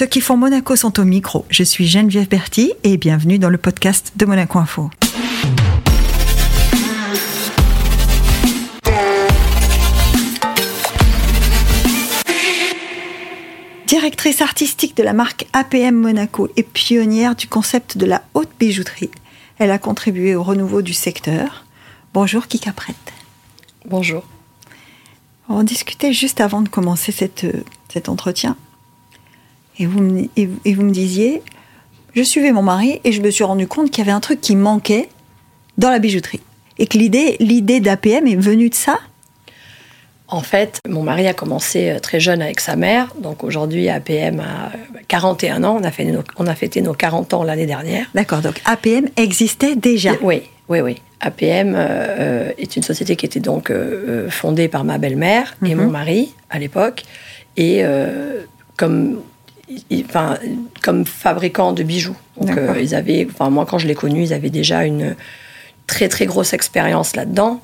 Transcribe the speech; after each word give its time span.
Ceux 0.00 0.06
qui 0.06 0.22
font 0.22 0.38
Monaco 0.38 0.76
sont 0.76 0.98
au 0.98 1.04
micro. 1.04 1.44
Je 1.50 1.62
suis 1.62 1.86
Geneviève 1.86 2.26
Berti 2.26 2.72
et 2.84 2.96
bienvenue 2.96 3.38
dans 3.38 3.50
le 3.50 3.58
podcast 3.58 4.12
de 4.16 4.24
Monaco 4.24 4.58
Info. 4.58 4.88
Directrice 13.86 14.40
artistique 14.40 14.96
de 14.96 15.02
la 15.02 15.12
marque 15.12 15.46
APM 15.52 15.96
Monaco 15.96 16.48
et 16.56 16.62
pionnière 16.62 17.36
du 17.36 17.46
concept 17.46 17.98
de 17.98 18.06
la 18.06 18.22
haute 18.32 18.48
bijouterie, 18.58 19.10
elle 19.58 19.70
a 19.70 19.78
contribué 19.78 20.34
au 20.34 20.42
renouveau 20.42 20.80
du 20.80 20.94
secteur. 20.94 21.66
Bonjour 22.14 22.46
Kika 22.46 22.72
Prête. 22.72 22.96
Bonjour. 23.84 24.22
On 25.50 25.62
discutait 25.62 26.14
juste 26.14 26.40
avant 26.40 26.62
de 26.62 26.70
commencer 26.70 27.12
cette, 27.12 27.44
cet 27.92 28.08
entretien. 28.08 28.56
Et 29.80 29.86
vous, 29.86 30.00
me, 30.00 30.28
et, 30.36 30.74
vous 30.74 30.82
me 30.82 30.92
disiez, 30.92 31.42
je 32.14 32.22
suivais 32.22 32.52
mon 32.52 32.62
mari 32.62 33.00
et 33.02 33.12
je 33.12 33.20
me 33.20 33.30
suis 33.30 33.44
rendu 33.44 33.66
compte 33.66 33.90
qu'il 33.90 34.04
y 34.04 34.06
avait 34.06 34.14
un 34.14 34.20
truc 34.20 34.40
qui 34.40 34.54
manquait 34.54 35.08
dans 35.78 35.90
la 35.90 35.98
bijouterie. 35.98 36.40
Et 36.78 36.86
que 36.86 36.96
l'idée, 36.96 37.36
l'idée 37.40 37.80
d'APM 37.80 38.26
est 38.26 38.36
venue 38.36 38.68
de 38.68 38.74
ça 38.74 38.98
En 40.28 40.40
fait, 40.40 40.78
mon 40.88 41.02
mari 41.02 41.26
a 41.26 41.34
commencé 41.34 41.90
euh, 41.90 41.98
très 41.98 42.20
jeune 42.20 42.42
avec 42.42 42.60
sa 42.60 42.76
mère. 42.76 43.14
Donc 43.20 43.42
aujourd'hui, 43.42 43.88
APM 43.88 44.40
a 44.40 44.70
41 45.08 45.64
ans. 45.64 45.78
On 45.80 45.84
a, 45.84 45.90
fait 45.90 46.04
nos, 46.04 46.22
on 46.36 46.46
a 46.46 46.54
fêté 46.54 46.82
nos 46.82 46.94
40 46.94 47.34
ans 47.34 47.42
l'année 47.42 47.66
dernière. 47.66 48.06
D'accord, 48.14 48.40
donc 48.40 48.60
APM 48.66 49.08
existait 49.16 49.76
déjà 49.76 50.12
Oui, 50.22 50.42
oui, 50.68 50.80
oui. 50.80 50.96
APM 51.20 51.74
euh, 51.76 52.52
est 52.56 52.76
une 52.76 52.82
société 52.82 53.16
qui 53.16 53.26
était 53.26 53.40
donc 53.40 53.70
euh, 53.70 54.30
fondée 54.30 54.68
par 54.68 54.84
ma 54.84 54.98
belle-mère 54.98 55.54
et 55.64 55.74
mon 55.74 55.88
mari 55.88 56.34
à 56.48 56.58
l'époque. 56.58 57.04
Et 57.56 57.84
euh, 57.84 58.42
comme, 58.76 59.20
enfin, 60.04 60.38
comme 60.82 61.04
fabricant 61.04 61.72
de 61.72 61.82
bijoux. 61.82 62.16
Donc, 62.40 62.56
euh, 62.56 62.74
ils 62.80 62.94
avaient, 62.94 63.26
enfin, 63.30 63.50
moi, 63.50 63.66
quand 63.68 63.78
je 63.78 63.86
l'ai 63.86 63.94
connu, 63.94 64.22
ils 64.22 64.32
avaient 64.32 64.50
déjà 64.50 64.84
une 64.84 65.14
très, 65.86 66.08
très 66.08 66.26
grosse 66.26 66.52
expérience 66.52 67.16
là-dedans. 67.16 67.60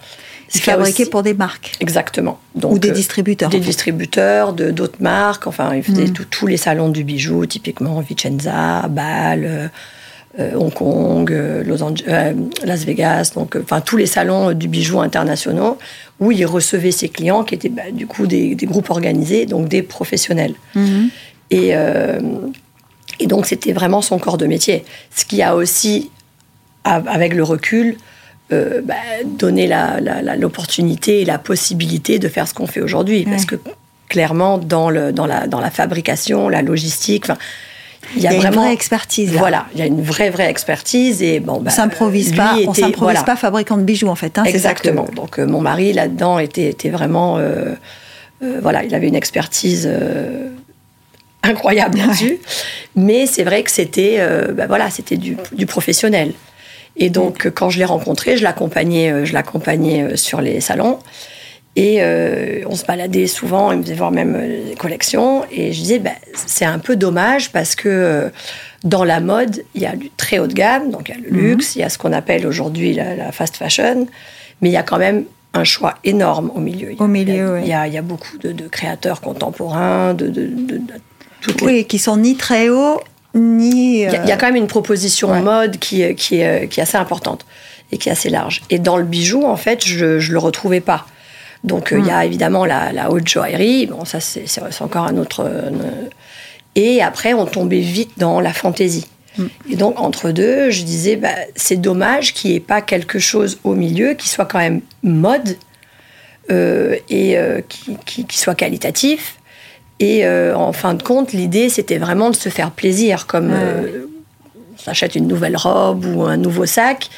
Ils 0.54 0.60
fabriquaient 0.60 1.02
aussi... 1.02 1.10
pour 1.10 1.22
des 1.22 1.34
marques. 1.34 1.72
Exactement. 1.80 2.38
Donc, 2.54 2.72
Ou 2.72 2.78
des 2.78 2.92
distributeurs. 2.92 3.50
Des 3.50 3.58
distributeurs 3.58 4.52
de 4.52 4.70
d'autres 4.70 5.00
marques. 5.02 5.46
Enfin, 5.46 5.74
ils 5.74 5.82
faisaient 5.82 6.06
mm. 6.06 6.26
tous 6.30 6.46
les 6.46 6.56
salons 6.56 6.88
du 6.88 7.02
bijou, 7.02 7.46
typiquement 7.46 8.00
Vicenza, 8.00 8.86
Bâle. 8.88 9.70
Euh, 10.38 10.52
Hong 10.54 10.72
Kong, 10.72 11.32
euh, 11.32 11.64
Los 11.64 11.82
Angeles, 11.82 12.04
euh, 12.08 12.34
Las 12.62 12.84
Vegas, 12.84 13.32
donc 13.34 13.56
enfin 13.56 13.80
tous 13.80 13.96
les 13.96 14.04
salons 14.04 14.52
du 14.52 14.68
bijou 14.68 15.00
internationaux 15.00 15.78
où 16.20 16.30
il 16.30 16.44
recevait 16.44 16.91
ses 16.91 17.08
clients 17.08 17.42
qui 17.42 17.54
étaient 17.54 17.70
bah, 17.70 17.91
du 17.91 18.06
coup 18.06 18.26
des, 18.26 18.54
des, 18.54 18.66
groupes 18.66 18.91
organisés, 18.91 19.46
donc 19.46 19.68
des 19.68 19.82
professionnels. 19.82 20.54
Mm 20.74 21.06
-hmm. 21.50 22.52
Et, 23.19 23.22
et 23.22 23.27
donc 23.27 23.47
c'était 23.47 23.72
vraiment 23.72 24.02
son 24.02 24.19
corps 24.19 24.39
de 24.39 24.47
métier. 24.47 24.84
Ce 25.14 25.25
qui 25.25 25.42
a 25.42 25.55
aussi, 25.55 26.11
avec 26.84 27.34
le 27.34 27.42
recul, 27.42 27.97
euh, 28.53 28.80
bah, 28.83 28.94
donné 29.25 29.69
l'opportunité 30.38 31.12
la, 31.12 31.16
la, 31.16 31.22
et 31.22 31.25
la 31.25 31.38
possibilité 31.38 32.19
de 32.19 32.28
faire 32.28 32.47
ce 32.47 32.55
qu'on 32.55 32.66
fait 32.66 32.80
aujourd'hui. 32.80 33.25
Ouais. 33.25 33.30
Parce 33.30 33.44
que 33.44 33.56
clairement, 34.08 34.58
dans, 34.58 34.91
le, 34.91 35.12
dans, 35.12 35.27
la, 35.27 35.47
dans 35.47 35.61
la 35.61 35.70
fabrication, 35.70 36.48
la 36.48 36.62
logistique, 36.62 37.27
il 38.14 38.22
y 38.22 38.27
a, 38.28 38.33
il 38.33 38.34
y 38.34 38.36
a 38.36 38.41
vraiment 38.41 38.60
une 38.60 38.66
vraie 38.66 38.75
expertise. 38.75 39.33
Là. 39.33 39.38
Voilà, 39.41 39.66
il 39.75 39.81
y 39.81 39.83
a 39.83 39.86
une 39.86 40.00
vraie 40.00 40.31
vraie 40.31 40.48
expertise 40.48 41.22
et 41.22 41.41
bon. 41.41 41.60
Bah, 41.60 41.72
on 41.72 41.75
s'improvise 41.75 42.36
pas. 42.36 42.56
Était, 42.56 42.69
on 42.69 42.75
s'improvise 42.75 42.98
voilà. 42.98 43.22
pas 43.25 43.34
fabricant 43.34 43.78
de 43.78 43.83
bijoux 43.83 44.06
en 44.06 44.14
fait. 44.14 44.38
Hein, 44.38 44.44
Exactement. 44.44 45.06
Donc 45.16 45.41
euh, 45.41 45.47
mon 45.47 45.60
mari 45.60 45.92
là-dedans 45.92 46.38
était, 46.38 46.69
était 46.69 46.91
vraiment 46.91 47.38
euh, 47.38 47.75
euh, 48.42 48.60
voilà, 48.62 48.84
il 48.84 48.94
avait 48.94 49.08
une 49.08 49.16
expertise 49.16 49.88
euh, 49.91 50.50
incroyable. 51.48 51.98
Ouais. 51.98 52.39
Mais 52.94 53.27
c'est 53.27 53.44
vrai 53.44 53.62
que 53.62 53.70
c'était 53.70 54.20
bah, 54.52 54.66
voilà, 54.66 54.91
c'était 54.91 55.16
du, 55.16 55.36
du, 55.53 55.66
professionnel. 55.66 56.33
Et 56.97 57.11
donc 57.11 57.44
mmh. 57.44 57.50
quand 57.50 57.70
je 57.70 57.78
l'ai 57.78 57.84
rencontré, 57.84 58.36
je 58.36 58.42
l'accompagnais, 58.42 59.27
je 59.27 59.33
l'accompagnais 59.33 60.16
sur 60.16 60.41
les 60.41 60.60
salons. 60.60 60.98
Et 61.76 61.98
euh, 62.00 62.62
on 62.66 62.75
se 62.75 62.87
baladait 62.87 63.26
souvent, 63.26 63.70
il 63.70 63.78
me 63.78 63.82
faisait 63.82 63.94
voir 63.94 64.10
même 64.10 64.41
les 64.41 64.75
collections. 64.75 65.44
Et 65.53 65.75
je 65.75 65.81
disais, 65.81 65.98
bah, 65.98 66.12
c'est 66.34 66.65
un 66.65 66.78
peu 66.78 66.97
dommage 66.97 67.53
parce 67.53 67.75
que 67.75 67.88
euh, 67.88 68.28
dans 68.82 69.04
la 69.04 69.20
mode, 69.20 69.62
il 69.75 69.82
y 69.82 69.87
a 69.87 69.94
du 69.94 70.10
très 70.16 70.38
haut 70.38 70.47
de 70.47 70.54
gamme, 70.54 70.91
donc 70.91 71.10
il 71.10 71.15
y 71.15 71.19
a 71.19 71.20
le 71.20 71.28
luxe, 71.28 71.76
il 71.76 71.81
mm 71.81 71.82
y 71.82 71.84
a 71.84 71.88
ce 71.91 71.99
qu'on 71.99 72.15
appelle 72.15 72.47
aujourd'hui 72.47 72.94
la, 72.94 73.15
la, 73.15 73.31
fast 73.31 73.56
fashion, 73.56 74.06
mais 74.62 74.70
il 74.70 74.72
y 74.72 74.78
a 74.78 74.82
quand 74.82 74.97
même 74.97 75.25
un 75.53 75.65
choix 75.65 75.97
énorme 76.03 76.50
au 76.54 76.60
milieu. 76.60 76.94
Au 76.99 77.06
milieu, 77.06 77.34
il 77.34 77.37
y 77.37 77.41
a, 77.41 77.53
oui. 77.53 77.60
il 77.65 77.69
y 77.69 77.72
a, 77.75 77.87
il 77.88 77.93
y 77.93 77.99
a 77.99 78.03
beaucoup 78.03 78.38
de, 78.38 78.53
de, 78.53 78.69
créateurs 78.69 79.20
contemporains, 79.20 80.15
de, 80.15 80.28
de, 80.28 80.47
de 80.47 80.81
oui, 81.62 81.72
les... 81.72 81.84
qui 81.84 81.98
sont 81.98 82.16
ni 82.16 82.36
très 82.36 82.68
hauts, 82.68 83.00
ni... 83.34 84.04
Euh... 84.04 84.08
Il, 84.08 84.12
y 84.12 84.16
a, 84.16 84.22
il, 84.24 84.28
y 84.28 84.32
a, 84.32 84.36
quand 84.36 84.46
même 84.46 84.56
une 84.56 84.66
proposition 84.66 85.30
ouais. 85.30 85.40
mode 85.40 85.78
qui, 85.78 86.14
qui, 86.14 86.40
est, 86.40 86.68
qui 86.68 86.80
est 86.80 86.82
assez 86.82 86.98
importante 86.98 87.44
et 87.92 87.98
qui 87.98 88.08
est 88.08 88.12
assez 88.12 88.30
large. 88.30 88.62
Et 88.70 88.78
dans 88.78 88.96
le 88.96 89.04
bijou, 89.04 89.44
en 89.44 89.56
fait, 89.56 89.84
je 89.84 90.16
ne 90.16 90.32
le 90.32 90.38
retrouvais 90.38 90.80
pas. 90.80 91.06
Donc 91.64 91.88
il 91.90 91.98
mmh. 91.98 92.02
euh, 92.02 92.06
y 92.06 92.10
a 92.10 92.24
évidemment 92.24 92.64
la, 92.64 92.92
la, 92.92 93.10
haute 93.10 93.26
joaillerie, 93.26 93.86
bon 93.86 94.04
ça 94.04 94.20
c'est 94.20 94.82
encore 94.82 95.06
un 95.06 95.16
autre. 95.16 95.44
Euh, 95.44 95.70
et 96.74 97.02
après 97.02 97.34
on 97.34 97.46
tombait 97.46 97.80
vite 97.80 98.12
dans 98.16 98.40
la 98.40 98.52
fantaisie. 98.52 99.06
Mmh. 99.36 99.44
Et 99.70 99.76
donc 99.76 99.98
entre 100.00 100.30
deux, 100.30 100.70
je 100.70 100.84
disais 100.84 101.16
bah, 101.16 101.34
c'est 101.54 101.80
dommage 101.80 102.34
qu'il 102.34 102.50
n'y 102.50 102.56
ait 102.56 102.60
pas 102.60 102.80
quelque 102.80 103.18
chose 103.18 103.58
au 103.64 103.74
milieu 103.74 104.14
qui 104.14 104.28
soit 104.28 104.46
quand 104.46 104.58
même 104.58 104.80
mode 105.02 105.56
euh, 106.50 106.96
et 107.08 107.36
euh, 107.36 107.60
qui, 107.68 107.96
qui, 108.06 108.24
qui, 108.24 108.38
soit 108.38 108.54
qualitatif. 108.54 109.36
Et 109.98 110.26
euh, 110.26 110.54
en 110.56 110.72
fin 110.72 110.94
de 110.94 111.02
compte, 111.02 111.32
l'idée 111.32 111.68
c'était 111.68 111.98
vraiment 111.98 112.30
de 112.30 112.36
se 112.36 112.48
faire 112.48 112.70
plaisir, 112.70 113.26
comme 113.26 113.52
on 113.52 114.78
s'achète 114.78 115.14
une 115.14 115.26
nouvelle 115.26 115.56
robe 115.56 116.04
ou 116.04 116.22
un 116.22 116.36
nouveau 116.36 116.66
sac. 116.66 117.08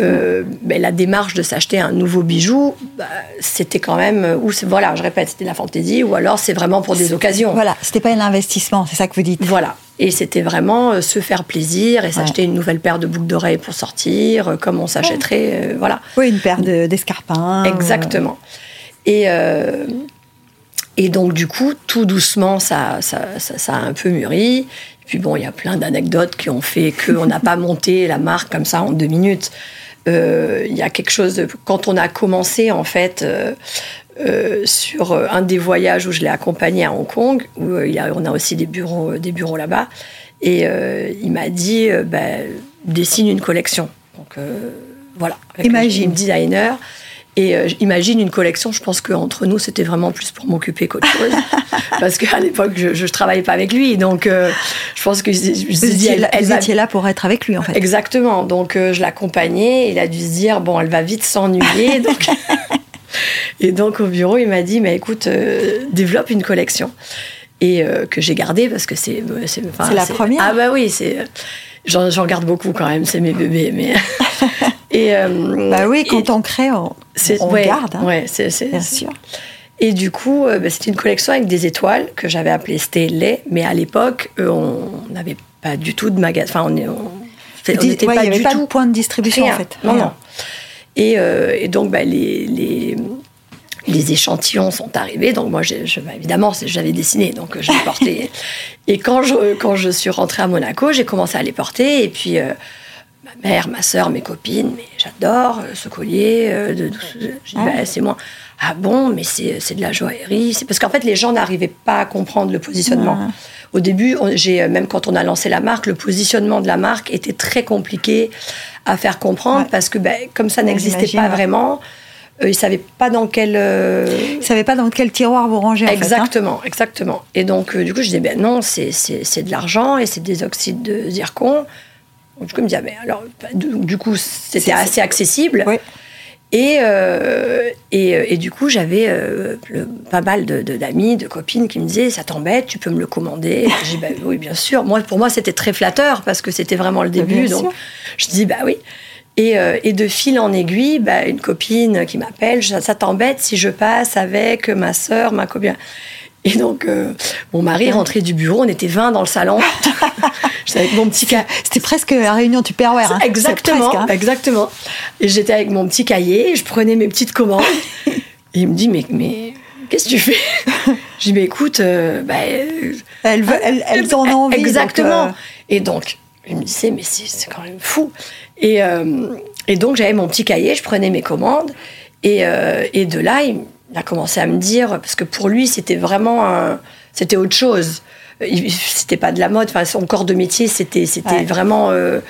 Euh, 0.00 0.42
ben, 0.62 0.82
la 0.82 0.90
démarche 0.90 1.34
de 1.34 1.42
s'acheter 1.42 1.78
un 1.78 1.92
nouveau 1.92 2.22
bijou, 2.22 2.74
bah, 2.98 3.04
c'était 3.38 3.78
quand 3.78 3.94
même, 3.94 4.40
ou 4.42 4.50
voilà, 4.64 4.96
je 4.96 5.04
répète, 5.04 5.28
c'était 5.28 5.44
la 5.44 5.54
fantaisie, 5.54 6.02
ou 6.02 6.16
alors 6.16 6.40
c'est 6.40 6.52
vraiment 6.52 6.82
pour 6.82 6.96
des 6.96 7.12
occasions. 7.12 7.52
Voilà, 7.52 7.76
c'était 7.80 8.00
pas 8.00 8.12
un 8.12 8.18
investissement, 8.18 8.86
c'est 8.86 8.96
ça 8.96 9.06
que 9.06 9.14
vous 9.14 9.22
dites. 9.22 9.44
Voilà, 9.44 9.76
et 10.00 10.10
c'était 10.10 10.42
vraiment 10.42 10.92
euh, 10.92 11.00
se 11.00 11.20
faire 11.20 11.44
plaisir 11.44 12.04
et 12.04 12.10
s'acheter 12.10 12.42
ouais. 12.42 12.48
une 12.48 12.54
nouvelle 12.54 12.80
paire 12.80 12.98
de 12.98 13.06
boucles 13.06 13.26
d'oreilles 13.26 13.58
pour 13.58 13.74
sortir, 13.74 14.48
euh, 14.48 14.56
comme 14.56 14.80
on 14.80 14.88
s'achèterait, 14.88 15.50
euh, 15.52 15.74
voilà. 15.78 16.00
Oui, 16.16 16.30
une 16.30 16.40
paire 16.40 16.60
d'escarpins. 16.60 17.62
De, 17.62 17.68
Exactement. 17.68 18.38
Et 19.06 19.24
euh, 19.28 19.86
et 20.96 21.08
donc 21.08 21.32
du 21.32 21.46
coup, 21.46 21.74
tout 21.86 22.04
doucement, 22.04 22.58
ça, 22.58 22.98
ça, 23.00 23.38
ça, 23.38 23.58
ça 23.58 23.74
a 23.74 23.78
un 23.78 23.92
peu 23.92 24.10
mûri. 24.10 24.58
Et 24.58 25.06
puis 25.06 25.18
bon, 25.18 25.36
il 25.36 25.42
y 25.42 25.46
a 25.46 25.52
plein 25.52 25.76
d'anecdotes 25.76 26.36
qui 26.36 26.50
ont 26.50 26.60
fait 26.60 26.92
qu'on 26.92 27.26
n'a 27.26 27.40
pas 27.40 27.56
monté 27.56 28.06
la 28.06 28.18
marque 28.18 28.50
comme 28.50 28.64
ça 28.64 28.82
en 28.82 28.92
deux 28.92 29.06
minutes. 29.06 29.50
Il 30.06 30.12
euh, 30.12 30.66
y 30.66 30.82
a 30.82 30.90
quelque 30.90 31.10
chose 31.10 31.36
de, 31.36 31.48
quand 31.64 31.88
on 31.88 31.96
a 31.96 32.08
commencé 32.08 32.70
en 32.70 32.84
fait 32.84 33.22
euh, 33.22 33.54
euh, 34.20 34.62
sur 34.66 35.14
un 35.14 35.40
des 35.40 35.58
voyages 35.58 36.06
où 36.06 36.12
je 36.12 36.20
l'ai 36.20 36.28
accompagné 36.28 36.84
à 36.84 36.92
Hong 36.92 37.06
Kong 37.06 37.42
où 37.56 37.78
il 37.80 37.92
y 37.92 37.98
a, 37.98 38.12
on 38.14 38.24
a 38.26 38.30
aussi 38.30 38.54
des 38.54 38.66
bureaux 38.66 39.16
des 39.16 39.32
bureaux 39.32 39.56
là-bas 39.56 39.88
et 40.42 40.66
il 41.22 41.32
m'a 41.32 41.48
dit 41.48 41.88
bah, 42.04 42.18
dessine 42.84 43.28
une 43.28 43.40
collection. 43.40 43.88
Donc 44.18 44.36
voilà 45.16 45.38
avec 45.54 45.66
imagine. 45.66 46.12
designer 46.12 46.78
et 47.36 47.56
euh, 47.56 47.68
imagine 47.80 48.20
une 48.20 48.30
collection, 48.30 48.70
je 48.70 48.80
pense 48.80 49.00
qu'entre 49.00 49.46
nous, 49.46 49.58
c'était 49.58 49.82
vraiment 49.82 50.12
plus 50.12 50.30
pour 50.30 50.46
m'occuper 50.46 50.86
qu'autre 50.86 51.08
chose. 51.08 51.32
Parce 52.00 52.16
qu'à 52.16 52.38
l'époque, 52.38 52.72
je 52.76 53.02
ne 53.02 53.08
travaillais 53.08 53.42
pas 53.42 53.52
avec 53.52 53.72
lui. 53.72 53.96
Donc, 53.96 54.26
euh, 54.26 54.50
je 54.94 55.02
pense 55.02 55.22
que 55.22 55.32
je, 55.32 55.38
je 55.38 55.66
vous, 55.66 55.92
dit, 55.92 56.08
elle, 56.08 56.28
elle 56.32 56.44
vous 56.44 56.50
va... 56.50 56.56
étiez 56.56 56.74
là 56.74 56.86
pour 56.86 57.06
être 57.08 57.24
avec 57.24 57.46
lui, 57.46 57.56
en 57.58 57.62
fait. 57.62 57.76
Exactement. 57.76 58.44
Donc, 58.44 58.76
euh, 58.76 58.92
je 58.92 59.00
l'accompagnais. 59.00 59.90
Il 59.90 59.98
a 59.98 60.06
dû 60.06 60.20
se 60.20 60.32
dire, 60.32 60.60
bon, 60.60 60.78
elle 60.78 60.88
va 60.88 61.02
vite 61.02 61.24
s'ennuyer. 61.24 62.00
donc... 62.00 62.26
et 63.60 63.72
donc, 63.72 64.00
au 64.00 64.06
bureau, 64.06 64.38
il 64.38 64.48
m'a 64.48 64.62
dit, 64.62 64.80
mais 64.80 64.94
écoute, 64.94 65.26
euh, 65.26 65.80
développe 65.92 66.30
une 66.30 66.42
collection. 66.42 66.92
Et 67.60 67.82
euh, 67.82 68.06
que 68.06 68.20
j'ai 68.20 68.34
gardée 68.34 68.68
parce 68.68 68.86
que 68.86 68.94
c'est. 68.94 69.22
C'est 69.46 69.62
la 69.94 70.06
première 70.06 70.42
Ah, 70.42 70.52
bah 70.52 70.70
oui, 70.72 70.90
c'est. 70.90 71.16
J'en 71.86 72.26
garde 72.26 72.44
beaucoup 72.44 72.72
quand 72.72 72.88
même, 72.88 73.04
c'est 73.04 73.20
mes 73.20 73.32
bébés. 73.32 73.72
Mais... 73.72 73.94
et, 74.94 75.14
euh, 75.14 75.70
bah 75.70 75.86
oui, 75.86 76.04
quand 76.08 76.28
et... 76.28 76.32
on 76.32 76.40
crée, 76.40 76.70
on, 76.70 76.94
on 77.40 77.50
ouais, 77.50 77.66
garde. 77.66 77.96
Hein. 77.96 78.04
Ouais, 78.04 78.24
c'est 78.26 78.70
bien 78.70 78.80
sûr. 78.80 79.10
Et 79.80 79.92
du 79.92 80.10
coup, 80.10 80.46
euh, 80.46 80.58
bah, 80.58 80.70
c'était 80.70 80.90
une 80.90 80.96
collection 80.96 81.32
avec 81.32 81.46
des 81.46 81.66
étoiles 81.66 82.08
que 82.14 82.28
j'avais 82.28 82.50
appelée 82.50 82.78
Stanley, 82.78 83.42
mais 83.50 83.64
à 83.64 83.74
l'époque, 83.74 84.30
euh, 84.38 84.48
on 84.48 85.12
n'avait 85.12 85.36
pas 85.62 85.76
du 85.76 85.94
tout 85.94 86.10
de 86.10 86.20
magasin. 86.20 86.48
Enfin, 86.48 86.64
on, 86.66 86.70
n'était 86.70 88.06
ouais, 88.06 88.14
pas 88.14 88.26
du 88.26 88.42
pas 88.42 88.52
tout. 88.52 88.60
de 88.60 88.66
point 88.66 88.86
de 88.86 88.92
distribution 88.92 89.44
Rien. 89.44 89.54
en 89.54 89.58
fait. 89.58 89.78
Non, 89.82 89.94
non. 89.94 90.10
Et, 90.96 91.18
euh, 91.18 91.56
et 91.58 91.66
donc, 91.66 91.90
bah, 91.90 92.04
les, 92.04 92.46
les, 92.46 92.96
les, 93.88 94.12
échantillons 94.12 94.70
sont 94.70 94.96
arrivés. 94.96 95.32
Donc, 95.32 95.50
moi, 95.50 95.62
je, 95.62 95.84
je, 95.84 95.98
bah, 95.98 96.12
évidemment, 96.14 96.52
j'avais 96.64 96.92
dessiné, 96.92 97.32
donc 97.32 97.56
les 97.56 97.84
portais. 97.84 98.30
et 98.86 98.98
quand 98.98 99.22
je, 99.22 99.54
quand 99.54 99.74
je 99.74 99.90
suis 99.90 100.10
rentrée 100.10 100.44
à 100.44 100.46
Monaco, 100.46 100.92
j'ai 100.92 101.04
commencé 101.04 101.36
à 101.36 101.42
les 101.42 101.52
porter. 101.52 102.04
Et 102.04 102.08
puis, 102.08 102.38
euh, 102.38 102.52
ma 103.24 103.48
mère, 103.48 103.68
ma 103.68 103.82
soeur, 103.82 104.10
mes 104.10 104.20
copines, 104.20 104.72
mais 104.76 104.84
j'adore 104.98 105.60
euh, 105.60 105.74
ce 105.74 105.88
collier. 105.88 106.48
Euh, 106.50 106.68
de, 106.74 106.88
de, 106.88 107.26
de, 107.26 107.34
ah. 107.56 107.64
bah, 107.64 107.84
c'est 107.84 108.00
moi. 108.00 108.16
Ah 108.60 108.74
bon, 108.74 109.08
mais 109.08 109.24
c'est 109.24 109.74
de 109.74 109.80
la 109.80 109.92
joaillerie. 109.92 110.54
C'est 110.54 110.64
parce 110.64 110.78
qu'en 110.78 110.90
fait, 110.90 111.04
les 111.04 111.16
gens 111.16 111.32
n'arrivaient 111.32 111.72
pas 111.84 112.00
à 112.00 112.06
comprendre 112.06 112.52
le 112.52 112.58
positionnement. 112.58 113.18
Ah. 113.20 113.32
Au 113.72 113.80
début, 113.80 114.16
j'ai 114.34 114.66
même 114.68 114.86
quand 114.86 115.08
on 115.08 115.16
a 115.16 115.24
lancé 115.24 115.48
la 115.48 115.60
marque, 115.60 115.86
le 115.86 115.94
positionnement 115.94 116.60
de 116.60 116.68
la 116.68 116.76
marque 116.76 117.12
était 117.12 117.32
très 117.32 117.64
compliqué 117.64 118.30
à 118.86 118.96
faire 118.96 119.18
comprendre 119.18 119.66
parce 119.70 119.88
que 119.88 119.98
ben, 119.98 120.16
comme 120.32 120.50
ça 120.50 120.62
n'existait 120.62 121.08
pas 121.16 121.28
vraiment. 121.28 121.80
Euh, 122.42 122.48
ils 122.48 122.54
savaient 122.54 122.82
pas 122.98 123.10
dans 123.10 123.26
quel. 123.26 123.54
Euh... 123.56 124.06
Ils 124.38 124.44
savaient 124.44 124.64
pas 124.64 124.74
dans 124.74 124.90
quel 124.90 125.12
tiroir 125.12 125.46
vous. 125.48 125.60
Exactement, 125.86 126.50
en 126.50 126.54
fait, 126.56 126.60
hein. 126.60 126.66
exactement. 126.66 127.24
Et 127.34 127.44
donc, 127.44 127.76
euh, 127.76 127.84
du 127.84 127.94
coup, 127.94 128.00
je 128.00 128.06
disais, 128.06 128.20
ben 128.20 128.40
non, 128.40 128.60
c'est 128.60 128.90
de 128.90 129.50
l'argent 129.50 129.98
et 129.98 130.06
c'est 130.06 130.22
des 130.22 130.42
oxydes 130.42 130.82
de 130.82 131.08
zircon. 131.10 131.64
Donc, 132.38 132.48
du 132.48 132.54
coup, 132.54 132.62
me 132.62 132.66
disais, 132.66 132.82
ben, 132.82 132.94
alors, 133.02 133.24
du 133.54 133.98
coup, 133.98 134.16
c'était 134.16 134.72
assez 134.72 135.00
accessible. 135.00 135.64
Oui. 135.66 135.76
Et, 136.54 136.78
euh, 136.80 137.70
et, 137.90 138.16
euh, 138.16 138.24
et, 138.28 138.36
du 138.36 138.52
coup, 138.52 138.68
j'avais 138.68 139.06
euh, 139.08 139.56
pas 140.08 140.20
mal 140.20 140.46
d'amis, 140.46 141.16
de, 141.16 141.24
de, 141.24 141.28
copines 141.28 141.66
qui 141.66 141.80
me 141.80 141.86
disaient 141.86 142.10
Ça 142.10 142.22
t'embête, 142.22 142.66
tu 142.66 142.78
peux 142.78 142.90
me 142.90 143.00
le 143.00 143.08
commander 143.08 143.66
J'ai 143.82 143.96
dit 143.96 144.00
bah, 144.00 144.08
Oui, 144.24 144.38
bien 144.38 144.54
sûr. 144.54 144.84
Moi, 144.84 145.00
pour 145.00 145.18
moi, 145.18 145.30
c'était 145.30 145.52
très 145.52 145.72
flatteur 145.72 146.22
parce 146.22 146.42
que 146.42 146.52
c'était 146.52 146.76
vraiment 146.76 147.02
le 147.02 147.10
début. 147.10 147.46
Bien 147.46 147.56
donc, 147.56 147.60
sûr. 147.62 147.72
je 148.18 148.26
dis 148.28 148.46
Bah 148.46 148.58
oui. 148.64 148.76
Et, 149.36 149.58
euh, 149.58 149.78
et, 149.82 149.92
de 149.92 150.06
fil 150.06 150.38
en 150.38 150.52
aiguille, 150.52 151.00
bah, 151.00 151.26
une 151.26 151.40
copine 151.40 152.06
qui 152.06 152.18
m'appelle 152.18 152.62
Ça, 152.62 152.80
ça 152.80 152.94
t'embête 152.94 153.40
si 153.40 153.56
je 153.56 153.68
passe 153.68 154.16
avec 154.16 154.68
ma 154.68 154.92
sœur, 154.92 155.32
ma 155.32 155.48
copine? 155.48 155.74
Et 156.44 156.56
donc, 156.58 156.84
euh, 156.84 157.12
mon 157.54 157.62
mari 157.62 157.90
rentrait 157.90 158.20
du 158.20 158.34
bureau, 158.34 158.62
on 158.62 158.68
était 158.68 158.86
20 158.86 159.12
dans 159.12 159.20
le 159.20 159.26
salon. 159.26 159.58
j'étais 160.66 160.80
avec 160.80 160.92
mon 160.92 161.08
petit 161.08 161.24
cahier. 161.26 161.46
C'était 161.64 161.80
presque 161.80 162.10
la 162.10 162.34
réunion 162.34 162.62
Tupperware. 162.62 163.12
Hein. 163.12 163.18
Exactement, 163.24 163.88
presque, 163.88 164.10
hein. 164.10 164.12
exactement. 164.12 164.70
Et 165.20 165.28
j'étais 165.28 165.54
avec 165.54 165.70
mon 165.70 165.88
petit 165.88 166.04
cahier, 166.04 166.54
je 166.54 166.62
prenais 166.62 166.96
mes 166.96 167.08
petites 167.08 167.32
commandes. 167.32 167.64
et 168.06 168.20
il 168.54 168.68
me 168.68 168.74
dit, 168.74 168.88
mais, 168.88 169.06
mais 169.08 169.54
qu'est-ce 169.88 170.04
que 170.04 170.10
tu 170.10 170.18
fais? 170.18 170.36
Je 171.18 171.24
dis, 171.24 171.32
mais 171.32 171.44
écoute, 171.44 171.80
euh, 171.80 172.22
bah, 172.22 172.34
elle, 173.22 173.42
veut, 173.42 173.58
elle, 173.62 173.82
elle 173.88 174.14
en 174.14 174.24
a 174.24 174.32
envie. 174.34 174.56
Exactement. 174.56 175.26
Donc, 175.26 175.34
euh... 175.34 175.70
Et 175.70 175.80
donc, 175.80 176.18
il 176.46 176.56
me 176.56 176.64
disait, 176.64 176.90
mais 176.90 177.02
c'est 177.02 177.48
quand 177.50 177.62
même 177.62 177.80
fou. 177.80 178.12
Et, 178.58 178.82
euh, 178.82 179.34
et 179.66 179.76
donc, 179.76 179.96
j'avais 179.96 180.12
mon 180.12 180.28
petit 180.28 180.44
cahier, 180.44 180.74
je 180.74 180.82
prenais 180.82 181.08
mes 181.08 181.22
commandes. 181.22 181.72
Et, 182.22 182.46
euh, 182.46 182.86
et 182.92 183.06
de 183.06 183.18
là, 183.20 183.42
il 183.42 183.60
il 183.90 183.98
a 183.98 184.02
commencé 184.02 184.40
à 184.40 184.46
me 184.46 184.58
dire, 184.58 184.88
parce 185.00 185.14
que 185.14 185.24
pour 185.24 185.48
lui, 185.48 185.66
c'était 185.66 185.96
vraiment 185.96 186.46
un, 186.46 186.80
c'était 187.12 187.36
autre 187.36 187.54
chose. 187.54 188.02
C'était 188.40 189.16
pas 189.16 189.30
de 189.30 189.38
la 189.38 189.48
mode, 189.48 189.68
enfin, 189.68 189.84
son 189.84 190.06
corps 190.06 190.24
de 190.24 190.34
métier, 190.34 190.66
c'était, 190.66 191.06
c'était 191.06 191.30
ouais. 191.30 191.44
vraiment 191.44 191.90
euh, 191.90 192.20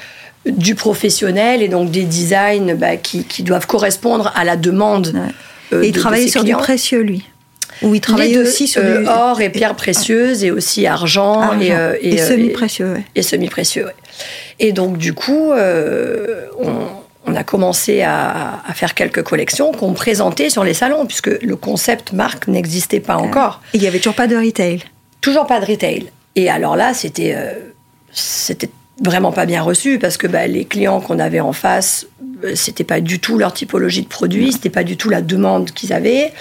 du 0.45 0.75
professionnel 0.75 1.62
et 1.62 1.69
donc 1.69 1.91
des 1.91 2.05
designs 2.05 2.75
bah, 2.77 2.97
qui, 2.97 3.25
qui, 3.25 3.43
doivent 3.43 3.67
correspondre 3.67 4.31
à 4.37 4.45
la 4.45 4.56
demande. 4.56 5.12
Ouais. 5.15 5.79
Euh, 5.79 5.83
et 5.83 5.89
il 5.89 5.93
de, 5.93 5.99
travaillait 5.99 6.27
de 6.27 6.31
sur 6.31 6.43
clients. 6.43 6.59
du 6.59 6.62
précieux, 6.62 7.01
lui 7.01 7.25
ou 7.83 7.95
il 7.95 8.00
travaillait 8.00 8.39
aussi 8.39 8.69
sur 8.69 8.83
euh, 8.85 9.00
du... 9.00 9.09
or 9.09 9.41
et 9.41 9.50
pierres 9.50 9.75
précieuses 9.75 10.45
et 10.45 10.50
aussi 10.50 10.87
argent, 10.87 11.41
argent. 11.41 11.61
et, 11.61 11.73
euh, 11.73 11.97
et, 12.00 12.15
et 12.15 12.19
semi-précieux. 12.19 12.93
Ouais. 12.93 13.05
Et 13.15 13.23
semi-précieux, 13.23 13.87
ouais. 13.87 13.95
Et 14.61 14.73
donc, 14.73 14.97
du 14.97 15.12
coup, 15.12 15.53
euh, 15.53 16.47
on, 16.61 16.87
on 17.26 17.35
a 17.35 17.44
commencé 17.44 18.03
à, 18.03 18.61
à, 18.67 18.75
faire 18.75 18.94
quelques 18.94 19.23
collections 19.23 19.73
qu'on 19.73 19.93
présentait 19.93 20.50
sur 20.50 20.65
les 20.65 20.75
salons, 20.75 21.06
puisque 21.06 21.31
le 21.43 21.56
concept 21.56 22.12
marque 22.12 22.49
n'existait 22.49 23.00
pas 23.00 23.17
encore. 23.17 23.61
Et 23.73 23.79
il 23.79 23.81
n'y 23.81 23.87
avait 23.87 23.99
toujours 23.99 24.15
pas 24.15 24.26
de 24.26 24.37
retail 24.37 24.82
Toujours 25.21 25.47
pas 25.47 25.61
de 25.61 25.67
retail. 25.67 26.11
Et 26.37 26.50
alors 26.50 26.76
là, 26.76 26.93
c'était 26.93 27.35
euh, 27.35 27.55
c'était 28.12 28.71
vraiment 29.03 29.32
pas 29.32 29.47
bien 29.47 29.62
reçu, 29.62 29.99
parce 29.99 30.17
que 30.17 30.26
bah, 30.26 30.47
les 30.47 30.65
clients 30.65 31.00
qu'on 31.00 31.19
avait 31.19 31.41
en 31.41 31.53
face, 31.53 32.06
c'était 32.55 32.85
pas 32.85 33.00
du 33.00 33.19
tout 33.19 33.38
leur 33.38 33.53
typologie 33.53 34.03
de 34.03 34.09
produit, 34.09 34.53
c'était 34.53 34.71
pas 34.71 34.85
du 34.85 34.97
tout 34.97 35.09
la 35.09 35.23
demande 35.23 35.71
qu'ils 35.73 35.93
avaient. 35.93 36.32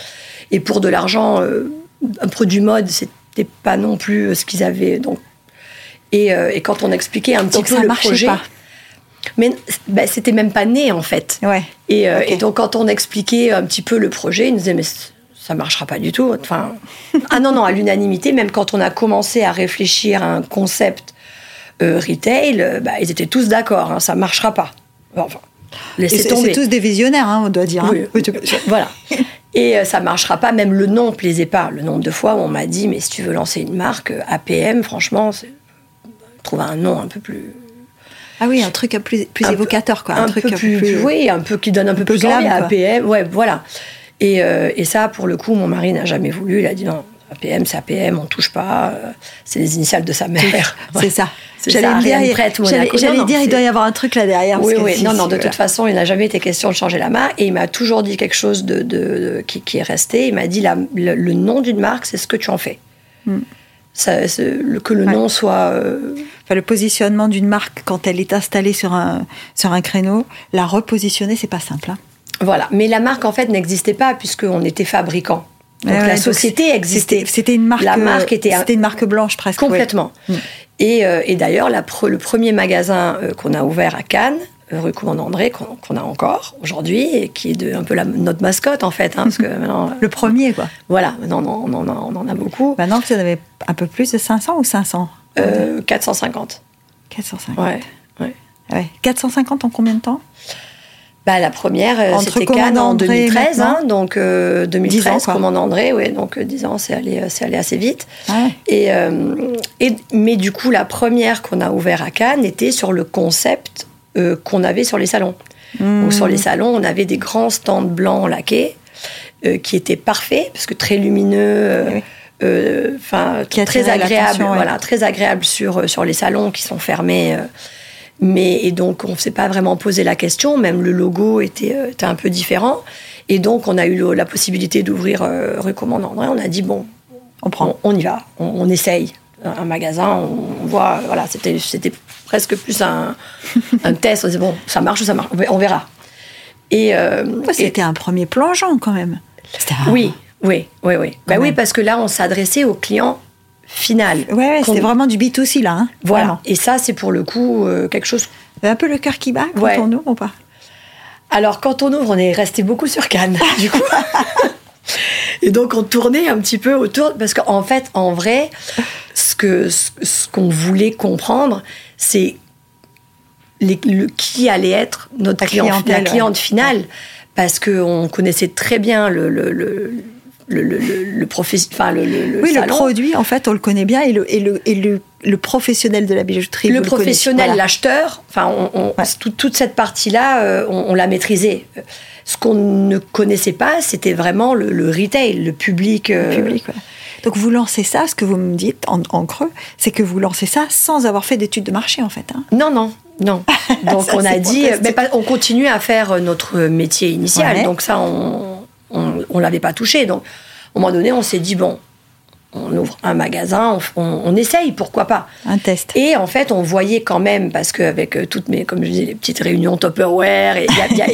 Et 0.52 0.60
pour 0.60 0.82
de 0.82 0.90
l'argent, 0.90 1.42
euh, 1.42 1.72
un 2.20 2.28
produit 2.28 2.62
mode, 2.62 2.90
c'était 2.90 3.48
pas 3.64 3.78
non 3.78 3.98
plus 3.98 4.36
ce 4.36 4.46
qu'ils 4.46 4.64
avaient. 4.64 5.00
Donc, 5.00 5.20
et, 6.12 6.34
euh, 6.34 6.52
et, 6.54 6.62
quand 6.62 6.84
on 6.84 6.92
expliquait 6.92 7.36
un 7.36 7.46
petit 7.46 7.58
donc 7.58 7.70
peu 7.70 7.82
le 7.82 7.88
projet, 7.88 8.28
pas. 8.28 8.42
Mais 9.38 9.52
bah, 9.88 10.08
c'était 10.08 10.32
même 10.32 10.52
pas 10.52 10.66
né 10.66 10.92
en 10.92 11.02
fait. 11.02 11.40
Ouais. 11.44 11.64
Et, 11.90 12.10
euh, 12.10 12.20
okay. 12.20 12.34
et, 12.34 12.38
donc 12.38 12.58
quand 12.58 12.76
on 12.76 12.88
expliquait 12.88 13.52
un 13.52 13.64
petit 13.64 13.82
peu 13.82 13.98
le 13.98 14.10
projet, 14.10 14.48
ils 14.48 14.52
nous 14.52 14.58
disaient 14.58 14.74
mais 14.74 14.84
ça 14.84 15.56
marchera 15.56 15.86
pas 15.86 16.00
du 16.00 16.12
tout. 16.12 16.36
Enfin, 16.40 16.74
ah 17.30 17.40
non 17.40 17.52
non, 17.52 17.64
à 17.64 17.72
l'unanimité, 17.72 18.32
même 18.32 18.52
quand 18.52 18.74
on 18.74 18.80
a 18.80 18.90
commencé 18.90 19.44
à 19.44 19.52
réfléchir 19.52 20.24
à 20.24 20.28
un 20.28 20.42
concept 20.42 21.14
euh, 21.82 22.00
retail, 22.00 22.82
bah, 22.82 22.94
ils 23.02 23.12
étaient 23.12 23.26
tous 23.26 23.48
d'accord, 23.48 23.92
hein, 23.92 24.00
ça 24.00 24.16
marchera 24.16 24.54
pas. 24.54 24.72
Enfin, 25.16 25.40
laissez 25.98 26.28
tomber. 26.28 26.54
C'est 26.54 26.62
tous 26.62 26.68
des 26.68 26.80
visionnaires, 26.80 27.28
hein, 27.28 27.44
on 27.46 27.50
doit 27.50 27.66
dire. 27.66 27.86
Oui, 27.92 28.06
hein. 28.16 28.34
voilà. 28.68 28.90
Et 29.54 29.78
euh, 29.78 29.86
ça 29.86 30.00
marchera 30.00 30.38
pas, 30.38 30.52
même 30.52 30.74
le 30.74 30.88
nom 30.88 31.12
plaisait 31.12 31.46
pas. 31.46 31.70
Le 31.72 31.82
nombre 31.82 32.04
de 32.04 32.12
fois 32.12 32.36
où 32.36 32.40
on 32.40 32.48
m'a 32.48 32.66
dit, 32.66 32.88
mais 32.88 33.00
si 33.00 33.10
tu 33.10 33.22
veux 33.22 33.34
lancer 33.34 33.62
une 33.62 33.76
marque, 33.76 34.12
euh, 34.12 34.22
APM, 34.28 34.84
franchement, 34.84 35.32
trouve 36.42 36.62
un 36.62 36.76
nom 36.76 37.00
un 37.00 37.08
peu 37.08 37.20
plus. 37.20 37.54
Ah 38.40 38.46
oui, 38.48 38.64
un 38.64 38.72
truc 38.72 38.92
plus, 39.04 39.26
plus 39.26 39.46
un 39.46 39.52
évocateur, 39.52 40.04
quoi. 40.04 40.16
Un, 40.16 40.24
un 40.24 40.28
truc 40.28 40.44
peu 40.44 40.52
plus, 40.52 40.78
plus, 40.78 41.02
Oui, 41.04 41.30
un 41.30 41.40
peu 41.40 41.58
qui 41.58 41.72
donne 41.72 41.88
un, 41.88 41.92
un 41.92 41.96
peu, 41.96 42.06
peu 42.06 42.16
plus 42.18 42.26
envie 42.26 42.48
à 42.48 42.56
APM. 42.66 43.06
Ouais, 43.06 43.24
voilà. 43.24 43.64
Et, 44.20 44.44
euh, 44.44 44.72
et, 44.76 44.86
ça, 44.86 45.08
pour 45.08 45.28
le 45.28 45.38
coup, 45.38 45.54
mon 45.54 45.68
mari 45.68 45.94
n'a 45.94 46.06
jamais 46.06 46.32
voulu. 46.32 46.60
Il 46.60 46.68
a 46.68 46.74
dit 46.74 46.86
non, 46.86 47.04
APM, 47.32 47.66
c'est 47.66 47.78
APM, 47.78 48.20
on 48.20 48.26
touche 48.26 48.52
pas. 48.52 48.94
C'est 49.44 49.60
les 49.60 49.76
initiales 49.76 50.06
de 50.06 50.14
sa 50.14 50.28
mère. 50.28 50.76
C'est 51.00 51.10
ça. 51.10 51.30
J'allais 51.66 52.02
dire, 52.02 52.20
j'allais 52.96 53.26
dire, 53.26 53.40
il 53.42 53.50
doit 53.50 53.62
y 53.62 53.68
avoir 53.68 53.86
un 53.86 53.92
truc 53.92 54.16
là 54.16 54.26
derrière. 54.26 54.62
Oui, 54.62 54.76
oui. 54.78 54.96
Si, 54.96 55.04
non, 55.04 55.14
non. 55.14 55.26
De 55.26 55.36
voilà. 55.36 55.44
toute 55.44 55.56
façon, 55.56 55.88
il 55.88 55.96
n'a 55.96 56.06
jamais 56.06 56.26
été 56.26 56.40
question 56.40 56.70
de 56.70 56.76
changer 56.76 56.98
la 56.98 57.10
marque. 57.10 57.40
Et 57.40 57.46
il 57.46 57.54
m'a 57.54 57.68
toujours 57.68 58.04
dit 58.04 58.18
quelque 58.18 58.36
chose 58.36 58.66
de, 58.66 58.82
de, 58.82 58.98
de 58.98 59.44
qui, 59.46 59.62
qui, 59.62 59.78
est 59.78 59.84
resté. 59.84 60.28
Il 60.28 60.34
m'a 60.34 60.48
dit 60.48 60.62
la, 60.62 60.76
le, 60.94 61.16
le, 61.16 61.34
nom 61.34 61.62
d'une 61.62 61.80
marque, 61.80 62.06
c'est 62.06 62.18
ce 62.18 62.28
que 62.28 62.36
tu 62.36 62.50
en 62.50 62.58
fais. 62.58 62.80
Hmm. 63.26 63.40
Ça, 63.94 64.22
le, 64.22 64.80
que 64.80 64.94
le 64.94 65.06
ouais. 65.06 65.14
nom 65.14 65.30
soit. 65.30 65.72
Euh... 65.72 66.16
Enfin, 66.46 66.56
le 66.56 66.62
positionnement 66.62 67.28
d'une 67.28 67.48
marque 67.48 67.84
quand 67.86 68.06
elle 68.08 68.20
est 68.20 68.34
installée 68.34 68.74
sur 68.74 68.94
un 68.94 69.26
sur 69.56 69.72
un 69.72 69.82
créneau, 69.82 70.26
la 70.52 70.66
repositionner, 70.66 71.36
c'est 71.36 71.48
pas 71.48 71.60
simple. 71.60 71.92
Hein. 71.92 71.98
Voilà. 72.42 72.68
Mais 72.72 72.88
la 72.88 73.00
marque 73.00 73.26
en 73.26 73.32
fait 73.32 73.48
n'existait 73.48 73.94
pas 73.94 74.14
puisqu'on 74.14 74.64
était 74.64 74.86
fabricant. 74.86 75.46
Donc 75.84 75.94
ouais, 75.94 76.08
la 76.08 76.18
société 76.18 76.68
donc 76.68 76.76
existait. 76.76 77.24
C'était 77.28 77.56
une 77.56 77.66
marque. 77.66 77.84
La 77.84 77.98
marque 77.98 78.32
était. 78.32 78.52
C'était 78.52 78.74
une 78.74 78.80
marque 78.80 79.06
blanche 79.06 79.38
presque. 79.38 79.60
Complètement. 79.60 80.12
Ouais. 80.30 80.36
Et, 80.80 81.06
euh, 81.06 81.22
et 81.26 81.36
d'ailleurs, 81.36 81.70
le 81.70 82.18
premier 82.18 82.52
magasin 82.52 83.18
euh, 83.22 83.34
qu'on 83.34 83.54
a 83.54 83.64
ouvert 83.64 83.96
à 83.96 84.02
Cannes, 84.02 84.40
euh, 84.72 84.82
rue 84.82 84.92
Commandant 84.92 85.28
André, 85.28 85.52
qu'on 85.52 85.76
qu 85.76 85.96
a 85.96 86.04
encore 86.04 86.56
aujourd'hui, 86.62 87.16
et 87.16 87.30
qui 87.30 87.52
est 87.52 87.56
de, 87.56 87.74
un 87.74 87.84
peu 87.84 87.94
la, 87.94 88.06
notre 88.06 88.42
mascotte 88.42 88.84
en 88.84 88.92
fait. 88.92 89.18
Hein, 89.18 89.24
parce 89.24 89.38
que 89.38 89.46
maintenant, 89.46 89.92
le 90.00 90.10
premier, 90.10 90.54
quoi. 90.54 90.68
Voilà, 90.90 91.16
maintenant 91.20 91.44
on, 91.46 91.74
on, 91.74 91.88
on, 91.88 92.16
en 92.16 92.28
a 92.28 92.34
beaucoup. 92.34 92.76
Maintenant, 92.78 93.02
vous 93.06 93.16
en 93.16 93.20
avez 93.20 93.38
un 93.68 93.74
peu 93.74 93.88
plus 93.88 94.12
de 94.12 94.18
500 94.18 94.58
ou 94.58 94.64
500 94.64 95.10
euh, 95.40 95.82
450. 95.82 96.62
450. 97.10 97.58
Ouais, 97.58 97.80
ouais. 98.20 98.36
ouais. 98.72 98.86
450 99.02 99.66
en 99.66 99.70
combien 99.70 99.94
de 99.96 100.02
temps? 100.02 100.22
Bah, 101.26 101.40
la 101.40 101.52
première, 101.52 102.20
c'était 102.20 102.46
Cannes 102.46 102.78
en 102.78 102.96
2013, 102.96 103.62
hein, 103.62 103.80
donc 103.88 104.18
euh, 104.18 104.66
2013, 104.66 105.24
Commandant 105.26 105.64
André, 105.64 105.94
ouais, 105.94 106.10
donc 106.10 106.38
euh, 106.38 106.44
10 106.44 106.66
ans, 106.66 106.78
c'est 106.78 106.94
allé, 106.94 107.24
c'est 107.30 107.46
allé 107.46 107.56
assez 107.56 107.78
vite. 107.78 108.08
Ouais. 108.28 108.52
Et, 108.68 108.92
euh, 108.92 109.54
et, 109.80 109.96
mais 110.12 110.36
du 110.36 110.52
coup, 110.52 110.70
la 110.70 110.84
première 110.84 111.42
qu'on 111.42 111.62
a 111.62 111.72
ouverte 111.72 112.02
à 112.02 112.12
Cannes 112.12 112.44
était 112.44 112.72
sur 112.72 112.92
le 112.92 113.06
concept 113.06 113.88
euh, 114.18 114.36
qu'on 114.44 114.66
avait 114.66 114.84
sur 114.84 114.98
les 114.98 115.06
salons. 115.06 115.34
Mmh. 115.80 116.02
Donc, 116.02 116.14
sur 116.14 116.28
les 116.28 116.36
salons, 116.36 116.76
on 116.76 116.84
avait 116.84 117.06
des 117.06 117.18
grands 117.18 117.50
stands 117.50 117.82
blancs 117.84 118.30
laqués 118.30 118.76
euh, 119.46 119.58
qui 119.58 119.78
étaient 119.78 119.96
parfaits, 119.96 120.52
parce 120.52 120.66
que 120.66 120.74
très 120.74 120.98
lumineux. 120.98 121.86
Oui. 121.88 122.04
Enfin, 122.42 123.44
très 123.48 123.90
agréable, 123.90 124.44
ouais. 124.44 124.48
voilà, 124.50 124.78
très 124.78 125.04
agréable 125.04 125.46
sur 125.46 125.90
sur 125.90 126.04
les 126.04 126.14
salons 126.14 126.52
qui 126.52 126.62
sont 126.62 126.78
fermés 126.78 127.38
mais 128.24 128.64
et 128.64 128.72
donc 128.72 129.04
on 129.04 129.12
ne 129.12 129.16
s'est 129.16 129.32
pas 129.32 129.48
vraiment 129.48 129.76
posé 129.76 130.04
la 130.04 130.16
question, 130.16 130.58
même 130.58 130.82
le 130.82 130.92
logo 130.92 131.42
était, 131.42 131.76
euh, 131.76 131.90
était, 131.90 132.06
un 132.06 132.16
peu 132.16 132.30
différent. 132.30 132.82
Et 133.30 133.40
donc 133.40 133.68
on 133.68 133.78
a 133.78 133.86
eu 133.86 133.96
le, 133.98 134.14
la 134.14 134.26
possibilité 134.26 134.84
d'ouvrir 134.84 135.22
euh, 135.22 135.60
rue 135.60 135.74
Commandant 135.74 136.12
André. 136.12 136.28
On 136.28 136.38
a 136.38 136.48
dit 136.48 136.62
bon, 136.62 136.86
on 137.42 137.50
prend, 137.50 137.78
on, 137.84 137.92
on 137.92 137.96
y 137.96 138.04
va, 138.04 138.24
on, 138.40 138.46
on, 138.46 138.70
essaye 138.70 139.14
un 139.44 139.66
magasin, 139.66 140.08
on, 140.08 140.66
voit, 140.66 141.02
voilà, 141.06 141.28
c'était 141.28 141.60
c'était 141.60 141.92
presque 142.26 142.56
plus 142.56 142.82
un, 142.82 143.16
un 143.84 143.94
test. 143.94 144.24
On 144.24 144.28
disait 144.28 144.40
bon, 144.40 144.56
ça 144.68 144.80
marche 144.80 145.02
ou 145.02 145.06
ça 145.06 145.14
marche, 145.14 145.30
on 145.50 145.58
verra. 145.58 145.88
Et 146.72 146.96
euh, 146.96 147.26
c'était 147.52 147.82
un 147.82 147.94
premier 147.94 148.26
plongeon 148.26 148.78
quand 148.80 148.94
même? 148.94 149.20
Un... 149.70 149.92
Oui, 149.92 150.14
oui, 150.44 150.68
oui, 150.84 150.96
oui. 150.96 151.18
Bah 151.28 151.36
oui, 151.40 151.52
parce 151.52 151.74
que 151.74 151.82
là 151.82 152.00
on 152.00 152.08
s'adressait 152.08 152.64
aux 152.64 152.74
clients 152.74 153.20
final. 153.74 154.26
Ouais, 154.30 154.36
ouais 154.36 154.62
c'était 154.64 154.80
vraiment 154.80 155.08
du 155.08 155.18
B2C 155.18 155.62
là. 155.62 155.72
Hein 155.72 155.90
voilà. 156.04 156.26
Vraiment. 156.26 156.42
Et 156.46 156.56
ça, 156.56 156.78
c'est 156.78 156.94
pour 156.94 157.12
le 157.12 157.24
coup 157.24 157.66
euh, 157.66 157.88
quelque 157.88 158.06
chose. 158.06 158.28
Un 158.62 158.76
peu 158.76 158.88
le 158.88 158.98
cœur 158.98 159.18
qui 159.18 159.32
bat 159.32 159.48
quand 159.54 159.62
ouais. 159.62 159.78
on 159.78 159.92
ouvre 159.92 160.08
ou 160.08 160.16
pas 160.16 160.32
Alors, 161.30 161.60
quand 161.60 161.84
on 161.84 161.92
ouvre, 161.92 162.12
on 162.12 162.18
est 162.18 162.32
resté 162.32 162.64
beaucoup 162.64 162.88
sur 162.88 163.10
Cannes, 163.10 163.38
du 163.60 163.70
coup. 163.70 163.82
Et 165.42 165.52
donc, 165.52 165.74
on 165.74 165.84
tournait 165.84 166.30
un 166.30 166.38
petit 166.38 166.58
peu 166.58 166.74
autour. 166.74 167.14
Parce 167.18 167.34
qu'en 167.34 167.62
fait, 167.62 167.90
en 167.94 168.14
vrai, 168.14 168.52
ce 169.14 169.36
qu'on 169.36 169.70
ce, 169.70 170.56
voulait 170.56 170.92
comprendre, 170.92 171.62
c'est 171.98 172.38
les, 173.60 173.80
le, 173.86 174.08
qui 174.08 174.48
allait 174.48 174.70
être 174.70 175.10
notre 175.18 175.46
client, 175.46 175.84
la 175.86 176.02
cliente 176.02 176.38
finale. 176.38 176.86
Parce 177.36 177.60
qu'on 177.60 178.08
connaissait 178.08 178.50
très 178.50 178.80
bien 178.80 179.10
le, 179.10 179.28
le, 179.28 179.52
le 179.52 179.94
le, 180.54 180.64
le, 180.64 180.78
le, 180.78 181.04
le, 181.04 181.28
enfin, 181.72 181.92
le, 181.92 182.06
le, 182.06 182.42
oui, 182.42 182.54
le 182.54 182.66
produit, 182.68 183.16
en 183.16 183.24
fait, 183.24 183.48
on 183.48 183.54
le 183.54 183.60
connaît 183.60 183.86
bien 183.86 184.02
et 184.02 184.14
le, 184.14 184.32
et 184.32 184.40
le, 184.40 184.62
et 184.66 184.76
le, 184.76 185.02
le 185.24 185.38
professionnel 185.38 186.06
de 186.06 186.14
la 186.14 186.24
bijouterie. 186.24 186.70
Le 186.70 186.82
professionnel, 186.82 187.56
l'acheteur, 187.56 188.24
enfin, 188.30 188.52
on, 188.74 188.94
toute 189.38 189.58
cette 189.58 189.76
partie-là, 189.76 190.44
euh, 190.44 190.66
on, 190.70 190.86
on 190.90 190.94
l'a 190.94 191.08
maîtrisée. 191.08 191.66
Ce 192.26 192.38
qu'on 192.38 192.54
ne 192.54 192.98
connaissait 193.00 193.52
pas, 193.54 193.82
c'était 193.82 194.14
vraiment 194.14 194.54
le, 194.54 194.90
retail, 194.90 195.34
le 195.44 195.52
public. 195.52 196.10
Euh, 196.10 196.36
public, 196.36 196.64
Donc 197.24 197.36
vous 197.36 197.50
lancez 197.50 197.84
ça, 197.84 198.08
ce 198.08 198.16
que 198.16 198.24
vous 198.24 198.38
me 198.38 198.56
dites 198.56 198.84
en, 198.88 199.02
en 199.10 199.26
creux, 199.26 199.52
c'est 199.78 199.92
que 199.92 200.04
vous 200.04 200.20
lancez 200.20 200.46
ça 200.46 200.66
sans 200.70 201.06
avoir 201.06 201.26
fait 201.26 201.38
d'études 201.38 201.66
de 201.66 201.72
marché, 201.72 202.02
en 202.02 202.10
fait. 202.10 202.26
Hein. 202.34 202.44
Non, 202.52 202.72
non, 202.72 202.94
non. 203.20 203.44
Donc 203.92 204.08
on 204.14 204.24
a 204.24 204.38
dit, 204.38 204.68
mais 204.84 204.96
on 205.12 205.22
continue 205.22 205.68
à 205.68 205.80
faire 205.80 206.22
notre 206.22 206.60
métier 206.60 207.10
initial. 207.10 207.64
Donc 207.64 207.82
ça, 207.82 208.00
on 208.00 208.54
on, 208.94 209.40
l'avait 209.40 209.60
pas 209.60 209.74
touché. 209.74 210.06
Donc, 210.06 210.24
un 210.76 210.80
moment 210.80 210.92
donné, 210.92 211.12
on 211.12 211.22
s'est 211.22 211.40
dit, 211.40 211.56
bon, 211.56 211.80
on 212.54 212.76
ouvre 212.78 212.98
un 213.04 213.14
magasin, 213.14 213.80
on, 213.96 214.36
essaye, 214.36 214.72
pourquoi 214.72 215.06
pas. 215.06 215.28
Un 215.46 215.58
test. 215.58 215.92
Et 215.96 216.16
en 216.16 216.28
fait, 216.28 216.52
on 216.52 216.62
voyait 216.62 217.02
quand 217.02 217.20
même, 217.20 217.52
parce 217.52 217.72
qu'avec 217.72 218.16
euh, 218.16 218.26
toutes 218.26 218.48
mes, 218.48 218.66
comme 218.66 218.84
je 218.84 218.90
disais, 218.90 219.06
les 219.06 219.16
petites 219.16 219.40
réunions 219.40 219.78
Tupperware, 219.78 220.58
et 220.58 220.68
il 220.70 220.98
y 220.98 221.02
a, 221.02 221.08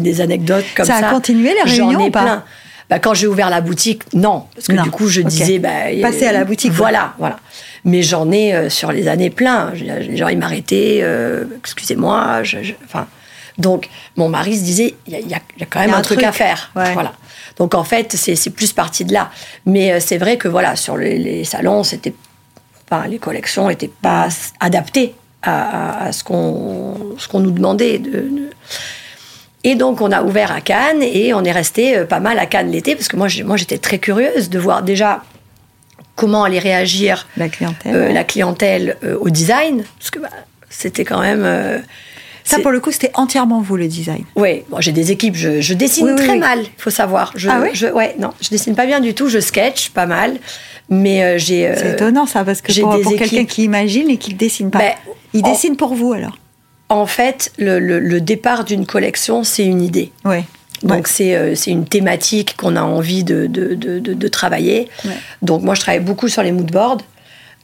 des 0.00 0.20
anecdotes 0.20 0.64
comme 0.76 0.86
ça. 0.86 1.00
Ça 1.00 1.08
a 1.08 1.10
continué 1.12 1.52
les 1.54 1.70
réunions 1.70 1.92
J'en 1.92 2.06
ai 2.06 2.10
plein. 2.10 2.44
Bah, 2.90 2.98
quand 2.98 3.14
j'ai 3.14 3.26
ouvert 3.26 3.50
la 3.50 3.60
boutique, 3.60 4.02
non. 4.12 4.44
Parce 4.54 4.66
que 4.66 4.82
du 4.82 4.90
coup, 4.90 5.08
je 5.08 5.22
disais. 5.22 5.58
Bah, 5.58 5.70
Passer 6.02 6.26
à 6.26 6.32
la 6.32 6.44
boutique. 6.44 6.72
Voilà, 6.72 7.14
voilà. 7.18 7.38
Mais 7.84 8.02
j'en 8.02 8.30
ai 8.30 8.54
euh, 8.54 8.70
sur 8.70 8.92
les 8.92 9.08
années 9.08 9.30
plein. 9.30 9.72
Les 9.72 10.16
gens, 10.16 10.28
ils 10.28 10.38
m'arrêtaient. 10.38 11.00
Euh, 11.02 11.44
excusez-moi. 11.58 12.42
enfin, 12.84 13.06
donc, 13.58 13.88
mon 14.16 14.28
mari 14.28 14.56
se 14.56 14.64
disait, 14.64 14.94
il 15.06 15.14
y, 15.14 15.34
a 15.34 15.40
quand 15.68 15.80
même 15.80 15.94
un, 15.94 16.02
truc, 16.02 16.22
à 16.22 16.32
faire. 16.32 16.70
Voilà. 16.74 17.12
Donc, 17.58 17.74
en 17.74 17.84
fait, 17.84 18.14
c'est 18.16 18.50
plus 18.50 18.72
parti 18.72 19.04
de 19.04 19.12
là. 19.12 19.30
Mais 19.66 19.92
euh, 19.92 20.00
c'est 20.00 20.18
vrai 20.18 20.36
que, 20.36 20.48
voilà, 20.48 20.76
sur 20.76 20.96
les, 20.96 21.44
salons, 21.44 21.84
c'était, 21.84 22.14
enfin, 22.90 23.06
les 23.06 23.18
collections 23.18 23.68
n'étaient 23.68 23.88
pas 23.88 24.28
adaptées 24.60 25.14
à, 25.42 26.10
ce 26.12 26.24
qu'on 26.24 27.40
nous 27.40 27.50
demandait. 27.50 27.98
De, 27.98 28.50
Et 29.62 29.74
donc, 29.74 30.00
on 30.00 30.10
a 30.10 30.22
ouvert 30.22 30.50
à 30.50 30.60
Cannes 30.60 31.02
et 31.02 31.34
on 31.34 31.44
est 31.44 31.52
resté 31.52 31.96
euh, 31.96 32.04
pas 32.06 32.20
mal 32.20 32.38
à 32.38 32.46
Cannes 32.46 32.70
l'été 32.70 32.96
parce 32.96 33.08
que 33.08 33.16
moi, 33.16 33.28
j'étais 33.28 33.78
très 33.78 33.98
curieuse 33.98 34.48
de 34.50 34.58
voir 34.58 34.82
déjà 34.82 35.22
comment 36.16 36.44
allait 36.44 36.60
réagir 36.60 37.26
la 37.36 37.48
clientèle, 37.48 37.94
euh, 37.94 38.12
la 38.12 38.24
clientèle 38.24 38.96
au 39.20 39.30
design. 39.30 39.84
Parce 39.98 40.10
que 40.10 40.18
bah, 40.18 40.28
c'était 40.70 41.04
quand 41.04 41.20
même. 41.20 41.82
Ça, 42.44 42.58
pour 42.58 42.70
le 42.70 42.80
coup, 42.80 42.92
c'était 42.92 43.10
entièrement 43.14 43.60
vous, 43.60 43.76
le 43.76 43.88
design. 43.88 44.24
Oui, 44.36 44.62
bon, 44.68 44.80
j'ai 44.80 44.92
des 44.92 45.10
équipes, 45.10 45.34
je, 45.34 45.72
dessine 45.72 46.14
très 46.14 46.36
mal, 46.36 46.60
il 46.60 46.70
faut 46.82 46.90
savoir. 46.90 47.32
Je, 47.34 47.48
ah 47.48 47.60
oui 47.62 47.70
je, 47.72 47.86
Ouais, 47.86 48.14
non, 48.18 48.30
je 48.40 48.50
dessine 48.50 48.74
pas 48.74 48.86
bien 48.86 49.00
du 49.00 49.14
tout, 49.14 49.28
je 49.28 49.40
sketch 49.40 49.90
pas 49.90 50.06
mal, 50.06 50.36
mais 50.90 51.24
euh, 51.24 51.38
j'ai... 51.38 51.66
Euh, 51.66 51.74
c'est 51.76 51.92
étonnant 51.92 52.26
ça, 52.26 52.44
parce 52.44 52.60
que 52.60 52.78
pour, 52.80 53.00
pour 53.00 53.16
quelqu'un 53.16 53.46
qui 53.46 53.64
imagine 53.64 54.10
et 54.10 54.18
qui 54.18 54.34
ne 54.34 54.38
dessine 54.38 54.70
pas, 54.70 54.78
ben, 54.78 54.92
il 55.32 55.42
dessine 55.42 55.76
pour 55.76 55.94
vous 55.94 56.12
alors 56.12 56.38
En 56.90 57.06
fait, 57.06 57.50
le, 57.58 57.78
le, 57.80 58.20
départ 58.20 58.64
d'une 58.64 58.86
collection, 58.86 59.42
c'est 59.42 59.64
une 59.64 59.82
idée. 59.82 60.12
Oui. 60.24 60.38
Donc 60.82 61.08
euh, 61.20 61.54
c'est 61.54 61.70
une 61.70 61.86
thématique 61.86 62.56
qu'on 62.56 62.76
a 62.76 62.82
envie 62.82 63.24
de, 63.24 63.46
de, 63.46 63.74
de, 63.74 63.98
de 63.98 64.28
travailler. 64.28 64.88
Donc 65.40 65.62
moi 65.62 65.74
je 65.74 65.80
travaille 65.80 66.00
beaucoup 66.00 66.28
sur 66.28 66.42
les 66.42 66.52
moodboards. 66.52 66.98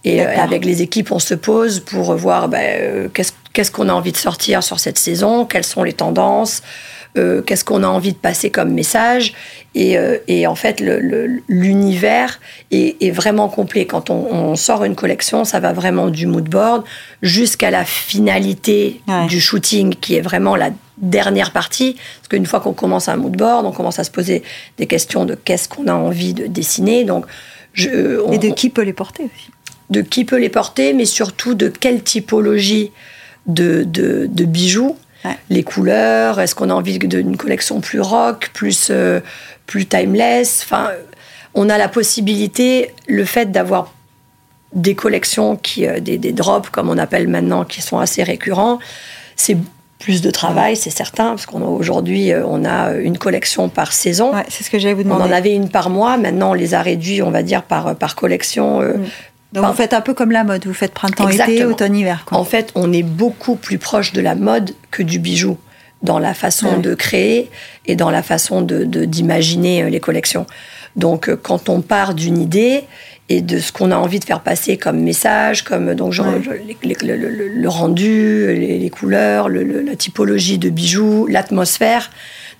Et 0.04 0.22
avec 0.22 0.64
les 0.64 0.80
équipes, 0.80 1.12
on 1.12 1.18
se 1.18 1.34
pose 1.34 1.80
pour 1.80 2.14
voir 2.14 2.48
ben, 2.48 3.10
qu'est-ce 3.12 3.32
qu'est-ce 3.52 3.70
qu'on 3.70 3.88
a 3.88 3.92
envie 3.92 4.12
de 4.12 4.16
sortir 4.16 4.62
sur 4.62 4.80
cette 4.80 4.98
saison, 4.98 5.44
quelles 5.44 5.64
sont 5.64 5.82
les 5.82 5.92
tendances, 5.92 6.62
euh, 7.18 7.42
qu'est-ce 7.42 7.64
qu'on 7.64 7.82
a 7.82 7.88
envie 7.88 8.12
de 8.12 8.18
passer 8.18 8.50
comme 8.50 8.72
message. 8.72 9.34
Et, 9.74 9.98
euh, 9.98 10.18
et 10.28 10.46
en 10.46 10.54
fait, 10.54 10.80
l'univers 11.48 12.40
est, 12.70 13.02
est, 13.02 13.10
vraiment 13.10 13.48
complet. 13.48 13.86
Quand 13.86 14.10
on, 14.10 14.26
on, 14.32 14.56
sort 14.56 14.84
une 14.84 14.94
collection, 14.94 15.44
ça 15.44 15.58
va 15.60 15.72
vraiment 15.72 16.08
du 16.08 16.26
mood 16.26 16.48
board 16.48 16.84
jusqu'à 17.22 17.70
la 17.70 17.84
finalité 17.84 19.00
du 19.28 19.40
shooting, 19.40 19.94
qui 19.94 20.14
est 20.14 20.20
vraiment 20.20 20.54
la 20.56 20.70
dernière 20.98 21.52
partie. 21.52 21.94
Parce 21.94 22.28
qu'une 22.28 22.46
fois 22.46 22.60
qu'on 22.60 22.72
commence 22.72 23.08
un 23.08 23.16
mood 23.16 23.36
board, 23.36 23.66
on 23.66 23.72
commence 23.72 23.98
à 23.98 24.04
se 24.04 24.10
poser 24.10 24.42
des 24.76 24.86
questions 24.86 25.24
de 25.24 25.34
qu'est-ce 25.34 25.68
qu'on 25.68 25.88
a 25.88 25.94
envie 25.94 26.34
de 26.34 26.46
dessiner. 26.46 27.04
Donc, 27.04 27.26
je, 27.72 28.32
et 28.32 28.38
de 28.38 28.48
qui 28.48 28.70
peut 28.70 28.82
les 28.82 28.92
porter 28.92 29.24
aussi. 29.24 29.50
De 29.90 30.02
qui 30.02 30.24
peut 30.24 30.38
les 30.38 30.48
porter, 30.48 30.92
mais 30.92 31.04
surtout 31.04 31.54
de 31.54 31.68
quelle 31.68 32.02
typologie 32.02 32.92
de, 33.46 33.84
de, 33.84 34.44
bijoux. 34.44 34.96
Les 35.50 35.62
couleurs, 35.62 36.40
est-ce 36.40 36.54
qu'on 36.54 36.70
a 36.70 36.74
envie 36.74 36.98
d'une 36.98 37.36
collection 37.36 37.80
plus 37.80 38.00
rock, 38.00 38.50
plus, 38.54 38.88
euh, 38.90 39.20
plus 39.66 39.86
timeless? 39.86 40.62
Enfin, 40.64 40.90
on 41.54 41.68
a 41.68 41.76
la 41.76 41.88
possibilité, 41.88 42.94
le 43.06 43.24
fait 43.24 43.50
d'avoir 43.50 43.92
des 44.72 44.94
collections, 44.94 45.56
qui, 45.56 45.86
euh, 45.86 46.00
des, 46.00 46.16
des, 46.16 46.32
drops, 46.32 46.70
comme 46.70 46.88
on 46.88 46.96
appelle 46.96 47.28
maintenant, 47.28 47.64
qui 47.64 47.82
sont 47.82 47.98
assez 47.98 48.22
récurrents, 48.22 48.78
c'est 49.36 49.58
plus 49.98 50.22
de 50.22 50.30
travail, 50.30 50.76
c'est 50.76 50.90
certain, 50.90 51.30
parce 51.30 51.44
qu'on 51.44 51.60
aujourd'hui, 51.60 52.32
euh, 52.32 52.42
on 52.46 52.64
a 52.64 52.94
une 52.94 53.18
collection 53.18 53.68
par 53.68 53.92
saison. 53.92 54.32
c'est 54.48 54.64
ce 54.64 54.70
que 54.70 54.78
j'allais 54.78 54.94
vous 54.94 55.02
demander. 55.02 55.24
On 55.24 55.26
en 55.26 55.32
avait 55.32 55.54
une 55.54 55.68
par 55.68 55.90
mois, 55.90 56.16
maintenant 56.16 56.52
on 56.52 56.54
les 56.54 56.72
a 56.72 56.80
réduits, 56.80 57.20
on 57.20 57.30
va 57.30 57.42
dire, 57.42 57.62
par, 57.62 57.94
par 57.96 58.16
collection. 58.16 58.80
Mm. 58.80 59.04
Donc 59.52 59.66
vous 59.66 59.72
faites 59.72 59.94
un 59.94 60.00
peu 60.00 60.14
comme 60.14 60.30
la 60.30 60.44
mode, 60.44 60.66
vous 60.66 60.74
faites 60.74 60.92
printemps-été, 60.92 61.64
automne-hiver. 61.64 62.24
En 62.30 62.44
fait, 62.44 62.70
on 62.74 62.92
est 62.92 63.02
beaucoup 63.02 63.56
plus 63.56 63.78
proche 63.78 64.12
de 64.12 64.20
la 64.20 64.34
mode 64.34 64.74
que 64.90 65.02
du 65.02 65.18
bijou 65.18 65.58
dans 66.02 66.18
la 66.18 66.34
façon 66.34 66.78
de 66.78 66.94
créer 66.94 67.50
et 67.86 67.96
dans 67.96 68.10
la 68.10 68.22
façon 68.22 68.62
de 68.62 68.84
d'imaginer 68.84 69.82
euh, 69.82 69.90
les 69.90 70.00
collections. 70.00 70.46
Donc 70.96 71.28
euh, 71.28 71.36
quand 71.40 71.68
on 71.68 71.82
part 71.82 72.14
d'une 72.14 72.38
idée 72.38 72.84
et 73.28 73.42
de 73.42 73.58
ce 73.58 73.70
qu'on 73.70 73.90
a 73.90 73.96
envie 73.96 74.18
de 74.18 74.24
faire 74.24 74.40
passer 74.40 74.76
comme 74.76 75.00
message, 75.00 75.62
comme 75.62 75.94
donc 75.94 76.12
genre, 76.12 76.26
le, 76.26 77.68
rendu, 77.68 78.46
les, 78.54 78.90
couleurs, 78.90 79.48
la 79.48 79.94
typologie 79.94 80.58
de 80.58 80.68
bijoux, 80.68 81.26
l'atmosphère. 81.28 82.10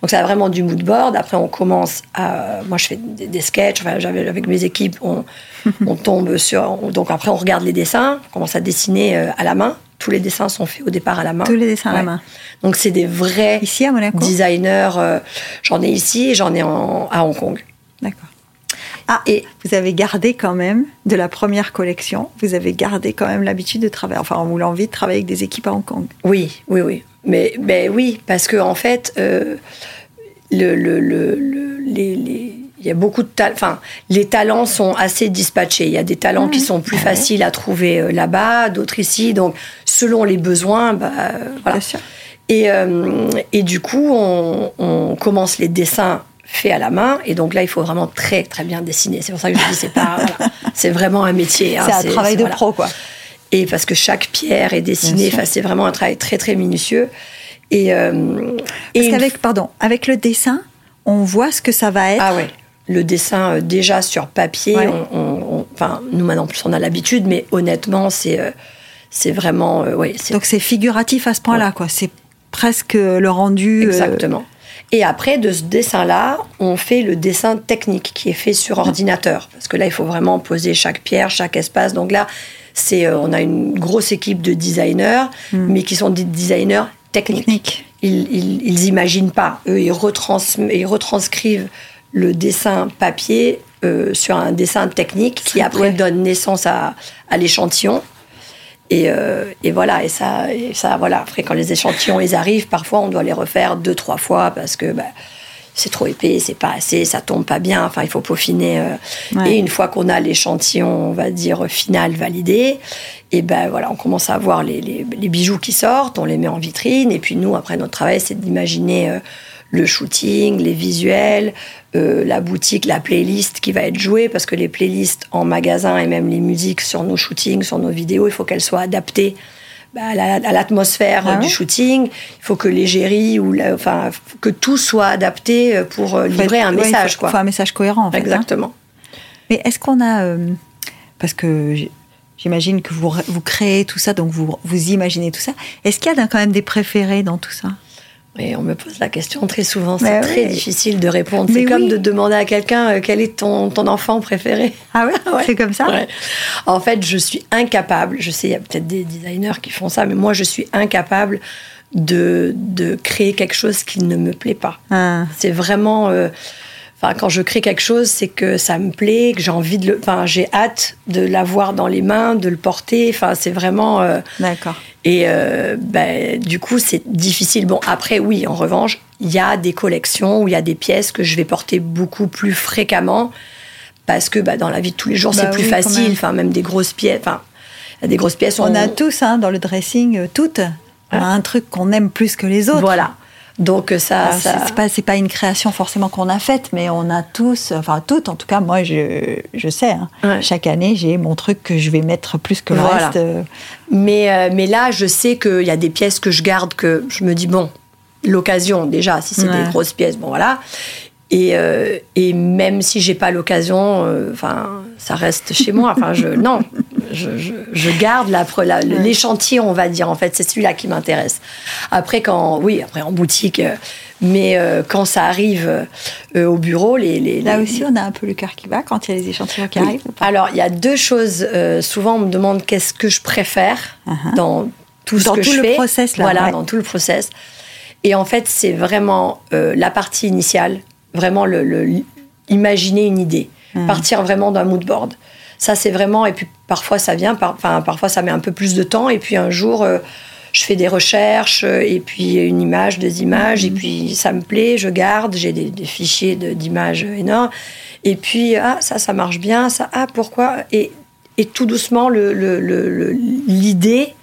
Donc 0.01 0.11
ça 0.11 0.21
a 0.21 0.23
vraiment 0.23 0.49
du 0.49 0.63
mood 0.63 0.83
board. 0.83 1.17
Après 1.17 1.37
on 1.37 1.49
commence 1.49 2.03
à, 2.15 2.61
moi 2.69 2.79
je 2.79 2.87
fais 2.87 2.97
des, 2.97 3.27
des 3.27 3.41
sketchs. 3.41 3.81
Enfin, 3.81 3.99
avec 4.03 4.47
mes 4.47 4.65
équipes, 4.65 4.97
on, 5.03 5.25
on 5.87 5.95
tombe 5.97 6.37
sur. 6.37 6.77
Donc 6.93 7.11
après, 7.11 7.31
on 7.31 7.37
regarde 7.37 7.65
les 7.65 7.73
dessins, 7.73 8.21
on 8.29 8.33
commence 8.33 8.57
à 8.57 8.61
dessiner 8.61 9.17
euh, 9.17 9.31
à 9.37 9.45
la 9.45 9.55
main. 9.55 9.77
Tous 9.99 10.11
les 10.11 10.21
dessins 10.21 10.49
sont 10.49 10.65
faits 10.65 10.87
au 10.87 10.91
départ 10.91 11.19
à 11.19 11.25
la 11.25 11.35
main. 11.35 11.45
Tous 11.45 11.53
les 11.55 11.67
dessins 11.67 11.91
à 11.91 11.95
la 11.95 12.03
main. 12.03 12.21
Donc 12.63 12.77
c'est 12.77 12.91
des 12.91 13.07
vrais 13.07 13.59
ici 13.61 13.85
à 13.85 13.93
Monaco? 13.93 14.19
designers. 14.19 14.91
Euh, 14.97 15.21
j'en 15.63 15.83
ai 15.83 15.89
ici 15.89 16.31
et 16.31 16.35
j'en 16.35 16.55
ai 16.55 16.63
à 16.63 17.25
Hong 17.25 17.37
Kong. 17.37 17.63
D'accord. 18.01 18.30
Ah, 19.13 19.23
et 19.27 19.45
vous 19.65 19.75
avez 19.75 19.93
gardé 19.93 20.35
quand 20.35 20.55
même 20.55 20.85
de 21.05 21.17
la 21.17 21.29
première 21.29 21.73
collection, 21.73 22.29
vous 22.41 22.55
avez 22.55 22.73
gardé 22.73 23.13
quand 23.13 23.27
même 23.27 23.43
l'habitude 23.43 23.83
de 23.83 23.89
travailler, 23.89 24.21
enfin, 24.21 24.41
ou 24.45 24.57
l'envie 24.57 24.87
de 24.87 24.93
travailler 24.93 25.19
avec 25.19 25.27
des 25.27 25.43
équipes 25.43 25.67
à 25.67 25.73
Hong 25.73 25.85
Kong. 25.85 26.07
Oui, 26.23 26.63
oui, 26.69 26.81
oui. 26.81 27.03
Mais, 27.25 27.55
ben 27.59 27.91
oui, 27.93 28.21
parce 28.27 28.47
que 28.47 28.57
en 28.57 28.77
fait, 28.77 29.13
euh, 29.19 29.57
le, 30.53 30.77
le, 30.77 31.01
le, 31.01 31.35
les 31.85 32.61
il 32.79 32.87
y 32.87 32.91
a 32.91 32.95
beaucoup 32.95 33.23
de 33.23 33.29
talents. 33.29 33.55
Enfin, 33.55 33.79
les 34.09 34.27
talents 34.27 34.65
sont 34.65 34.95
assez 34.95 35.29
dispatchés. 35.29 35.87
Il 35.87 35.93
y 35.93 35.99
a 35.99 36.03
des 36.03 36.17
talents 36.17 36.49
qui 36.49 36.61
sont 36.61 36.81
plus 36.81 36.97
faciles 36.97 37.43
à 37.43 37.51
trouver 37.51 38.01
euh, 38.01 38.13
là-bas, 38.13 38.71
d'autres 38.71 38.99
ici. 38.99 39.35
Donc, 39.35 39.55
selon 39.85 40.25
les 40.25 40.39
besoins, 40.39 40.95
bah, 40.95 41.11
voilà. 41.63 41.79
Et, 42.49 42.71
euh, 42.71 43.29
et 43.53 43.63
du 43.63 43.81
coup, 43.81 44.09
on, 44.13 44.73
on, 44.79 45.15
commence 45.15 45.59
les 45.59 45.69
dessins 45.69 46.23
faits 46.53 46.73
à 46.73 46.79
la 46.79 46.91
main. 46.91 47.19
Et 47.25 47.35
donc 47.35 47.55
là, 47.55 47.63
il 47.63 47.69
faut 47.69 47.83
vraiment 47.83 48.07
très, 48.07 48.43
très 48.43 48.65
bien 48.65 48.83
dessiner. 48.83 49.23
C'est 49.23 49.33
pour 49.33 49.41
ça 49.41 49.51
que 49.51 49.59
je 49.59 49.69
dis, 49.69 49.75
c'est 49.75 49.93
pas, 49.93 50.19
c'est 50.75 50.91
vraiment 50.91 51.25
un 51.25 51.33
métier. 51.33 51.79
Hein. 51.79 51.87
c'est 51.87 52.09
un 52.09 52.13
travail 52.13 52.37
de 52.37 52.45
pro, 52.45 52.73
quoi. 52.73 52.89
Et 53.53 53.67
parce 53.67 53.85
que 53.85 53.95
chaque 53.95 54.29
pierre 54.29 54.75
est 54.75 54.83
dessinée. 54.83 55.31
Enfin, 55.33 55.45
c'est 55.45 55.61
vraiment 55.61 55.87
un 55.87 55.93
travail 55.93 56.17
très, 56.17 56.39
très 56.39 56.55
minutieux. 56.55 57.09
Et, 57.71 57.93
euh, 57.93 58.57
parce 58.95 59.09
qu'avec, 59.09 59.39
pardon, 59.39 59.71
avec 59.81 60.07
le 60.07 60.17
dessin, 60.17 60.63
on 61.05 61.25
voit 61.25 61.51
ce 61.53 61.63
que 61.63 61.73
ça 61.73 61.91
va 61.91 62.13
être. 62.13 62.23
Ah 62.23 62.35
ouais 62.35 62.49
le 62.91 63.05
dessin 63.05 63.55
euh, 63.57 63.61
déjà 63.61 64.03
sur 64.03 64.27
papier. 64.27 64.77
enfin, 65.75 66.03
nous 66.13 66.25
maintenant 66.25 66.47
plus 66.47 66.63
on 66.65 66.73
a 66.73 66.79
l'habitude, 66.79 67.27
mais 67.27 67.47
honnêtement, 67.53 68.11
c'est 68.11 68.39
euh, 68.39 68.51
c'est 69.11 69.31
vraiment 69.31 69.85
euh, 69.85 70.13
Donc 70.31 70.45
c'est 70.45 70.59
figuratif 70.59 71.27
à 71.27 71.35
ce 71.35 71.41
point-là, 71.41 71.73
quoi. 71.73 71.87
C'est 71.89 72.11
presque 72.51 72.95
le 72.95 73.31
rendu. 73.31 73.85
Exactement. 73.85 74.45
Et 74.93 75.05
après, 75.05 75.39
de 75.39 75.53
ce 75.53 75.63
dessin-là, 75.63 76.39
on 76.59 76.77
fait 76.77 77.03
le 77.03 77.17
dessin 77.17 77.57
technique 77.57 78.13
qui 78.15 78.31
est 78.31 78.35
fait 78.35 78.53
sur 78.53 78.79
ordinateur. 78.79 79.49
Parce 79.53 79.69
que 79.69 79.77
là, 79.77 79.87
il 79.87 79.93
faut 79.93 80.05
vraiment 80.05 80.39
poser 80.39 80.75
chaque 80.75 81.03
pierre, 81.03 81.31
chaque 81.31 81.57
espace. 81.57 81.93
Donc 81.93 82.11
là, 82.13 82.27
c'est, 82.75 83.09
on 83.09 83.33
a 83.33 83.41
une 83.41 83.79
grosse 83.79 84.13
équipe 84.13 84.43
de 84.43 84.55
designers, 84.55 85.27
hmm. 85.53 85.67
mais 85.67 85.83
qui 85.83 85.97
sont 85.97 86.11
des 86.11 86.25
designers 86.25 86.85
techniques. 87.13 87.87
Ils, 88.03 88.63
ils, 88.63 88.85
imaginent 88.87 89.31
pas. 89.31 89.61
Eux, 89.69 89.79
ils, 89.81 89.93
ils 90.73 90.87
retranscrivent 90.87 91.69
le 92.13 92.33
dessin 92.33 92.89
papier 92.99 93.61
euh, 93.85 94.15
sur 94.15 94.37
un 94.37 94.53
dessin 94.53 94.89
technique 94.89 95.43
qui 95.45 95.61
après 95.61 95.91
donne 95.91 96.23
naissance 96.23 96.67
à, 96.67 96.95
à 97.29 97.37
l'échantillon. 97.37 98.03
Et, 98.91 99.05
euh, 99.09 99.45
et, 99.63 99.71
voilà, 99.71 100.03
et 100.05 100.09
ça, 100.09 100.53
et 100.53 100.75
ça, 100.75 100.97
voilà. 100.97 101.21
Après, 101.21 101.43
quand 101.43 101.55
les 101.55 101.73
échantillons 101.73 102.21
ils 102.21 102.35
arrivent, 102.35 102.67
parfois 102.67 103.01
on 103.01 103.09
doit 103.09 103.23
les 103.23 103.33
refaire 103.33 103.77
deux, 103.77 103.95
trois 103.95 104.17
fois 104.17 104.51
parce 104.51 104.77
que 104.77 104.93
bah, 104.93 105.05
c'est 105.75 105.91
trop 105.91 106.09
épais, 106.09 106.39
c'est 106.41 106.59
pas 106.59 106.73
assez, 106.77 107.05
ça 107.05 107.21
tombe 107.21 107.45
pas 107.45 107.61
bien. 107.61 107.85
Enfin, 107.85 108.03
il 108.03 108.09
faut 108.09 108.21
peaufiner. 108.21 108.83
Et 109.47 109.57
une 109.57 109.69
fois 109.69 109.87
qu'on 109.87 110.09
a 110.09 110.19
l'échantillon, 110.19 110.89
on 110.89 111.13
va 111.13 111.31
dire 111.31 111.67
final 111.69 112.13
validé, 112.13 112.81
et 113.31 113.43
ben 113.43 113.69
voilà, 113.69 113.91
on 113.93 113.95
commence 113.95 114.29
à 114.29 114.37
voir 114.39 114.65
les, 114.65 114.81
les, 114.81 115.29
bijoux 115.29 115.59
qui 115.59 115.73
sortent, 115.73 116.19
on 116.19 116.25
les 116.25 116.37
met 116.37 116.49
en 116.49 116.59
vitrine. 116.59 117.13
Et 117.13 117.21
puis 117.21 117.37
nous, 117.37 117.55
après 117.55 117.77
notre 117.77 117.93
travail, 117.93 118.21
c'est 118.21 118.39
d'imaginer 118.39 119.21
le 119.71 119.87
shooting, 119.87 120.61
les 120.61 120.73
visuels, 120.73 121.53
euh, 121.95 122.25
la 122.25 122.41
boutique, 122.41 122.85
la 122.85 123.01
playlist 123.01 123.61
qui 123.61 123.73
va 123.73 123.83
être 123.83 123.99
jouée, 123.99 124.29
parce 124.29 124.47
que 124.47 124.57
les 124.57 124.69
playlists 124.69 125.27
en 125.31 125.45
magasin 125.45 125.99
et 125.99 126.07
même 126.07 126.29
les 126.29 126.41
musiques 126.41 126.81
sur 126.81 127.03
nos 127.05 127.17
shootings, 127.17 127.63
sur 127.63 127.79
nos 127.79 127.91
vidéos, 127.91 128.27
il 128.27 128.33
faut 128.33 128.45
qu'elles 128.45 128.61
soient 128.61 128.81
adaptées 128.81 129.37
bah, 129.95 130.03
à 130.13 130.53
l'atmosphère 130.53 131.25
ah 131.27 131.37
du 131.37 131.49
shooting. 131.49 132.07
Il 132.07 132.45
faut 132.45 132.57
que 132.57 132.69
l'égérie 132.69 133.39
ou 133.39 133.57
enfin 133.73 134.11
que 134.41 134.51
tout 134.51 134.77
soit 134.77 135.07
adapté 135.07 135.83
pour 135.91 136.15
euh, 136.15 136.29
livrer 136.29 136.61
un 136.61 136.73
message. 136.73 137.19
Il 137.21 137.29
faut, 137.29 137.37
un 137.37 137.45
message 137.45 137.73
cohérent. 137.73 138.07
En 138.07 138.11
fait, 138.11 138.19
hein. 138.19 138.21
Exactement. 138.21 138.73
Mais 139.51 139.61
est-ce 139.65 139.81
qu'on 139.81 140.01
a 140.01 140.23
euh, 140.23 140.53
parce 141.19 141.35
que 141.35 141.75
j'imagine 142.39 142.83
que 142.83 142.95
vous, 142.95 143.13
vous 143.27 143.41
créez 143.41 143.85
tout 143.85 143.99
ça, 143.99 144.15
donc 144.15 144.31
vous, 144.31 144.57
vous 144.65 144.91
imaginez 144.91 145.31
tout 145.31 145.41
ça. 145.41 145.53
Est-ce 145.85 146.01
qu'il 146.01 146.13
y 146.13 146.19
a 146.19 146.27
quand 146.27 146.39
même 146.39 146.53
des 146.53 146.63
préférés 146.63 147.23
dans 147.23 147.39
tout 147.39 147.51
ça? 147.51 147.69
Et 148.39 148.55
on 148.55 148.63
me 148.63 148.75
pose 148.75 148.99
la 149.01 149.09
question 149.09 149.47
très 149.47 149.65
souvent, 149.65 149.99
c'est 149.99 150.21
très 150.21 150.47
difficile 150.47 151.01
de 151.01 151.09
répondre. 151.09 151.51
C'est 151.53 151.65
comme 151.65 151.89
de 151.89 151.97
demander 151.97 152.37
à 152.37 152.45
quelqu'un 152.45 152.91
euh, 152.91 153.01
quel 153.03 153.21
est 153.21 153.37
ton, 153.37 153.71
ton 153.71 153.87
enfant 153.89 154.21
préféré. 154.21 154.73
Ah 154.95 155.07
ouais, 155.07 155.43
C'est 155.47 155.57
comme 155.57 155.73
ça 155.73 155.89
En 156.67 156.81
fait, 156.81 157.05
je 157.05 157.19
suis 157.19 157.45
incapable, 157.51 158.17
je 158.21 158.31
sais, 158.31 158.49
il 158.49 158.51
y 158.53 158.55
a 158.55 158.61
peut-être 158.61 158.87
des 158.87 159.05
designers 159.05 159.61
qui 159.61 159.71
font 159.71 159.89
ça, 159.89 160.07
mais 160.07 160.15
moi, 160.15 160.33
je 160.33 160.45
suis 160.45 160.67
incapable 160.73 161.41
de, 161.93 162.53
de 162.55 162.95
créer 162.95 163.33
quelque 163.33 163.55
chose 163.55 163.83
qui 163.83 163.99
ne 163.99 164.17
me 164.17 164.33
plaît 164.33 164.55
pas. 164.55 164.79
Ah. 164.91 165.25
C'est 165.37 165.51
vraiment... 165.51 166.09
Euh, 166.09 166.29
Enfin, 167.03 167.15
quand 167.15 167.31
je 167.31 167.41
crée 167.41 167.63
quelque 167.63 167.81
chose, 167.81 168.11
c'est 168.11 168.29
que 168.29 168.59
ça 168.59 168.79
me 168.79 168.91
plaît, 168.91 169.33
que 169.35 169.41
j'ai 169.41 169.51
envie 169.51 169.79
de 169.79 169.87
le. 169.87 169.99
Enfin, 170.03 170.27
j'ai 170.27 170.49
hâte 170.53 170.97
de 171.07 171.23
l'avoir 171.23 171.73
dans 171.73 171.87
les 171.87 172.03
mains, 172.03 172.35
de 172.35 172.51
le 172.51 172.59
porter. 172.59 173.09
Enfin, 173.09 173.35
c'est 173.35 173.51
vraiment. 173.51 174.03
Euh, 174.03 174.21
D'accord. 174.39 174.77
Et 175.05 175.23
euh, 175.25 175.77
ben, 175.81 176.39
du 176.39 176.59
coup, 176.59 176.79
c'est 176.79 177.01
difficile. 177.07 177.65
Bon, 177.65 177.81
après, 177.87 178.19
oui, 178.19 178.47
en 178.47 178.55
revanche, 178.55 179.01
il 179.19 179.31
y 179.31 179.39
a 179.39 179.57
des 179.57 179.73
collections 179.73 180.43
où 180.43 180.49
il 180.49 180.51
y 180.51 180.57
a 180.57 180.61
des 180.61 180.75
pièces 180.75 181.11
que 181.11 181.23
je 181.23 181.37
vais 181.37 181.47
porter 181.47 181.81
beaucoup 181.81 182.27
plus 182.27 182.53
fréquemment 182.53 183.33
parce 184.05 184.29
que 184.29 184.39
bah, 184.39 184.59
dans 184.59 184.69
la 184.69 184.81
vie 184.81 184.91
de 184.91 184.97
tous 184.97 185.09
les 185.09 185.17
jours, 185.17 185.35
c'est 185.35 185.45
bah 185.45 185.51
plus 185.51 185.65
facile. 185.65 186.13
Enfin, 186.13 186.33
même 186.33 186.51
des 186.51 186.63
grosses 186.63 186.93
pièces. 186.93 187.21
Enfin, 187.21 187.41
des 188.07 188.17
grosses 188.17 188.37
pièces. 188.37 188.61
On, 188.61 188.75
a 188.75 188.89
tous, 188.89 189.23
hein, 189.23 189.39
dans 189.39 189.51
le 189.51 189.59
dressing, 189.59 190.19
euh, 190.19 190.27
toutes. 190.33 190.61
On 191.13 191.19
a 191.19 191.25
un 191.25 191.41
truc 191.41 191.71
qu'on 191.71 191.93
aime 191.93 192.11
plus 192.11 192.37
que 192.37 192.47
les 192.47 192.69
autres. 192.69 192.81
Voilà. 192.81 193.15
Donc 193.61 193.95
ça, 193.99 194.33
ça... 194.33 194.65
c'est 194.67 194.75
pas 194.75 194.89
c'est 194.89 195.03
pas 195.03 195.17
une 195.17 195.29
création 195.29 195.71
forcément 195.71 196.09
qu'on 196.09 196.31
a 196.31 196.39
faite, 196.39 196.71
mais 196.73 196.89
on 196.89 197.11
a 197.11 197.23
tous, 197.23 197.73
enfin 197.73 198.03
toutes 198.05 198.31
en 198.31 198.35
tout 198.35 198.47
cas. 198.47 198.61
Moi, 198.61 198.83
je, 198.85 199.37
je 199.53 199.69
sais. 199.69 199.97
Hein. 200.23 200.41
Chaque 200.41 200.67
année, 200.67 200.97
j'ai 200.97 201.19
mon 201.19 201.35
truc 201.35 201.63
que 201.63 201.77
je 201.77 201.91
vais 201.91 202.01
mettre 202.01 202.39
plus 202.39 202.63
que 202.63 202.73
le 202.73 202.81
reste. 202.81 203.17
Euh. 203.17 203.43
Mais 203.91 204.31
euh, 204.31 204.49
mais 204.51 204.67
là, 204.67 204.91
je 204.91 205.05
sais 205.05 205.37
qu'il 205.37 205.63
y 205.63 205.71
a 205.71 205.77
des 205.77 205.91
pièces 205.91 206.21
que 206.21 206.31
je 206.31 206.43
garde 206.43 206.73
que 206.73 207.05
je 207.11 207.23
me 207.23 207.35
dis 207.35 207.47
bon, 207.47 207.69
l'occasion 208.25 208.87
déjà. 208.87 209.21
Si 209.21 209.35
c'est 209.35 209.49
des 209.49 209.69
grosses 209.69 209.93
pièces, 209.93 210.17
bon 210.17 210.29
voilà. 210.29 210.59
Et, 211.33 211.51
euh, 211.55 211.99
et 212.17 212.33
même 212.33 212.83
si 212.83 213.01
j'ai 213.01 213.15
pas 213.15 213.31
l'occasion, 213.31 214.07
enfin, 214.33 214.71
ça 214.97 215.17
reste 215.17 215.53
chez 215.53 215.73
moi. 215.73 215.95
Enfin, 215.97 216.15
je 216.15 216.29
non, 216.29 216.61
je, 217.13 217.99
garde 217.99 218.35
l'échantillon, 218.85 219.69
on 219.69 219.73
va 219.73 219.89
dire. 219.89 220.09
En 220.09 220.15
fait, 220.15 220.35
c'est 220.37 220.49
celui-là 220.49 220.75
qui 220.75 220.89
m'intéresse. 220.89 221.41
Après, 221.91 222.21
quand, 222.21 222.59
oui, 222.59 222.83
après 222.83 223.03
en 223.03 223.13
boutique, 223.13 223.61
euh, 223.61 223.75
mais 224.21 224.57
euh, 224.57 224.83
quand 224.87 225.05
ça 225.05 225.25
arrive 225.25 225.87
euh, 226.37 226.47
au 226.47 226.57
bureau, 226.57 226.97
les, 226.97 227.41
là 227.43 227.59
aussi, 227.59 227.85
on 227.85 227.97
a 227.97 228.03
un 228.03 228.13
peu 228.13 228.27
le 228.27 228.35
cœur 228.35 228.55
qui 228.55 228.69
bat 228.69 228.83
quand 228.83 229.09
il 229.09 229.15
y 229.15 229.19
a 229.19 229.21
les 229.21 229.29
échantillons 229.29 229.69
qui 229.69 229.79
arrivent. 229.79 230.03
Alors, 230.21 230.49
il 230.51 230.57
y 230.57 230.61
a 230.61 230.69
deux 230.69 230.97
choses. 230.97 231.47
souvent, 231.81 232.17
on 232.17 232.21
me 232.21 232.31
demande 232.31 232.65
qu'est-ce 232.65 232.95
que 232.95 233.09
je 233.09 233.21
préfère 233.21 233.99
uh-huh. 234.07 234.35
dans 234.37 234.69
tout 235.05 235.19
ce 235.19 235.31
que 235.31 235.43
je 235.43 235.51
fais. 235.51 235.57
Dans 235.57 235.63
tout 235.63 235.69
le 235.69 235.75
process, 235.75 236.17
là. 236.17 236.25
Voilà, 236.25 236.51
dans 236.51 236.65
tout 236.65 236.77
le 236.77 236.83
process. 236.83 237.31
Et 238.05 238.15
en 238.15 238.25
fait, 238.25 238.49
c'est 238.49 238.73
vraiment 238.73 239.43
la 239.51 239.91
partie 239.91 240.29
initiale, 240.29 240.81
vraiment 241.15 241.47
le, 241.47 242.03
imaginer 242.49 243.07
une 243.07 243.19
idée, 243.19 243.49
uh-huh. 243.75 243.87
partir 243.87 244.23
vraiment 244.23 244.51
d'un 244.53 244.65
mood 244.65 244.85
board. 244.85 245.15
Ça, 245.61 245.75
c'est 245.75 245.91
vraiment. 245.91 246.25
Et 246.25 246.33
puis 246.33 246.49
parfois, 246.67 246.99
ça 246.99 247.15
vient. 247.15 247.39
enfin, 247.41 247.83
parfois, 247.83 248.09
ça 248.09 248.23
met 248.23 248.31
un 248.31 248.39
peu 248.39 248.51
plus 248.51 248.75
de 248.75 248.83
temps. 248.83 249.11
Et 249.11 249.19
puis 249.19 249.37
un 249.37 249.51
jour, 249.51 249.83
euh, 249.83 249.99
je 250.55 250.65
fais 250.65 250.75
des 250.75 250.89
recherches. 250.89 251.65
Euh, 251.65 251.83
et 251.83 252.01
puis 252.01 252.37
une 252.37 252.63
image, 252.63 252.99
deux 252.99 253.21
images. 253.21 253.67
Et 253.67 253.71
mhm. 253.71 253.77
puis 253.77 254.15
ça 254.15 254.33
me 254.33 254.41
plaît. 254.41 254.79
Je 254.79 254.89
garde. 254.89 255.37
J'ai 255.37 255.53
des, 255.53 255.85
fichiers 255.85 256.35
d'images 256.35 257.05
énormes. 257.05 257.51
Et 258.05 258.17
puis, 258.17 258.57
ah, 258.57 258.79
ça, 258.81 258.99
ça 258.99 259.13
marche 259.13 259.39
bien. 259.39 259.69
Ça, 259.69 259.91
ah, 259.93 260.07
pourquoi 260.13 260.65
et, 260.73 260.93
et 261.37 261.45
tout 261.45 261.67
doucement, 261.67 262.09
l'idée 262.09 264.15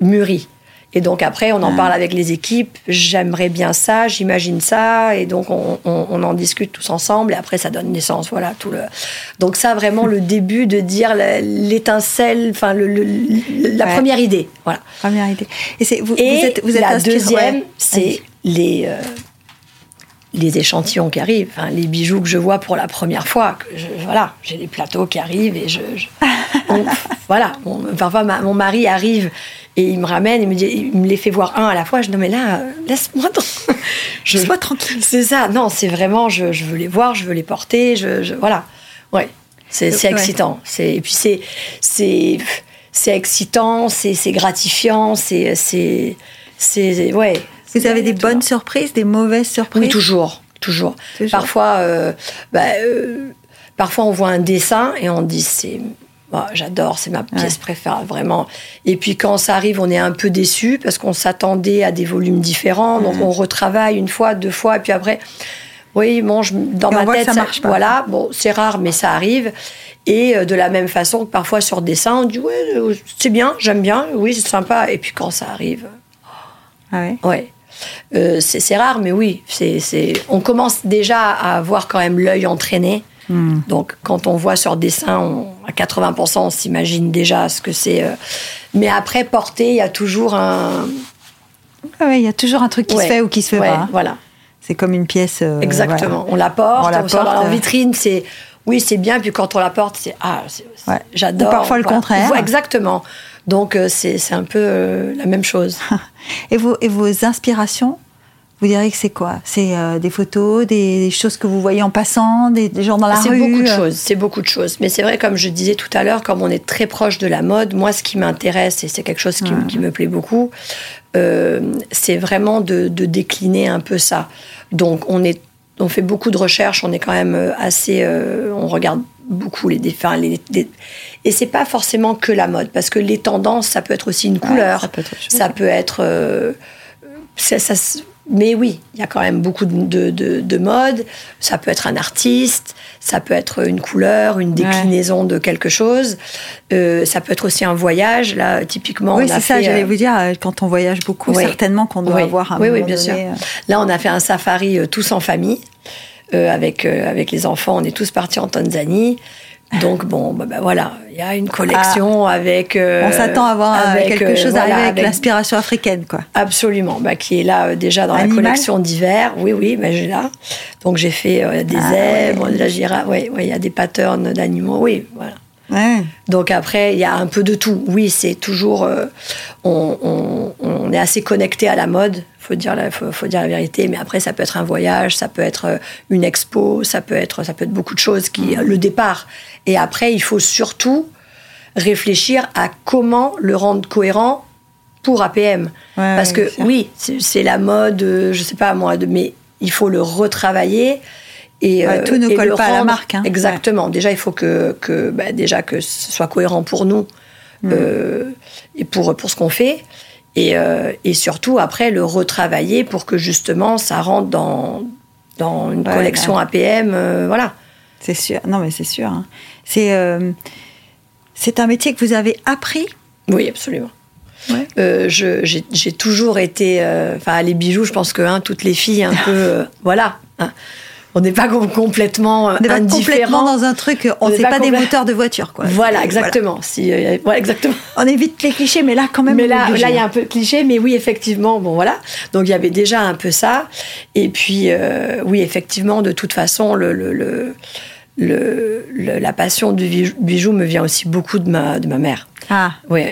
mûrit. 0.00 0.48
Et 0.94 1.00
donc 1.00 1.22
après, 1.22 1.52
on 1.52 1.62
en 1.62 1.74
parle 1.74 1.92
avec 1.92 2.12
les 2.12 2.32
équipes. 2.32 2.76
J'aimerais 2.86 3.48
bien 3.48 3.72
ça, 3.72 4.08
j'imagine 4.08 4.60
ça, 4.60 5.16
et 5.16 5.26
donc 5.26 5.46
on, 5.48 5.78
en 5.84 6.34
discute 6.34 6.72
tous 6.72 6.90
ensemble. 6.90 7.32
Et 7.32 7.36
après, 7.36 7.58
ça 7.58 7.70
donne 7.70 7.92
naissance, 7.92 8.30
voilà 8.30 8.52
tout 8.58 8.70
le. 8.70 8.80
Donc 9.38 9.56
ça, 9.56 9.74
vraiment 9.74 10.06
le 10.06 10.20
début 10.20 10.66
de 10.66 10.80
dire 10.80 11.14
l'étincelle, 11.14 12.50
enfin 12.50 12.74
le, 12.74 12.86
la 13.76 13.86
première 13.86 14.18
idée, 14.18 14.48
voilà. 14.64 14.80
Première 15.00 15.28
idée. 15.28 15.46
Et, 15.80 15.84
c'est 15.84 16.00
vous, 16.00 16.14
êtes, 16.16 16.60
vous 16.62 16.76
êtes 16.76 16.82
la 16.82 16.98
deuxième, 16.98 17.62
c'est 17.78 18.20
les 18.44 18.84
euh, 18.86 19.00
les 20.34 20.58
échantillons 20.58 21.10
qui 21.10 21.20
arrivent, 21.20 21.52
les 21.70 21.86
bijoux 21.86 22.20
que 22.20 22.28
je 22.28 22.38
vois 22.38 22.58
pour 22.58 22.76
la 22.76 22.88
première 22.88 23.28
fois. 23.28 23.58
Que 23.58 23.66
voilà, 24.04 24.34
j'ai 24.42 24.56
les 24.56 24.66
plateaux 24.66 25.06
qui 25.06 25.18
arrivent 25.18 25.56
et 25.56 25.68
je, 25.68 25.80
voilà. 27.28 27.52
parfois, 27.98 28.24
mon 28.24 28.54
mari 28.54 28.86
arrive 28.86 29.30
et 29.76 29.84
il 29.84 29.98
me 29.98 30.06
ramène, 30.06 30.42
il 30.42 30.48
me, 30.48 30.54
dit, 30.54 30.66
il 30.66 30.98
me 30.98 31.06
les 31.06 31.16
fait 31.16 31.30
voir 31.30 31.58
un 31.58 31.66
à 31.66 31.74
la 31.74 31.84
fois. 31.84 32.02
Je 32.02 32.06
dis, 32.06 32.12
non, 32.12 32.18
mais 32.18 32.28
là, 32.28 32.60
laisse-moi 32.86 33.30
je 34.24 34.38
sois 34.38 34.58
tranquille. 34.58 35.02
C'est 35.02 35.22
ça, 35.22 35.48
non, 35.48 35.68
c'est 35.68 35.88
vraiment, 35.88 36.28
je, 36.28 36.46
veux 36.46 36.76
les 36.76 36.88
voir, 36.88 37.14
je 37.14 37.24
veux 37.24 37.32
les 37.32 37.42
porter, 37.42 37.96
je, 37.96 38.34
voilà. 38.34 38.64
Ouais, 39.12 39.28
c'est 39.70 40.04
excitant. 40.04 40.60
Et 40.78 41.00
puis 41.00 41.12
c'est 41.12 41.40
c'est 42.92 43.16
excitant, 43.16 43.88
c'est 43.88 44.32
gratifiant, 44.32 45.14
c'est. 45.16 45.54
Ouais. 47.14 47.42
Vous 47.74 47.86
avez 47.86 48.02
des 48.02 48.12
bonnes 48.12 48.42
surprises, 48.42 48.92
des 48.92 49.04
mauvaises 49.04 49.48
surprises 49.48 49.82
Oui, 49.82 49.88
toujours. 49.88 50.42
Toujours. 50.60 50.94
Parfois, 51.30 51.78
euh, 51.78 52.12
bah, 52.52 52.74
euh, 52.84 53.30
parfois, 53.76 54.04
on 54.04 54.12
voit 54.12 54.28
un 54.28 54.38
dessin 54.38 54.94
et 55.00 55.08
on 55.08 55.22
dit 55.22 55.42
c'est 55.42 55.80
bah, 56.32 56.46
j'adore, 56.54 56.98
c'est 56.98 57.10
ma 57.10 57.24
pièce 57.24 57.58
préférée, 57.58 58.04
vraiment. 58.06 58.46
Et 58.86 58.96
puis 58.96 59.16
quand 59.16 59.36
ça 59.36 59.54
arrive, 59.54 59.80
on 59.80 59.90
est 59.90 59.98
un 59.98 60.12
peu 60.12 60.30
déçu 60.30 60.80
parce 60.82 60.96
qu'on 60.96 61.12
s'attendait 61.12 61.84
à 61.84 61.92
des 61.92 62.06
volumes 62.06 62.40
différents, 62.40 63.00
donc 63.00 63.16
on 63.20 63.30
retravaille 63.30 63.98
une 63.98 64.08
fois, 64.08 64.34
deux 64.34 64.50
fois, 64.50 64.78
et 64.78 64.80
puis 64.80 64.92
après, 64.92 65.18
oui, 65.94 66.22
bon, 66.22 66.40
dans 66.52 66.90
ma 66.90 67.04
tête, 67.04 67.26
ça, 67.26 67.34
marche 67.34 67.60
pas. 67.60 67.68
Voilà, 67.68 68.06
bon, 68.08 68.30
c'est 68.32 68.50
rare, 68.50 68.78
mais 68.78 68.92
ça 68.92 69.12
arrive. 69.12 69.52
Et 70.06 70.34
euh, 70.34 70.46
de 70.46 70.54
la 70.54 70.70
même 70.70 70.88
façon 70.88 71.26
que 71.26 71.30
parfois 71.30 71.60
sur 71.60 71.82
dessin, 71.82 72.14
on 72.16 72.24
dit 72.24 72.38
ouais, 72.38 72.76
euh, 72.76 72.94
c'est 73.18 73.28
bien, 73.28 73.54
j'aime 73.58 73.82
bien, 73.82 74.06
oui, 74.14 74.32
c'est 74.32 74.48
sympa. 74.48 74.90
Et 74.90 74.96
puis 74.96 75.12
quand 75.12 75.30
ça 75.30 75.50
arrive, 75.50 75.86
ah 76.90 76.98
ouais, 76.98 77.18
ouais. 77.24 77.52
Euh, 78.14 78.40
c'est 78.40 78.76
rare, 78.76 79.00
mais 79.00 79.12
oui, 79.12 79.42
c'est 79.46 80.14
on 80.28 80.40
commence 80.40 80.86
déjà 80.86 81.20
à 81.20 81.58
avoir 81.58 81.88
quand 81.88 81.98
même 81.98 82.18
l'œil 82.18 82.46
entraîné 82.46 83.04
Hmm. 83.28 83.60
Donc, 83.68 83.96
quand 84.02 84.26
on 84.26 84.36
voit 84.36 84.56
sur 84.56 84.76
dessin, 84.76 85.44
à 85.66 85.72
80%, 85.72 86.38
on 86.38 86.50
s'imagine 86.50 87.10
déjà 87.10 87.48
ce 87.48 87.60
que 87.60 87.72
c'est. 87.72 88.02
Euh. 88.02 88.12
Mais 88.74 88.88
après, 88.88 89.24
porter, 89.24 89.70
il 89.70 89.76
y 89.76 89.80
a 89.80 89.88
toujours 89.88 90.34
un. 90.34 90.86
Ah 91.98 92.14
il 92.14 92.22
y 92.22 92.28
a 92.28 92.32
toujours 92.32 92.62
un 92.62 92.68
truc 92.68 92.86
qui 92.86 92.96
se 92.96 93.02
fait 93.02 93.20
ou 93.20 93.28
qui 93.28 93.42
se 93.42 93.50
fait 93.50 93.58
pas. 93.58 93.88
Voilà. 93.90 94.16
C'est 94.60 94.74
comme 94.74 94.94
une 94.94 95.06
pièce. 95.06 95.40
Euh, 95.42 95.60
Exactement. 95.60 96.26
On 96.28 96.36
la 96.36 96.50
porte, 96.50 96.86
on 96.86 96.90
la 96.90 97.02
porte 97.02 97.14
en 97.14 97.46
euh. 97.46 97.50
vitrine, 97.50 97.94
c'est. 97.94 98.24
Oui, 98.64 98.78
c'est 98.80 98.96
bien, 98.96 99.18
puis 99.18 99.32
quand 99.32 99.56
on 99.56 99.58
la 99.58 99.70
porte, 99.70 99.96
c'est. 100.00 100.14
Ah, 100.20 100.42
j'adore. 101.14 101.50
parfois 101.50 101.78
le 101.78 101.84
contraire. 101.84 102.34
Exactement. 102.36 103.02
Donc, 103.48 103.76
c'est 103.88 104.32
un 104.32 104.44
peu 104.44 105.14
la 105.16 105.26
même 105.26 105.42
chose. 105.42 105.78
et, 106.50 106.56
vos, 106.56 106.76
et 106.80 106.88
vos 106.88 107.24
inspirations 107.24 107.98
vous 108.62 108.68
diriez 108.68 108.92
que 108.92 108.96
c'est 108.96 109.10
quoi? 109.10 109.40
C'est 109.42 109.76
euh, 109.76 109.98
des 109.98 110.08
photos, 110.08 110.64
des, 110.68 111.10
choses 111.10 111.36
que 111.36 111.48
vous 111.48 111.60
voyez 111.60 111.82
en 111.82 111.90
passant, 111.90 112.48
des, 112.50 112.70
gens 112.78 112.96
dans 112.96 113.08
la 113.08 113.16
rue 113.16 113.22
C'est 113.28 113.36
beaucoup 113.36 113.62
de 113.62 113.66
choses, 113.66 113.94
c'est 113.96 114.14
beaucoup 114.14 114.40
de 114.40 114.46
choses. 114.46 114.78
Mais 114.78 114.88
c'est 114.88 115.02
vrai, 115.02 115.18
comme 115.18 115.34
je 115.34 115.48
disais 115.48 115.74
tout 115.74 115.90
à 115.92 116.04
l'heure, 116.04 116.22
comme 116.22 116.42
on 116.42 116.48
est 116.48 116.64
très 116.64 116.86
proche 116.86 117.18
de 117.18 117.26
la 117.26 117.42
mode, 117.42 117.74
moi, 117.74 117.92
ce 117.92 118.04
qui 118.04 118.18
m'intéresse, 118.18 118.84
et 118.84 118.88
c'est 118.88 119.02
quelque 119.02 119.20
chose 119.20 119.40
qui, 119.40 119.78
me 119.78 119.90
plaît 119.90 120.06
beaucoup, 120.06 120.52
euh, 121.16 121.72
c'est 121.90 122.16
vraiment 122.18 122.60
de, 122.60 122.86
décliner 122.86 123.66
un 123.66 123.80
peu 123.80 123.98
ça. 123.98 124.28
Donc, 124.70 125.10
on, 125.10 125.24
est, 125.24 125.40
on 125.80 125.88
fait 125.88 126.00
beaucoup 126.00 126.30
de 126.30 126.38
recherches, 126.38 126.84
on 126.84 126.92
est 126.92 127.00
quand 127.00 127.12
même 127.12 127.34
euh, 127.34 127.50
assez... 127.58 128.06
on 128.54 128.68
regarde 128.68 129.02
beaucoup 129.28 129.70
les 129.70 129.80
défunts. 129.80 130.16
Les, 130.16 130.40
et 131.24 131.32
c'est 131.32 131.46
pas 131.46 131.64
forcément 131.64 132.14
que 132.14 132.30
la 132.30 132.46
mode, 132.46 132.68
parce 132.68 132.90
que 132.90 133.00
les 133.00 133.18
tendances, 133.18 133.66
ça 133.66 133.82
peut 133.82 133.92
être 133.92 134.06
aussi 134.06 134.28
une 134.28 134.38
couleur, 134.38 134.82
ça 134.82 134.88
peut 134.88 135.00
être... 135.00 135.16
ça, 135.28 135.48
peut 135.48 135.64
être 135.64 136.54
ça, 137.34 137.58
mais 138.30 138.54
oui, 138.54 138.80
il 138.94 139.00
y 139.00 139.02
a 139.02 139.06
quand 139.06 139.20
même 139.20 139.42
beaucoup 139.42 139.64
de, 139.64 140.10
de, 140.10 140.40
de, 140.40 140.58
mode. 140.58 141.04
Ça 141.40 141.58
peut 141.58 141.70
être 141.70 141.88
un 141.88 141.96
artiste, 141.96 142.76
ça 143.00 143.20
peut 143.20 143.34
être 143.34 143.66
une 143.66 143.80
couleur, 143.80 144.38
une 144.38 144.54
déclinaison 144.54 145.24
de 145.24 145.38
quelque 145.38 145.68
chose. 145.68 146.18
Euh, 146.72 147.04
ça 147.04 147.20
peut 147.20 147.32
être 147.32 147.46
aussi 147.46 147.64
un 147.64 147.74
voyage. 147.74 148.36
Là, 148.36 148.64
typiquement, 148.64 149.16
oui, 149.16 149.28
c'est 149.28 149.40
ça. 149.40 149.60
J'allais 149.60 149.84
vous 149.84 149.96
dire, 149.96 150.14
quand 150.40 150.62
on 150.62 150.68
voyage 150.68 151.00
beaucoup, 151.00 151.34
certainement 151.34 151.86
qu'on 151.86 152.02
doit 152.02 152.20
avoir 152.20 152.52
un. 152.52 152.60
Oui, 152.60 152.68
oui, 152.70 152.82
bien 152.82 152.96
sûr. 152.96 153.14
Là, 153.68 153.80
on 153.80 153.88
a 153.88 153.98
fait 153.98 154.08
un 154.08 154.20
safari 154.20 154.78
tous 154.88 155.12
en 155.12 155.20
famille. 155.20 155.60
avec, 156.32 156.84
avec 156.84 157.30
les 157.30 157.44
enfants, 157.44 157.76
on 157.76 157.84
est 157.84 157.96
tous 157.96 158.10
partis 158.10 158.38
en 158.38 158.46
Tanzanie. 158.48 159.18
Donc 159.80 160.04
bon, 160.04 160.34
bah, 160.34 160.44
bah, 160.46 160.56
voilà, 160.60 160.92
il 161.10 161.16
y 161.16 161.22
a 161.22 161.34
une 161.34 161.48
collection 161.48 162.26
ah. 162.26 162.32
avec. 162.32 162.76
Euh, 162.76 163.08
on 163.08 163.12
s'attend 163.12 163.46
à 163.46 163.52
avoir 163.52 163.74
euh, 163.74 164.06
quelque 164.06 164.24
euh, 164.24 164.36
chose 164.36 164.54
avec, 164.54 165.02
l'inspiration 165.02 165.56
africaine, 165.56 166.04
quoi. 166.06 166.20
Absolument, 166.34 166.98
bah, 167.00 167.16
qui 167.16 167.40
est 167.40 167.42
là 167.42 167.74
déjà 167.74 168.06
dans 168.06 168.16
la 168.16 168.28
collection 168.28 168.78
d'hiver. 168.78 169.32
Oui, 169.38 169.52
oui, 169.52 169.76
bah, 169.76 169.90
j'ai 169.90 170.06
là. 170.06 170.30
Donc 170.82 170.98
j'ai 170.98 171.10
fait 171.10 171.64
des 171.64 171.76
ah, 171.76 171.90
zèbres, 171.90 172.50
de 172.50 172.58
la 172.58 172.68
girafe. 172.68 173.04
Oui, 173.06 173.30
il 173.38 173.46
y 173.46 173.52
a 173.52 173.58
des 173.58 173.70
patterns 173.70 174.32
d'animaux. 174.32 174.78
Oui, 174.78 175.06
voilà. 175.14 175.32
Donc 176.28 176.50
après, 176.50 176.92
il 176.92 176.98
y 176.98 177.04
a 177.04 177.14
un 177.14 177.26
peu 177.26 177.42
de 177.42 177.54
tout. 177.54 177.82
Oui, 177.86 178.10
c'est 178.10 178.34
toujours. 178.34 178.86
on, 179.64 179.98
on, 180.02 180.61
est 180.92 180.98
assez 180.98 181.22
connecté 181.22 181.68
à 181.68 181.76
la 181.76 181.86
mode 181.86 182.22
faut 182.42 182.54
dire 182.54 182.74
la, 182.74 182.90
faut, 182.90 183.26
dire 183.26 183.40
la 183.42 183.48
vérité. 183.48 183.88
Mais 183.88 183.96
après, 183.96 184.20
ça 184.20 184.32
peut 184.32 184.42
être 184.42 184.56
un 184.56 184.64
voyage, 184.64 185.16
ça 185.16 185.28
peut 185.28 185.42
être 185.42 185.64
euh, 185.66 185.78
une 186.10 186.24
expo, 186.24 186.84
ça 186.84 187.00
peut 187.00 187.14
être, 187.14 187.44
ça 187.44 187.54
peut 187.54 187.64
être 187.64 187.72
beaucoup 187.72 187.94
de 187.94 188.00
choses 188.00 188.28
qui, 188.28 188.56
le 188.56 188.78
départ. 188.78 189.26
Et 189.66 189.78
après, 189.78 190.12
il 190.12 190.20
faut 190.20 190.40
surtout 190.40 191.08
réfléchir 191.76 192.48
à 192.54 192.70
comment 192.84 193.34
le 193.38 193.56
rendre 193.56 193.88
cohérent 193.88 194.44
pour 195.02 195.22
APM. 195.22 195.70
Parce 195.96 196.32
que 196.32 196.50
oui, 196.60 196.90
c'est 196.96 197.42
la 197.42 197.58
mode, 197.58 198.02
euh, 198.02 198.32
je 198.32 198.42
sais 198.42 198.54
pas 198.54 198.74
moi, 198.74 198.94
mais 199.08 199.32
il 199.60 199.70
faut 199.70 199.88
le 199.88 200.02
retravailler. 200.02 201.00
Et, 201.60 201.86
euh, 201.86 202.04
tout 202.04 202.18
ne 202.18 202.28
colle 202.28 202.54
pas 202.56 202.64
à 202.64 202.72
la 202.72 202.84
marque. 202.84 203.14
Hein. 203.14 203.22
Exactement. 203.24 203.88
Déjà, 203.88 204.10
il 204.10 204.16
faut 204.16 204.32
que, 204.32 204.76
que 204.80 205.10
bah, 205.10 205.30
déjà 205.32 205.62
que 205.62 205.80
ce 205.80 206.10
soit 206.10 206.26
cohérent 206.26 206.64
pour 206.64 206.84
nous 206.84 207.06
mm. 207.62 207.72
et 208.74 208.84
pour, 208.84 209.16
pour 209.16 209.30
ce 209.30 209.36
qu'on 209.36 209.48
fait. 209.48 209.84
Et, 210.34 210.56
euh, 210.56 210.92
et, 211.04 211.14
surtout, 211.14 211.58
après, 211.58 211.90
le 211.90 212.04
retravailler 212.04 212.84
pour 212.84 213.04
que 213.04 213.18
justement 213.18 213.76
ça 213.76 214.00
rentre 214.00 214.28
dans, 214.28 214.82
dans 215.38 215.72
une 215.72 215.84
collection 215.84 216.38
APM. 216.38 216.92
Euh, 216.94 217.26
voilà. 217.26 217.54
C'est 218.00 218.14
sûr. 218.14 218.40
Non, 218.46 218.58
mais 218.58 218.70
c'est 218.70 218.84
sûr. 218.84 219.08
Hein. 219.08 219.26
C'est 219.64 219.94
euh, 219.94 220.32
c'est 221.34 221.60
un 221.60 221.66
métier 221.66 221.94
que 221.94 222.04
vous 222.04 222.12
avez 222.12 222.38
appris? 222.46 222.86
Oui, 223.28 223.48
absolument. 223.48 223.90
Ouais. 224.50 224.66
j'ai 225.08 225.92
toujours 225.92 226.38
été. 226.38 226.80
Enfin, 227.16 227.42
les 227.42 227.54
bijoux, 227.54 227.84
je 227.84 227.92
pense 227.92 228.12
que 228.12 228.22
hein, 228.22 228.40
toutes 228.40 228.64
les 228.64 228.74
filles, 228.74 229.04
un 229.04 229.14
peu. 229.24 229.66
voilà. 229.82 230.16
Hein 230.38 230.52
on 231.14 231.20
n'est 231.20 231.32
pas 231.32 231.48
complètement 231.48 232.46
on 232.46 232.86
complètement 232.86 233.44
dans 233.44 233.64
un 233.64 233.74
truc 233.74 234.08
on 234.20 234.30
n'est 234.30 234.38
pas, 234.38 234.58
des 234.58 234.70
moteurs 234.70 235.04
de 235.04 235.12
voiture 235.12 235.52
quoi. 235.52 235.66
Voilà 235.66 236.04
exactement. 236.04 236.60
Si 236.62 236.92
euh, 236.92 237.18
exactement. 237.34 237.74
On 237.96 238.06
évite 238.06 238.42
les 238.42 238.50
clichés 238.50 238.82
mais 238.82 238.94
là 238.94 239.08
quand 239.12 239.22
même 239.22 239.36
mais 239.36 239.46
là 239.46 239.68
là 239.70 239.90
il 239.90 239.94
y 239.94 239.98
a 239.98 240.04
un 240.04 240.08
peu 240.08 240.22
de 240.22 240.26
cliché 240.26 240.64
mais 240.64 240.78
oui 240.78 240.94
effectivement 240.94 241.60
bon 241.60 241.74
voilà. 241.74 241.98
Donc 242.32 242.46
il 242.46 242.50
y 242.50 242.54
avait 242.54 242.70
déjà 242.70 243.00
un 243.00 243.14
peu 243.14 243.30
ça. 243.30 243.68
Et 244.14 244.28
puis 244.28 244.66
euh, 244.70 245.22
oui 245.24 245.42
effectivement 245.42 246.02
de 246.02 246.12
toute 246.12 246.32
façon 246.32 246.74
le, 246.74 246.92
le, 246.92 247.12
le, 247.12 247.54
le 248.16 249.18
la 249.18 249.32
passion 249.32 249.72
du 249.72 250.14
bijou 250.18 250.52
me 250.52 250.64
vient 250.64 250.82
aussi 250.82 251.08
beaucoup 251.08 251.38
de 251.38 251.50
ma 251.50 251.78
de 251.78 251.88
ma 251.88 251.98
mère. 251.98 252.28
Ah. 252.48 252.72
Oui 252.88 253.02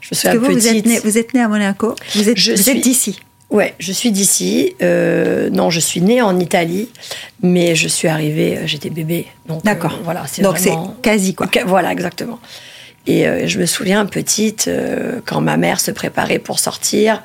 je 0.00 0.08
me 0.12 0.16
souviens 0.16 0.38
vous, 0.38 0.52
vous 1.04 1.18
êtes 1.18 1.34
né, 1.34 1.42
à 1.42 1.48
Monaco. 1.48 1.94
Vous 2.14 2.28
êtes, 2.28 2.38
je 2.38 2.52
vous 2.52 2.70
êtes 2.70 2.80
d'ici 2.80 3.20
Ouais, 3.50 3.74
je 3.80 3.92
suis 3.92 4.12
d'ici. 4.12 4.76
Euh, 4.80 5.50
non, 5.50 5.70
je 5.70 5.80
suis 5.80 6.00
née 6.00 6.22
en 6.22 6.38
Italie, 6.38 6.88
mais 7.42 7.74
je 7.74 7.88
suis 7.88 8.06
arrivée, 8.06 8.58
euh, 8.58 8.66
j'étais 8.66 8.90
bébé. 8.90 9.26
D'accord. 9.64 9.94
Euh, 9.94 10.04
voilà, 10.04 10.24
c'est 10.28 10.42
Donc 10.42 10.58
c'est 10.58 10.74
quasi 11.02 11.34
quoi. 11.34 11.48
Voilà, 11.66 11.90
exactement. 11.90 12.38
Et 13.06 13.24
je 13.48 13.58
me 13.58 13.66
souviens 13.66 14.04
petite, 14.06 14.70
quand 15.24 15.40
ma 15.40 15.56
mère 15.56 15.80
se 15.80 15.90
préparait 15.90 16.38
pour 16.38 16.58
sortir, 16.58 17.22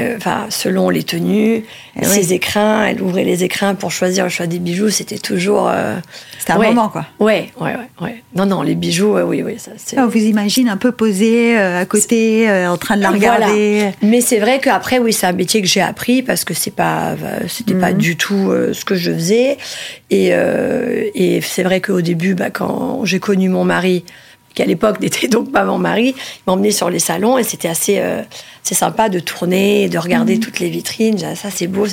euh, 0.00 0.16
enfin, 0.16 0.46
selon 0.50 0.90
les 0.90 1.04
tenues, 1.04 1.64
eh 2.00 2.04
ses 2.04 2.32
écrins, 2.32 2.84
elle 2.84 3.00
ouvrait 3.00 3.22
les 3.22 3.44
écrins 3.44 3.76
pour 3.76 3.92
choisir 3.92 4.24
le 4.24 4.30
choix 4.30 4.48
des 4.48 4.58
bijoux, 4.58 4.90
c'était 4.90 5.18
toujours. 5.18 5.68
Euh, 5.68 5.96
c'était 6.38 6.52
un 6.52 6.58
moment, 6.58 6.88
quoi. 6.88 7.06
Ouais, 7.20 7.50
ouais, 7.60 7.74
ouais, 8.00 8.22
Non, 8.34 8.44
non, 8.44 8.62
les 8.62 8.74
bijoux, 8.74 9.16
oui, 9.20 9.44
oui. 9.44 9.56
Ça, 9.58 9.70
on 10.02 10.08
vous 10.08 10.18
imagine 10.18 10.68
un 10.68 10.76
peu 10.76 10.90
posé 10.90 11.56
euh, 11.56 11.80
à 11.80 11.84
côté, 11.84 12.50
en 12.66 12.76
train 12.76 12.96
de 12.96 13.02
la 13.02 13.10
regarder. 13.10 13.90
Mais 14.02 14.20
c'est 14.20 14.40
vrai 14.40 14.58
qu'après, 14.58 14.98
oui, 14.98 15.12
c'est 15.12 15.26
un 15.26 15.32
métier 15.32 15.62
que 15.62 15.68
j'ai 15.68 15.80
appris 15.82 16.22
parce 16.22 16.44
que 16.44 16.54
c'est 16.54 16.74
pas, 16.74 17.14
c'était 17.46 17.74
pas 17.74 17.92
mhm. 17.92 17.98
du 17.98 18.16
tout 18.16 18.52
ce 18.72 18.84
que 18.84 18.96
je 18.96 19.12
faisais. 19.12 19.58
Et, 20.10 20.32
et 21.14 21.40
c'est 21.40 21.62
vrai 21.62 21.80
qu'au 21.80 22.00
début, 22.00 22.34
bah, 22.34 22.50
quand 22.50 23.04
j'ai 23.04 23.20
connu 23.20 23.48
mon 23.48 23.64
mari, 23.64 24.04
qui 24.54 24.62
à 24.62 24.66
l'époque 24.66 25.00
n'était 25.00 25.28
donc 25.28 25.52
pas 25.52 25.64
mon 25.64 25.78
mari, 25.78 26.14
il 26.16 26.42
m'emmenait 26.46 26.70
sur 26.70 26.90
les 26.90 26.98
salons 26.98 27.36
et 27.38 27.42
c'était 27.42 27.68
assez, 27.68 27.98
euh, 27.98 28.22
c'est 28.62 28.74
sympa 28.74 29.08
de 29.08 29.18
tourner, 29.18 29.88
de 29.88 29.98
regarder 29.98 30.36
mhm. 30.36 30.40
toutes 30.40 30.60
les 30.60 30.70
vitrines. 30.70 31.18
Ça, 31.18 31.50
c'est 31.50 31.66
beau. 31.66 31.86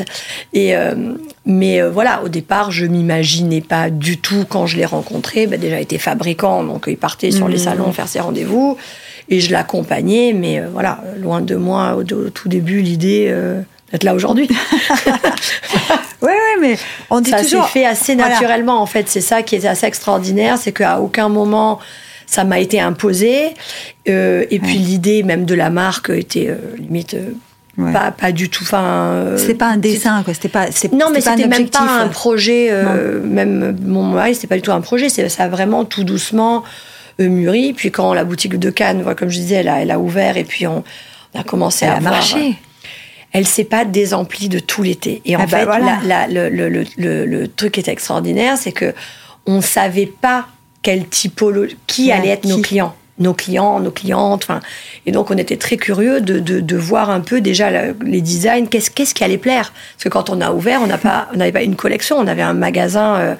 Et 0.53 0.75
euh, 0.75 1.13
mais 1.45 1.81
euh, 1.81 1.89
voilà, 1.89 2.23
au 2.23 2.29
départ, 2.29 2.71
je 2.71 2.85
m'imaginais 2.85 3.61
pas 3.61 3.89
du 3.89 4.17
tout 4.17 4.45
quand 4.47 4.67
je 4.67 4.77
l'ai 4.77 4.85
rencontré. 4.85 5.47
Bah, 5.47 5.57
déjà, 5.57 5.79
il 5.79 5.83
était 5.83 5.97
fabricant, 5.97 6.63
donc 6.63 6.85
il 6.87 6.97
partait 6.97 7.31
sur 7.31 7.47
les 7.47 7.57
mhm. 7.57 7.63
salons 7.63 7.91
faire 7.91 8.07
ses 8.07 8.19
rendez-vous 8.19 8.77
et 9.29 9.39
je 9.39 9.51
l'accompagnais. 9.51 10.33
Mais 10.33 10.61
voilà, 10.71 11.03
loin 11.17 11.41
de 11.41 11.55
moi 11.55 11.95
au, 11.95 12.03
tout 12.03 12.49
début 12.49 12.81
l'idée 12.81 13.35
d'être 13.91 14.03
là 14.03 14.13
aujourd'hui. 14.13 14.47
oui, 16.21 16.29
oui, 16.29 16.61
mais 16.61 16.77
on 17.09 17.21
dit 17.21 17.31
ça 17.31 17.41
toujours. 17.41 17.63
Ça 17.63 17.67
s'est 17.67 17.79
fait 17.79 17.85
assez 17.85 18.15
naturellement, 18.15 18.81
en 18.81 18.85
fait. 18.85 19.09
C'est 19.09 19.21
ça 19.21 19.41
qui 19.41 19.55
est 19.55 19.65
assez 19.65 19.87
extraordinaire, 19.87 20.57
c'est 20.57 20.71
qu'à 20.71 21.01
aucun 21.01 21.27
moment 21.27 21.79
ça 22.31 22.45
m'a 22.45 22.59
été 22.59 22.79
imposé. 22.79 23.53
Euh, 24.07 24.45
et 24.49 24.59
puis 24.59 24.77
l'idée 24.77 25.21
même 25.21 25.43
de 25.43 25.53
la 25.53 25.69
marque 25.69 26.09
était 26.09 26.47
euh, 26.47 26.77
limite. 26.77 27.13
Euh, 27.13 27.91
pas, 27.91 28.11
pas 28.11 28.31
du 28.31 28.49
tout. 28.49 28.63
Enfin, 28.63 29.33
c'était 29.37 29.55
pas 29.55 29.67
un 29.67 29.77
dessin, 29.77 30.23
quoi. 30.23 30.33
C'était 30.33 30.49
pas. 30.49 30.67
Non, 30.93 31.09
mais 31.11 31.19
c'était 31.19 31.47
même 31.47 31.69
pas 31.69 32.01
un 32.01 32.07
projet. 32.07 32.71
même 33.23 33.77
mon 33.83 34.03
mari, 34.03 34.35
c'était 34.35 34.47
pas 34.47 34.55
du 34.55 34.61
tout 34.61 34.71
un 34.71 34.81
projet. 34.81 35.09
Ça 35.09 35.43
a 35.43 35.47
vraiment 35.49 35.83
tout 35.83 36.03
doucement 36.03 36.63
mûri. 37.19 37.73
Puis 37.73 37.91
quand 37.91 38.13
la 38.13 38.23
boutique 38.23 38.57
de 38.57 38.69
Cannes, 38.69 39.03
comme 39.17 39.29
je 39.29 39.39
disais, 39.39 39.55
elle 39.55 39.67
a, 39.67 39.81
elle 39.81 39.91
a 39.91 39.99
ouvert 39.99 40.37
et 40.37 40.43
puis 40.43 40.67
on, 40.67 40.83
a 41.33 41.43
commencé 41.43 41.85
à 41.85 41.99
marcher. 41.99 42.55
Elle 43.31 43.47
s'est 43.47 43.63
pas 43.63 43.85
désemplie 43.85 44.49
de 44.49 44.59
tout 44.59 44.83
l'été. 44.83 45.21
Et 45.25 45.35
en 45.35 45.41
ah 45.41 45.45
bah 45.47 45.59
fait, 45.59 46.29
le, 46.29 46.49
le, 46.49 46.85
le, 46.97 47.25
le, 47.25 47.47
truc 47.47 47.73
qui 47.73 47.79
était 47.79 47.91
extraordinaire, 47.91 48.57
c'est 48.57 48.73
que 48.73 48.93
on 49.45 49.61
savait 49.61 50.11
pas 50.21 50.47
quelle 50.81 51.07
typologie, 51.07 51.77
qui 51.87 52.11
allait 52.11 52.29
être 52.29 52.45
nos 52.45 52.61
clients 52.61 52.95
nos 53.19 53.35
clients, 53.35 53.79
nos 53.79 53.91
clientes. 53.91 54.43
Enfin, 54.43 54.61
et 55.05 55.11
donc, 55.11 55.29
on 55.29 55.37
était 55.37 55.57
très 55.57 55.77
curieux 55.77 56.21
de, 56.21 56.39
de, 56.39 56.77
voir 56.77 57.11
un 57.11 57.19
peu 57.19 57.39
déjà 57.39 57.69
les 58.01 58.21
designs, 58.21 58.65
qu'est-ce, 58.65 58.89
qu'est-ce 58.89 59.13
qui 59.13 59.23
allait 59.23 59.37
plaire. 59.37 59.73
Parce 59.93 60.05
que 60.05 60.09
quand 60.09 60.31
on 60.31 60.41
a 60.41 60.51
ouvert, 60.51 60.81
on 60.81 60.87
n'a 60.87 60.97
pas, 60.97 61.27
on 61.31 61.37
n'avait 61.37 61.51
pas 61.51 61.61
une 61.61 61.75
collection, 61.75 62.17
on 62.17 62.25
avait 62.25 62.41
un 62.41 62.55
magasin. 62.55 63.15
Euh, 63.17 63.35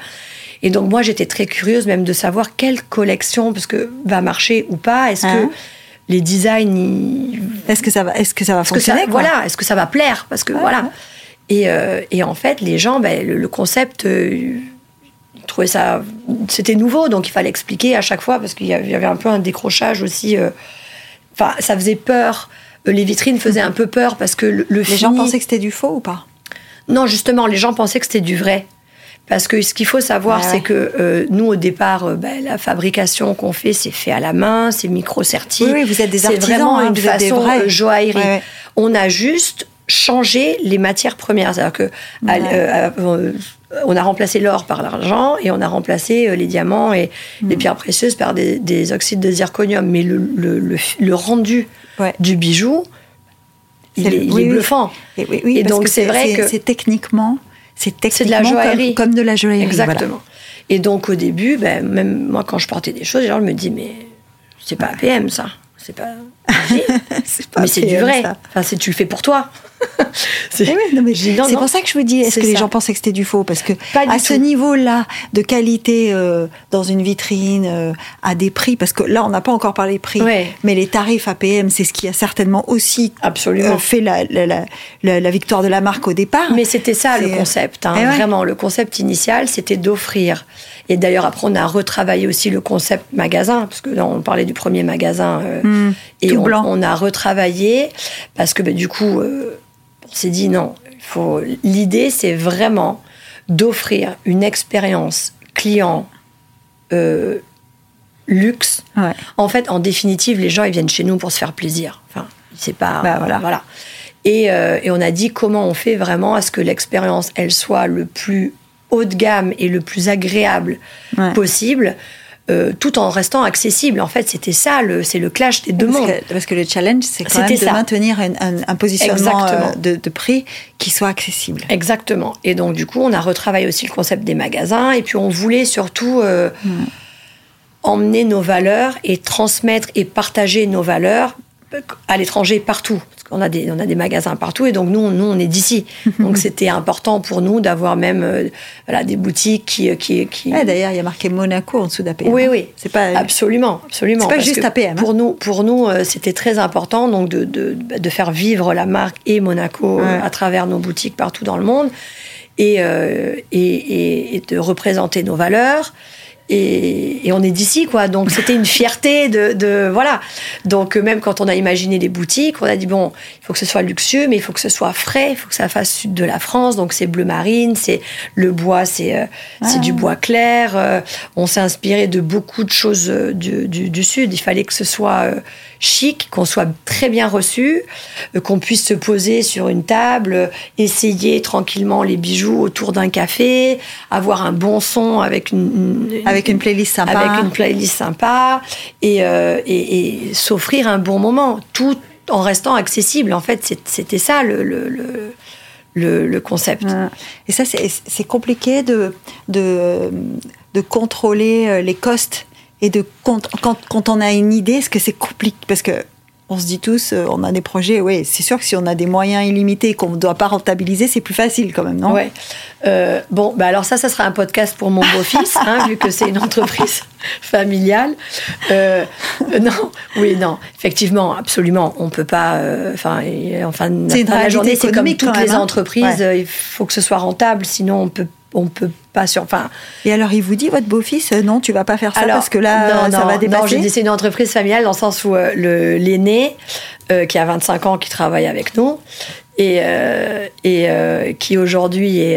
et 0.62 0.70
donc, 0.70 0.88
moi, 0.88 1.02
j'étais 1.02 1.26
très 1.26 1.48
curieuse 1.48 1.88
même 1.88 2.04
de 2.04 2.14
savoir 2.14 2.56
quelle 2.56 2.84
collection, 2.84 3.54
parce 3.54 3.66
que 3.66 3.90
va 4.06 4.22
marcher 4.22 4.68
ou 4.70 4.78
pas. 4.78 5.12
Est-ce 5.12 5.24
que 5.24 5.28
hein 5.28 5.50
les 6.12 6.22
designs, 6.22 7.40
est-ce 7.68 7.82
que 7.82 7.90
ça 7.90 8.04
va, 8.04 8.14
est-ce 8.16 8.34
que 8.34 8.44
ça 8.44 8.56
va 8.56 8.64
fonctionner 8.64 9.06
Voilà, 9.08 9.46
est-ce 9.46 9.56
que 9.56 9.64
ça 9.64 9.76
va 9.76 9.86
plaire? 9.86 10.26
Parce 10.30 10.44
que 10.44 10.52
voilà. 10.52 10.92
Et, 11.48 11.70
euh, 11.70 12.02
et, 12.12 12.22
en 12.24 12.36
fait, 12.36 12.62
les 12.62 12.78
gens, 12.78 13.00
ben, 13.00 13.26
le, 13.26 13.48
concept. 13.48 14.06
Euh, 14.06 14.56
trouvais 15.48 15.68
ça. 15.68 16.02
C'était 16.48 16.76
nouveau, 16.76 17.10
donc 17.10 17.28
il 17.28 17.32
fallait 17.32 17.50
expliquer 17.50 17.96
à 17.96 18.02
chaque 18.02 18.22
fois, 18.22 18.40
parce 18.40 18.54
qu'il 18.54 18.68
y 18.68 18.74
avait 18.74 19.06
un 19.06 19.16
peu 19.16 19.30
un 19.30 19.40
décrochage 19.40 20.02
aussi. 20.02 20.38
Euh, 20.38 20.50
enfin, 21.34 21.54
ça 21.60 21.76
faisait 21.76 21.96
peur. 21.96 22.50
Euh, 22.88 22.92
les 22.92 23.04
vitrines 23.04 23.40
faisaient 23.40 23.62
un 23.62 23.72
peu 23.72 23.88
peur 23.88 24.18
parce 24.18 24.36
que 24.36 24.46
le, 24.46 24.66
Les 24.70 24.84
gens 24.98 25.14
pensaient 25.14 25.38
que 25.38 25.44
c'était 25.44 25.60
du 25.60 25.72
faux 25.72 25.96
ou 25.96 26.00
pas? 26.00 26.26
Non, 26.88 27.06
justement, 27.08 27.48
les 27.48 27.58
gens 27.58 27.74
pensaient 27.74 28.00
que 28.00 28.06
c'était 28.06 28.22
du 28.22 28.36
vrai. 28.36 28.66
Parce 29.28 29.48
que 29.48 29.62
ce 29.62 29.74
qu'il 29.74 29.86
faut 29.86 30.02
savoir, 30.02 30.44
c'est 30.44 30.60
que 30.62 30.92
euh, 31.00 31.26
nous, 31.30 31.46
au 31.46 31.56
départ, 31.56 32.18
ben, 32.18 32.44
la 32.44 32.58
fabrication 32.58 33.34
qu'on 33.34 33.54
fait, 33.54 33.72
c'est 33.72 33.92
fait 33.92 34.12
à 34.12 34.20
la 34.20 34.34
main, 34.34 34.72
c'est 34.72 34.90
micro-serti. 34.90 35.68
Oui, 35.72 35.84
vous 35.86 36.02
êtes 36.02 36.10
des 36.10 36.26
artisans. 36.26 36.46
C'est 36.46 36.54
vraiment 36.54 36.80
hein, 36.80 36.88
une 36.90 36.96
façon 36.98 37.48
joaillerie. 37.68 38.42
On 38.76 38.94
a 38.94 39.08
juste 39.08 39.68
changé 39.92 40.58
les 40.64 40.78
matières 40.78 41.16
premières. 41.16 41.54
C'est-à-dire 41.54 41.74
que 41.74 41.90
on 43.86 43.96
a 43.96 44.04
remplacé 44.04 44.40
l'or 44.40 44.66
par 44.66 44.84
l'argent 44.84 45.38
et 45.42 45.52
on 45.52 45.62
a 45.62 45.68
remplacé 45.68 46.28
euh, 46.28 46.36
les 46.36 46.48
diamants 46.48 46.94
et 46.94 47.10
les 47.42 47.56
mm. 47.56 47.60
pierres 47.60 47.76
précieuses 47.76 48.16
par 48.16 48.34
des, 48.34 48.92
oxydes 48.92 49.20
de 49.20 49.32
zirconium. 49.32 49.86
Mais 49.86 50.04
le, 50.04 51.16
rendu 51.16 51.68
du 52.20 52.36
bijou, 52.36 52.84
il, 53.96 54.14
est, 54.14 54.26
bluffant. 54.28 54.92
Et, 55.18 55.64
donc 55.64 55.88
c'est 55.88 56.06
vrai 56.06 56.34
que 56.34 56.48
c'est 56.48 56.64
techniquement, 56.64 57.38
c'est 57.76 58.26
de 58.26 58.30
la 58.30 58.44
joaillerie, 58.44 58.96
comme, 58.96 59.14
de 59.14 59.22
la 59.22 59.36
joaillerie. 59.36 59.64
Exactement. 59.64 60.22
Et 60.70 60.80
donc 60.80 61.10
au 61.10 61.16
début, 61.16 61.58
ben, 61.58 61.86
même 61.86 62.28
moi 62.28 62.44
quand 62.46 62.58
je 62.58 62.68
portais 62.68 62.94
des 62.94 63.04
choses, 63.04 63.22
les 63.22 63.28
gens 63.28 63.42
me 63.42 63.52
disent 63.52 63.72
mais 63.72 63.92
c'est 64.64 64.78
pas 64.78 64.88
APM 64.88 65.30
ça, 65.30 65.48
c'est 67.26 67.48
pas, 67.48 67.62
mais 67.62 67.68
c'est 67.68 67.82
du 67.82 67.98
vrai. 67.98 68.24
Enfin, 68.50 68.64
c'est 68.64 68.78
tu 68.78 68.90
le 68.90 68.96
fais 68.96 69.06
pour 69.06 69.22
toi. 69.22 69.50
c'est 70.50 71.56
pour 71.56 71.70
ça 71.70 71.82
que 71.82 71.88
je 71.88 71.94
vous 71.94 72.04
dis, 72.04 72.22
est-ce 72.22 72.40
que 72.40 72.46
les 72.46 72.56
gens 72.56 72.70
pensaient 72.70 72.94
que 72.94 72.98
c'était 72.98 73.12
du 73.12 73.26
faux? 73.26 73.44
Parce 73.44 73.64
que 73.64 73.74
à 73.96 74.20
ce 74.20 74.34
niveau-là 74.34 75.08
de 75.34 75.42
qualité 75.42 76.14
euh, 76.14 76.48
dans 76.70 76.84
une 76.84 77.02
vitrine, 77.02 77.66
euh, 77.66 77.94
à 78.22 78.36
des 78.36 78.52
prix, 78.52 78.76
parce 78.76 78.94
que 78.94 79.04
là, 79.04 79.26
on 79.26 79.30
n'a 79.30 79.42
pas 79.42 79.52
encore 79.52 79.74
parlé 79.74 80.00
prix, 80.00 80.22
mais 80.64 80.76
les 80.76 80.88
tarifs 80.88 81.28
APM, 81.28 81.70
c'est 81.70 81.84
ce 81.84 81.94
qui 81.94 82.08
a 82.08 82.14
certainement 82.14 82.70
aussi 82.70 83.14
Absolument. 83.22 83.78
fait 83.78 84.02
la, 84.02 84.24
la, 84.26 84.66
la, 85.04 85.32
victoire 85.32 85.64
de 85.64 85.68
la 85.68 85.82
marque 85.82 86.08
au 86.08 86.14
départ. 86.14 86.54
Mais 86.56 86.66
c'était 86.66 86.94
ça 86.94 87.18
le 87.18 87.30
concept, 87.30 87.86
hein. 87.86 87.96
eh 87.98 88.06
vraiment. 88.06 88.44
Le 88.44 88.56
concept 88.56 89.00
initial, 89.00 89.48
c'était 89.48 89.78
d'offrir. 89.78 90.46
Et 90.90 90.98
d'ailleurs, 90.98 91.26
après, 91.26 91.48
on 91.48 91.56
a 91.56 91.66
retravaillé 91.66 92.28
aussi 92.28 92.50
le 92.50 92.62
concept 92.62 93.06
magasin, 93.14 93.66
parce 93.68 93.82
que 93.82 93.90
là, 93.90 94.06
on 94.06 94.22
parlait 94.22 94.46
du 94.46 94.54
premier 94.54 94.84
magasin. 94.84 95.42
Hmm. 95.64 95.92
et 96.22 96.38
on, 96.38 96.46
on, 96.46 96.82
a 96.82 96.96
retravaillé, 96.96 97.90
parce 98.36 98.54
que 98.54 98.64
bah, 98.64 98.72
du 98.72 98.88
coup, 98.88 99.20
euh, 99.20 99.60
on 100.10 100.14
s'est 100.14 100.30
dit 100.30 100.50
non, 100.50 100.76
faut... 101.00 101.42
l'idée, 101.64 102.10
c'est 102.10 102.36
vraiment 102.36 103.02
d'offrir 103.48 104.16
une 104.26 104.44
expérience 104.44 105.34
client 105.54 106.08
euh, 106.94 107.40
luxe. 108.28 108.84
En 109.38 109.48
fait, 109.48 109.70
en 109.70 109.80
définitive, 109.80 110.40
les 110.40 110.50
gens, 110.50 110.64
ils 110.64 110.72
viennent 110.72 110.90
chez 110.90 111.04
nous 111.04 111.18
pour 111.18 111.32
se 111.32 111.38
faire 111.38 111.54
plaisir. 111.54 112.02
Enfin, 112.10 112.28
c'est 112.56 112.76
pas. 112.76 113.02
Bah, 113.02 113.18
voilà. 113.20 113.40
voilà. 113.40 113.64
Et, 114.24 114.52
euh, 114.52 114.80
et, 114.84 114.92
on 114.92 115.02
a 115.02 115.12
dit 115.12 115.32
comment 115.32 115.68
on 115.68 115.74
fait 115.74 115.96
vraiment 115.96 116.36
à 116.36 116.42
ce 116.42 116.52
que 116.52 116.62
l'expérience, 116.62 117.32
elle 117.36 117.52
soit 117.52 117.88
le 117.88 118.06
plus 118.06 118.54
haut 118.92 119.06
de 119.06 119.16
gamme 119.16 119.54
et 119.58 119.68
le 119.68 119.82
plus 119.82 120.10
agréable 120.10 120.78
possible. 121.34 121.96
Euh, 122.50 122.74
tout 122.78 123.00
en 123.00 123.10
restant 123.12 123.44
accessible. 123.44 124.02
En 124.02 124.08
fait, 124.08 124.28
c'était 124.28 124.52
ça, 124.52 124.82
c'est 125.04 125.20
le 125.20 125.30
clash 125.30 125.62
des 125.62 125.72
deux 125.72 125.86
parce 125.86 126.00
mondes. 126.00 126.08
Que, 126.10 126.34
parce 126.34 126.46
que 126.46 126.56
le 126.56 126.66
challenge, 126.66 127.04
c'est 127.04 127.24
quand 127.24 127.48
même 127.48 127.58
de 127.58 127.66
maintenir 127.66 128.18
un, 128.20 128.76
positionnement 128.76 129.46
euh, 129.46 129.72
de, 129.76 130.10
prix 130.10 130.44
qui 130.78 130.90
soit 130.90 131.08
accessible. 131.08 131.62
Exactement. 131.70 132.34
Et 132.44 132.56
donc, 132.56 132.74
du 132.74 132.86
coup, 132.86 133.00
on 133.00 133.14
a 133.14 133.22
retravaillé 133.22 133.68
aussi 133.68 133.86
le 133.86 133.92
concept 133.92 134.24
des 134.24 134.34
magasins. 134.34 134.92
Et 134.92 135.02
puis, 135.02 135.16
on 135.16 135.30
voulait 135.30 135.66
surtout 135.66 136.20
euh, 136.22 136.50
hmm. 136.66 136.86
emmener 137.84 138.26
nos 138.26 138.42
valeurs 138.42 138.98
et 139.06 139.18
transmettre 139.18 139.90
et 139.96 140.04
partager 140.04 140.66
nos 140.68 140.82
valeurs 140.82 141.38
à 142.08 142.18
l'étranger 142.18 142.60
partout 142.60 143.02
on 143.32 143.42
a 143.42 143.50
des, 143.50 143.72
on 143.72 143.80
a 143.80 143.86
des 143.86 143.96
magasins 143.96 144.36
partout 144.36 144.66
et 144.66 144.72
donc 144.72 144.90
nous, 144.90 145.10
nous 145.10 145.26
on 145.26 145.40
est 145.40 145.48
d'ici. 145.48 145.86
donc 146.20 146.38
c'était 146.38 146.70
important 146.70 147.22
pour 147.22 147.42
nous 147.42 147.62
d'avoir 147.62 147.96
même 147.96 148.24
euh, 148.24 148.50
voilà, 148.88 149.04
des 149.04 149.16
boutiques 149.16 149.66
qui. 149.66 149.90
Euh, 149.90 149.96
qui, 149.96 150.28
qui... 150.28 150.52
D'ailleurs, 150.52 150.92
il 150.92 150.98
y 150.98 151.00
a 151.00 151.04
marqué 151.04 151.30
Monaco 151.30 151.80
en 151.80 151.88
dessous 151.88 152.04
d'APM. 152.04 152.28
Oui, 152.28 152.48
oui. 152.50 152.68
C'est 152.76 152.92
pas, 152.92 153.18
absolument. 153.18 153.82
absolument. 153.86 154.28
C'est 154.30 154.36
pas 154.36 154.42
juste 154.42 154.64
APM. 154.64 154.92
Hein. 154.92 154.96
Pour 154.96 155.14
nous, 155.14 155.34
pour 155.34 155.64
nous 155.64 155.88
euh, 155.88 156.04
c'était 156.04 156.34
très 156.34 156.60
important 156.60 157.08
donc 157.08 157.30
de, 157.30 157.46
de, 157.46 157.76
de, 157.98 158.10
faire 158.10 158.32
vivre 158.32 158.74
la 158.74 158.86
marque 158.86 159.18
et 159.26 159.40
Monaco 159.40 160.02
à 160.02 160.30
travers 160.30 160.68
nos 160.68 160.80
boutiques 160.80 161.16
partout 161.16 161.46
dans 161.46 161.58
le 161.58 161.64
monde 161.64 161.90
et, 162.58 162.76
et, 163.52 164.36
et 164.36 164.44
de 164.48 164.58
représenter 164.58 165.24
nos 165.24 165.36
valeurs 165.36 165.94
et, 166.52 167.32
on 167.32 167.42
est 167.42 167.52
d'ici, 167.52 167.86
quoi. 167.86 168.10
Donc 168.10 168.30
c'était 168.30 168.54
une 168.54 168.66
fierté 168.66 169.30
de, 169.30 169.90
voilà. 169.92 170.20
Donc 170.66 170.98
même 170.98 171.22
quand 171.22 171.40
on 171.40 171.48
a 171.48 171.56
imaginé 171.56 171.98
les 171.98 172.10
boutiques, 172.10 172.62
on 172.62 172.66
a 172.66 172.76
dit 172.76 172.88
bon, 172.88 173.14
il 173.42 173.46
faut 173.46 173.54
que 173.54 173.60
ce 173.60 173.66
soit 173.66 173.82
luxueux, 173.82 174.28
mais 174.28 174.36
il 174.36 174.42
faut 174.42 174.52
que 174.52 174.60
ce 174.60 174.70
soit 174.70 174.92
frais, 174.92 175.32
il 175.32 175.36
faut 175.38 175.48
que 175.48 175.56
ça 175.56 175.70
fasse 175.70 175.90
sud 175.92 176.14
de 176.14 176.26
la 176.26 176.40
France. 176.40 176.76
Donc 176.76 176.92
c'est 176.92 177.08
bleu 177.08 177.24
marine, 177.24 177.76
c'est 177.76 178.02
le 178.36 178.52
bois, 178.52 178.86
c'est 178.86 179.18
euh, 179.18 179.26
c'est 179.64 179.80
du 179.80 179.94
bois 179.94 180.18
clair. 180.18 180.74
Euh, 180.76 181.00
on 181.38 181.48
s'est 181.48 181.62
inspiré 181.62 182.08
de 182.08 182.20
beaucoup 182.20 182.66
de 182.66 182.72
choses 182.72 183.10
euh, 183.10 183.34
du, 183.34 183.68
du, 183.68 184.04
sud. 184.04 184.34
Il 184.34 184.40
fallait 184.40 184.66
que 184.66 184.74
ce 184.74 184.84
soit 184.84 185.32
chic, 185.80 186.28
qu'on 186.32 186.46
soit 186.46 186.68
très 186.86 187.10
bien 187.10 187.28
reçu, 187.28 187.84
qu'on 188.44 188.60
puisse 188.60 188.86
se 188.86 188.94
poser 188.94 189.42
sur 189.42 189.68
une 189.70 189.84
table, 189.84 190.52
essayer 190.78 191.42
tranquillement 191.42 192.04
les 192.04 192.18
bijoux 192.18 192.62
autour 192.62 192.92
d'un 192.92 193.10
café, 193.10 193.80
avoir 194.12 194.46
un 194.46 194.52
bon 194.52 194.80
son 194.80 195.22
avec 195.22 195.52
une, 195.52 196.10
avec 196.26 196.41
avec 196.42 196.50
une 196.50 196.60
playlist 196.60 196.96
sympa. 196.96 197.12
Avec 197.12 197.44
une 197.44 197.52
playlist 197.52 197.96
sympa 197.96 198.62
euh, 199.04 199.62
et, 199.66 200.30
et, 200.30 200.34
s'offrir 200.34 200.88
un 200.88 200.98
bon 200.98 201.20
moment, 201.20 201.60
tout 201.74 201.98
en 202.30 202.42
restant 202.42 202.76
accessible. 202.76 203.34
En 203.34 203.42
fait, 203.42 203.76
c'était 203.86 204.18
ça 204.18 204.44
le, 204.44 204.64
le, 204.64 205.34
le, 205.94 206.28
le 206.28 206.42
concept. 206.42 206.86
Et 207.48 207.52
ça, 207.52 207.64
c'est 207.66 208.24
compliqué 208.24 208.84
de, 208.84 209.16
de, 209.48 210.12
de, 210.74 210.82
contrôler 210.82 211.68
euh, 211.68 211.82
les 211.82 211.96
costs 211.96 212.46
et 212.82 212.90
de 212.90 213.06
quand, 213.24 213.48
quand, 213.62 213.78
quand 213.90 214.10
on 214.10 214.22
a 214.22 214.32
une 214.32 214.54
idée, 214.54 214.74
est-ce 214.74 214.90
que 214.90 215.00
c'est 215.00 215.14
compliqué 215.14 215.58
Parce 215.68 215.82
que 215.82 216.04
on 216.52 216.58
se 216.58 216.66
dit 216.66 216.80
tous, 216.80 217.14
euh, 217.14 217.26
on 217.30 217.46
a 217.46 217.54
des 217.54 217.62
projets, 217.62 218.02
oui, 218.02 218.26
c'est 218.26 218.44
sûr 218.44 218.58
que 218.58 218.66
si 218.66 218.76
on 218.76 218.86
a 218.86 218.94
des 218.94 219.06
moyens 219.06 219.48
illimités 219.48 219.94
qu'on 219.94 220.10
ne 220.10 220.18
doit 220.18 220.36
pas 220.36 220.48
rentabiliser, 220.48 221.08
c'est 221.08 221.22
plus 221.22 221.34
facile 221.34 221.72
quand 221.72 221.84
même, 221.84 221.98
non? 221.98 222.12
Ouais. 222.12 222.30
Euh, 222.86 223.22
bon, 223.32 223.54
bah 223.56 223.68
alors 223.68 223.86
ça, 223.86 223.96
ça 223.96 224.10
sera 224.10 224.26
un 224.26 224.32
podcast 224.32 224.76
pour 224.78 224.92
mon 224.92 225.00
beau-fils, 225.00 225.56
hein, 225.56 225.88
vu 225.88 225.96
que 225.96 226.10
c'est 226.12 226.28
une 226.28 226.38
entreprise 226.38 227.04
familiale. 227.42 228.16
Euh, 228.70 229.06
non, 229.62 229.92
oui, 230.18 230.36
non, 230.36 230.58
effectivement, 230.78 231.38
absolument, 231.38 231.96
on 231.98 232.10
peut 232.10 232.26
pas. 232.26 232.60
Enfin, 232.94 233.22
enfin, 233.64 233.90
la 233.90 234.50
journée, 234.50 234.76
c'est 234.76 234.92
comme 234.92 235.16
toutes 235.16 235.38
les 235.38 235.52
hein. 235.52 235.60
entreprises, 235.60 236.22
il 236.36 236.46
faut 236.46 236.86
que 236.86 236.94
ce 236.94 237.02
soit 237.02 237.20
rentable, 237.20 237.66
sinon 237.66 238.02
on 238.02 238.10
peut 238.10 238.28
on 238.54 238.66
peut 238.66 238.92
pas 239.14 239.28
sur. 239.28 239.44
Enfin. 239.44 239.70
Et 240.06 240.14
alors, 240.14 240.34
il 240.34 240.42
vous 240.42 240.56
dit, 240.56 240.70
votre 240.70 240.88
beau-fils, 240.88 241.32
euh, 241.32 241.42
non, 241.42 241.60
tu 241.60 241.72
vas 241.72 241.84
pas 241.84 241.98
faire 241.98 242.14
ça 242.14 242.24
parce 242.26 242.50
que 242.50 242.58
là, 242.58 243.10
ça 243.12 243.26
va 243.26 243.38
dépasser. 243.38 243.62
Non, 243.62 243.68
j'ai 243.68 243.80
dit 243.80 243.90
c'est 243.90 244.02
une 244.02 244.10
entreprise 244.10 244.52
familiale 244.52 244.84
dans 244.84 244.92
le 244.92 244.98
sens 244.98 245.24
où 245.24 245.36
euh, 245.36 245.54
l'aîné, 245.56 246.56
euh, 247.12 247.26
qui 247.26 247.38
a 247.38 247.46
25 247.46 247.86
ans, 247.86 247.98
qui 247.98 248.10
travaille 248.10 248.48
avec 248.48 248.76
nous, 248.76 249.00
et, 249.58 249.82
et 250.64 251.36
qui 251.38 251.58
aujourd'hui 251.58 252.36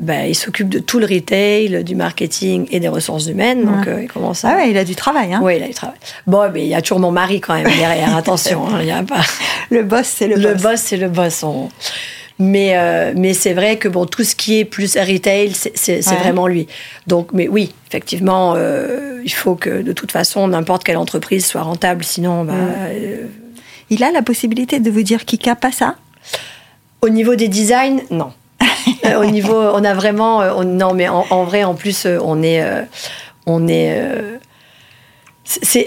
bah, 0.00 0.26
il 0.26 0.34
s'occupe 0.34 0.68
de 0.68 0.78
tout 0.80 0.98
le 0.98 1.06
retail, 1.06 1.84
du 1.84 1.94
marketing 1.94 2.66
et 2.70 2.80
des 2.80 2.88
ressources 2.88 3.26
humaines. 3.26 3.64
Donc, 3.64 3.86
il 4.00 4.08
commence 4.08 4.44
à... 4.44 4.50
Ah 4.50 4.56
ouais, 4.56 4.70
il 4.70 4.78
a 4.78 4.84
du 4.84 4.96
travail. 4.96 5.32
Hein. 5.32 5.40
Oui, 5.42 5.58
il 5.58 5.62
a 5.62 5.68
du 5.68 5.74
travail. 5.74 5.96
Bon, 6.26 6.50
mais 6.52 6.62
il 6.62 6.68
y 6.68 6.74
a 6.74 6.82
toujours 6.82 6.98
mon 6.98 7.12
mari 7.12 7.40
quand 7.40 7.54
même 7.54 7.68
derrière. 7.68 8.16
Attention, 8.16 8.66
hein, 8.66 8.78
il 8.80 8.88
y 8.88 8.90
a 8.90 9.02
pas. 9.02 9.20
Le 9.70 9.84
boss, 9.84 10.06
c'est 10.06 10.26
le, 10.26 10.34
boss. 10.34 10.44
Le 10.44 10.54
boss, 10.54 10.80
c'est 10.80 10.96
le 10.96 11.08
boss. 11.08 11.44
Mais, 12.40 12.70
euh, 12.74 13.12
mais 13.14 13.34
c'est 13.34 13.52
vrai 13.52 13.76
que 13.76 13.86
bon, 13.86 14.06
tout 14.06 14.24
ce 14.24 14.34
qui 14.34 14.58
est 14.58 14.64
plus 14.64 14.96
retail, 14.96 15.52
c'est 15.52 16.00
vraiment 16.00 16.46
lui. 16.46 16.66
Donc, 17.06 17.28
mais 17.34 17.48
oui, 17.48 17.74
effectivement, 17.86 18.54
euh, 18.56 19.20
il 19.22 19.32
faut 19.32 19.56
que 19.56 19.82
de 19.82 19.92
toute 19.92 20.10
façon, 20.10 20.48
n'importe 20.48 20.82
quelle 20.82 20.96
entreprise 20.96 21.44
soit 21.44 21.60
rentable, 21.60 22.02
sinon. 22.02 22.44
Bah, 22.44 22.54
euh, 22.54 23.26
il 23.90 24.02
a 24.02 24.10
la 24.10 24.22
possibilité 24.22 24.80
de 24.80 24.90
vous 24.90 25.02
dire 25.02 25.26
Kika 25.26 25.54
pas 25.54 25.70
ça 25.70 25.96
Au 27.02 27.10
niveau 27.10 27.34
des 27.34 27.48
designs, 27.48 28.00
non. 28.10 28.32
au 29.18 29.26
niveau, 29.26 29.56
on 29.56 29.84
a 29.84 29.92
vraiment, 29.92 30.64
non, 30.64 30.94
mais 30.94 31.08
en, 31.08 31.44
vrai, 31.44 31.64
en 31.64 31.74
plus, 31.74 32.06
on 32.06 32.42
est, 32.42 32.64
on 33.44 33.68
est. 33.68 34.02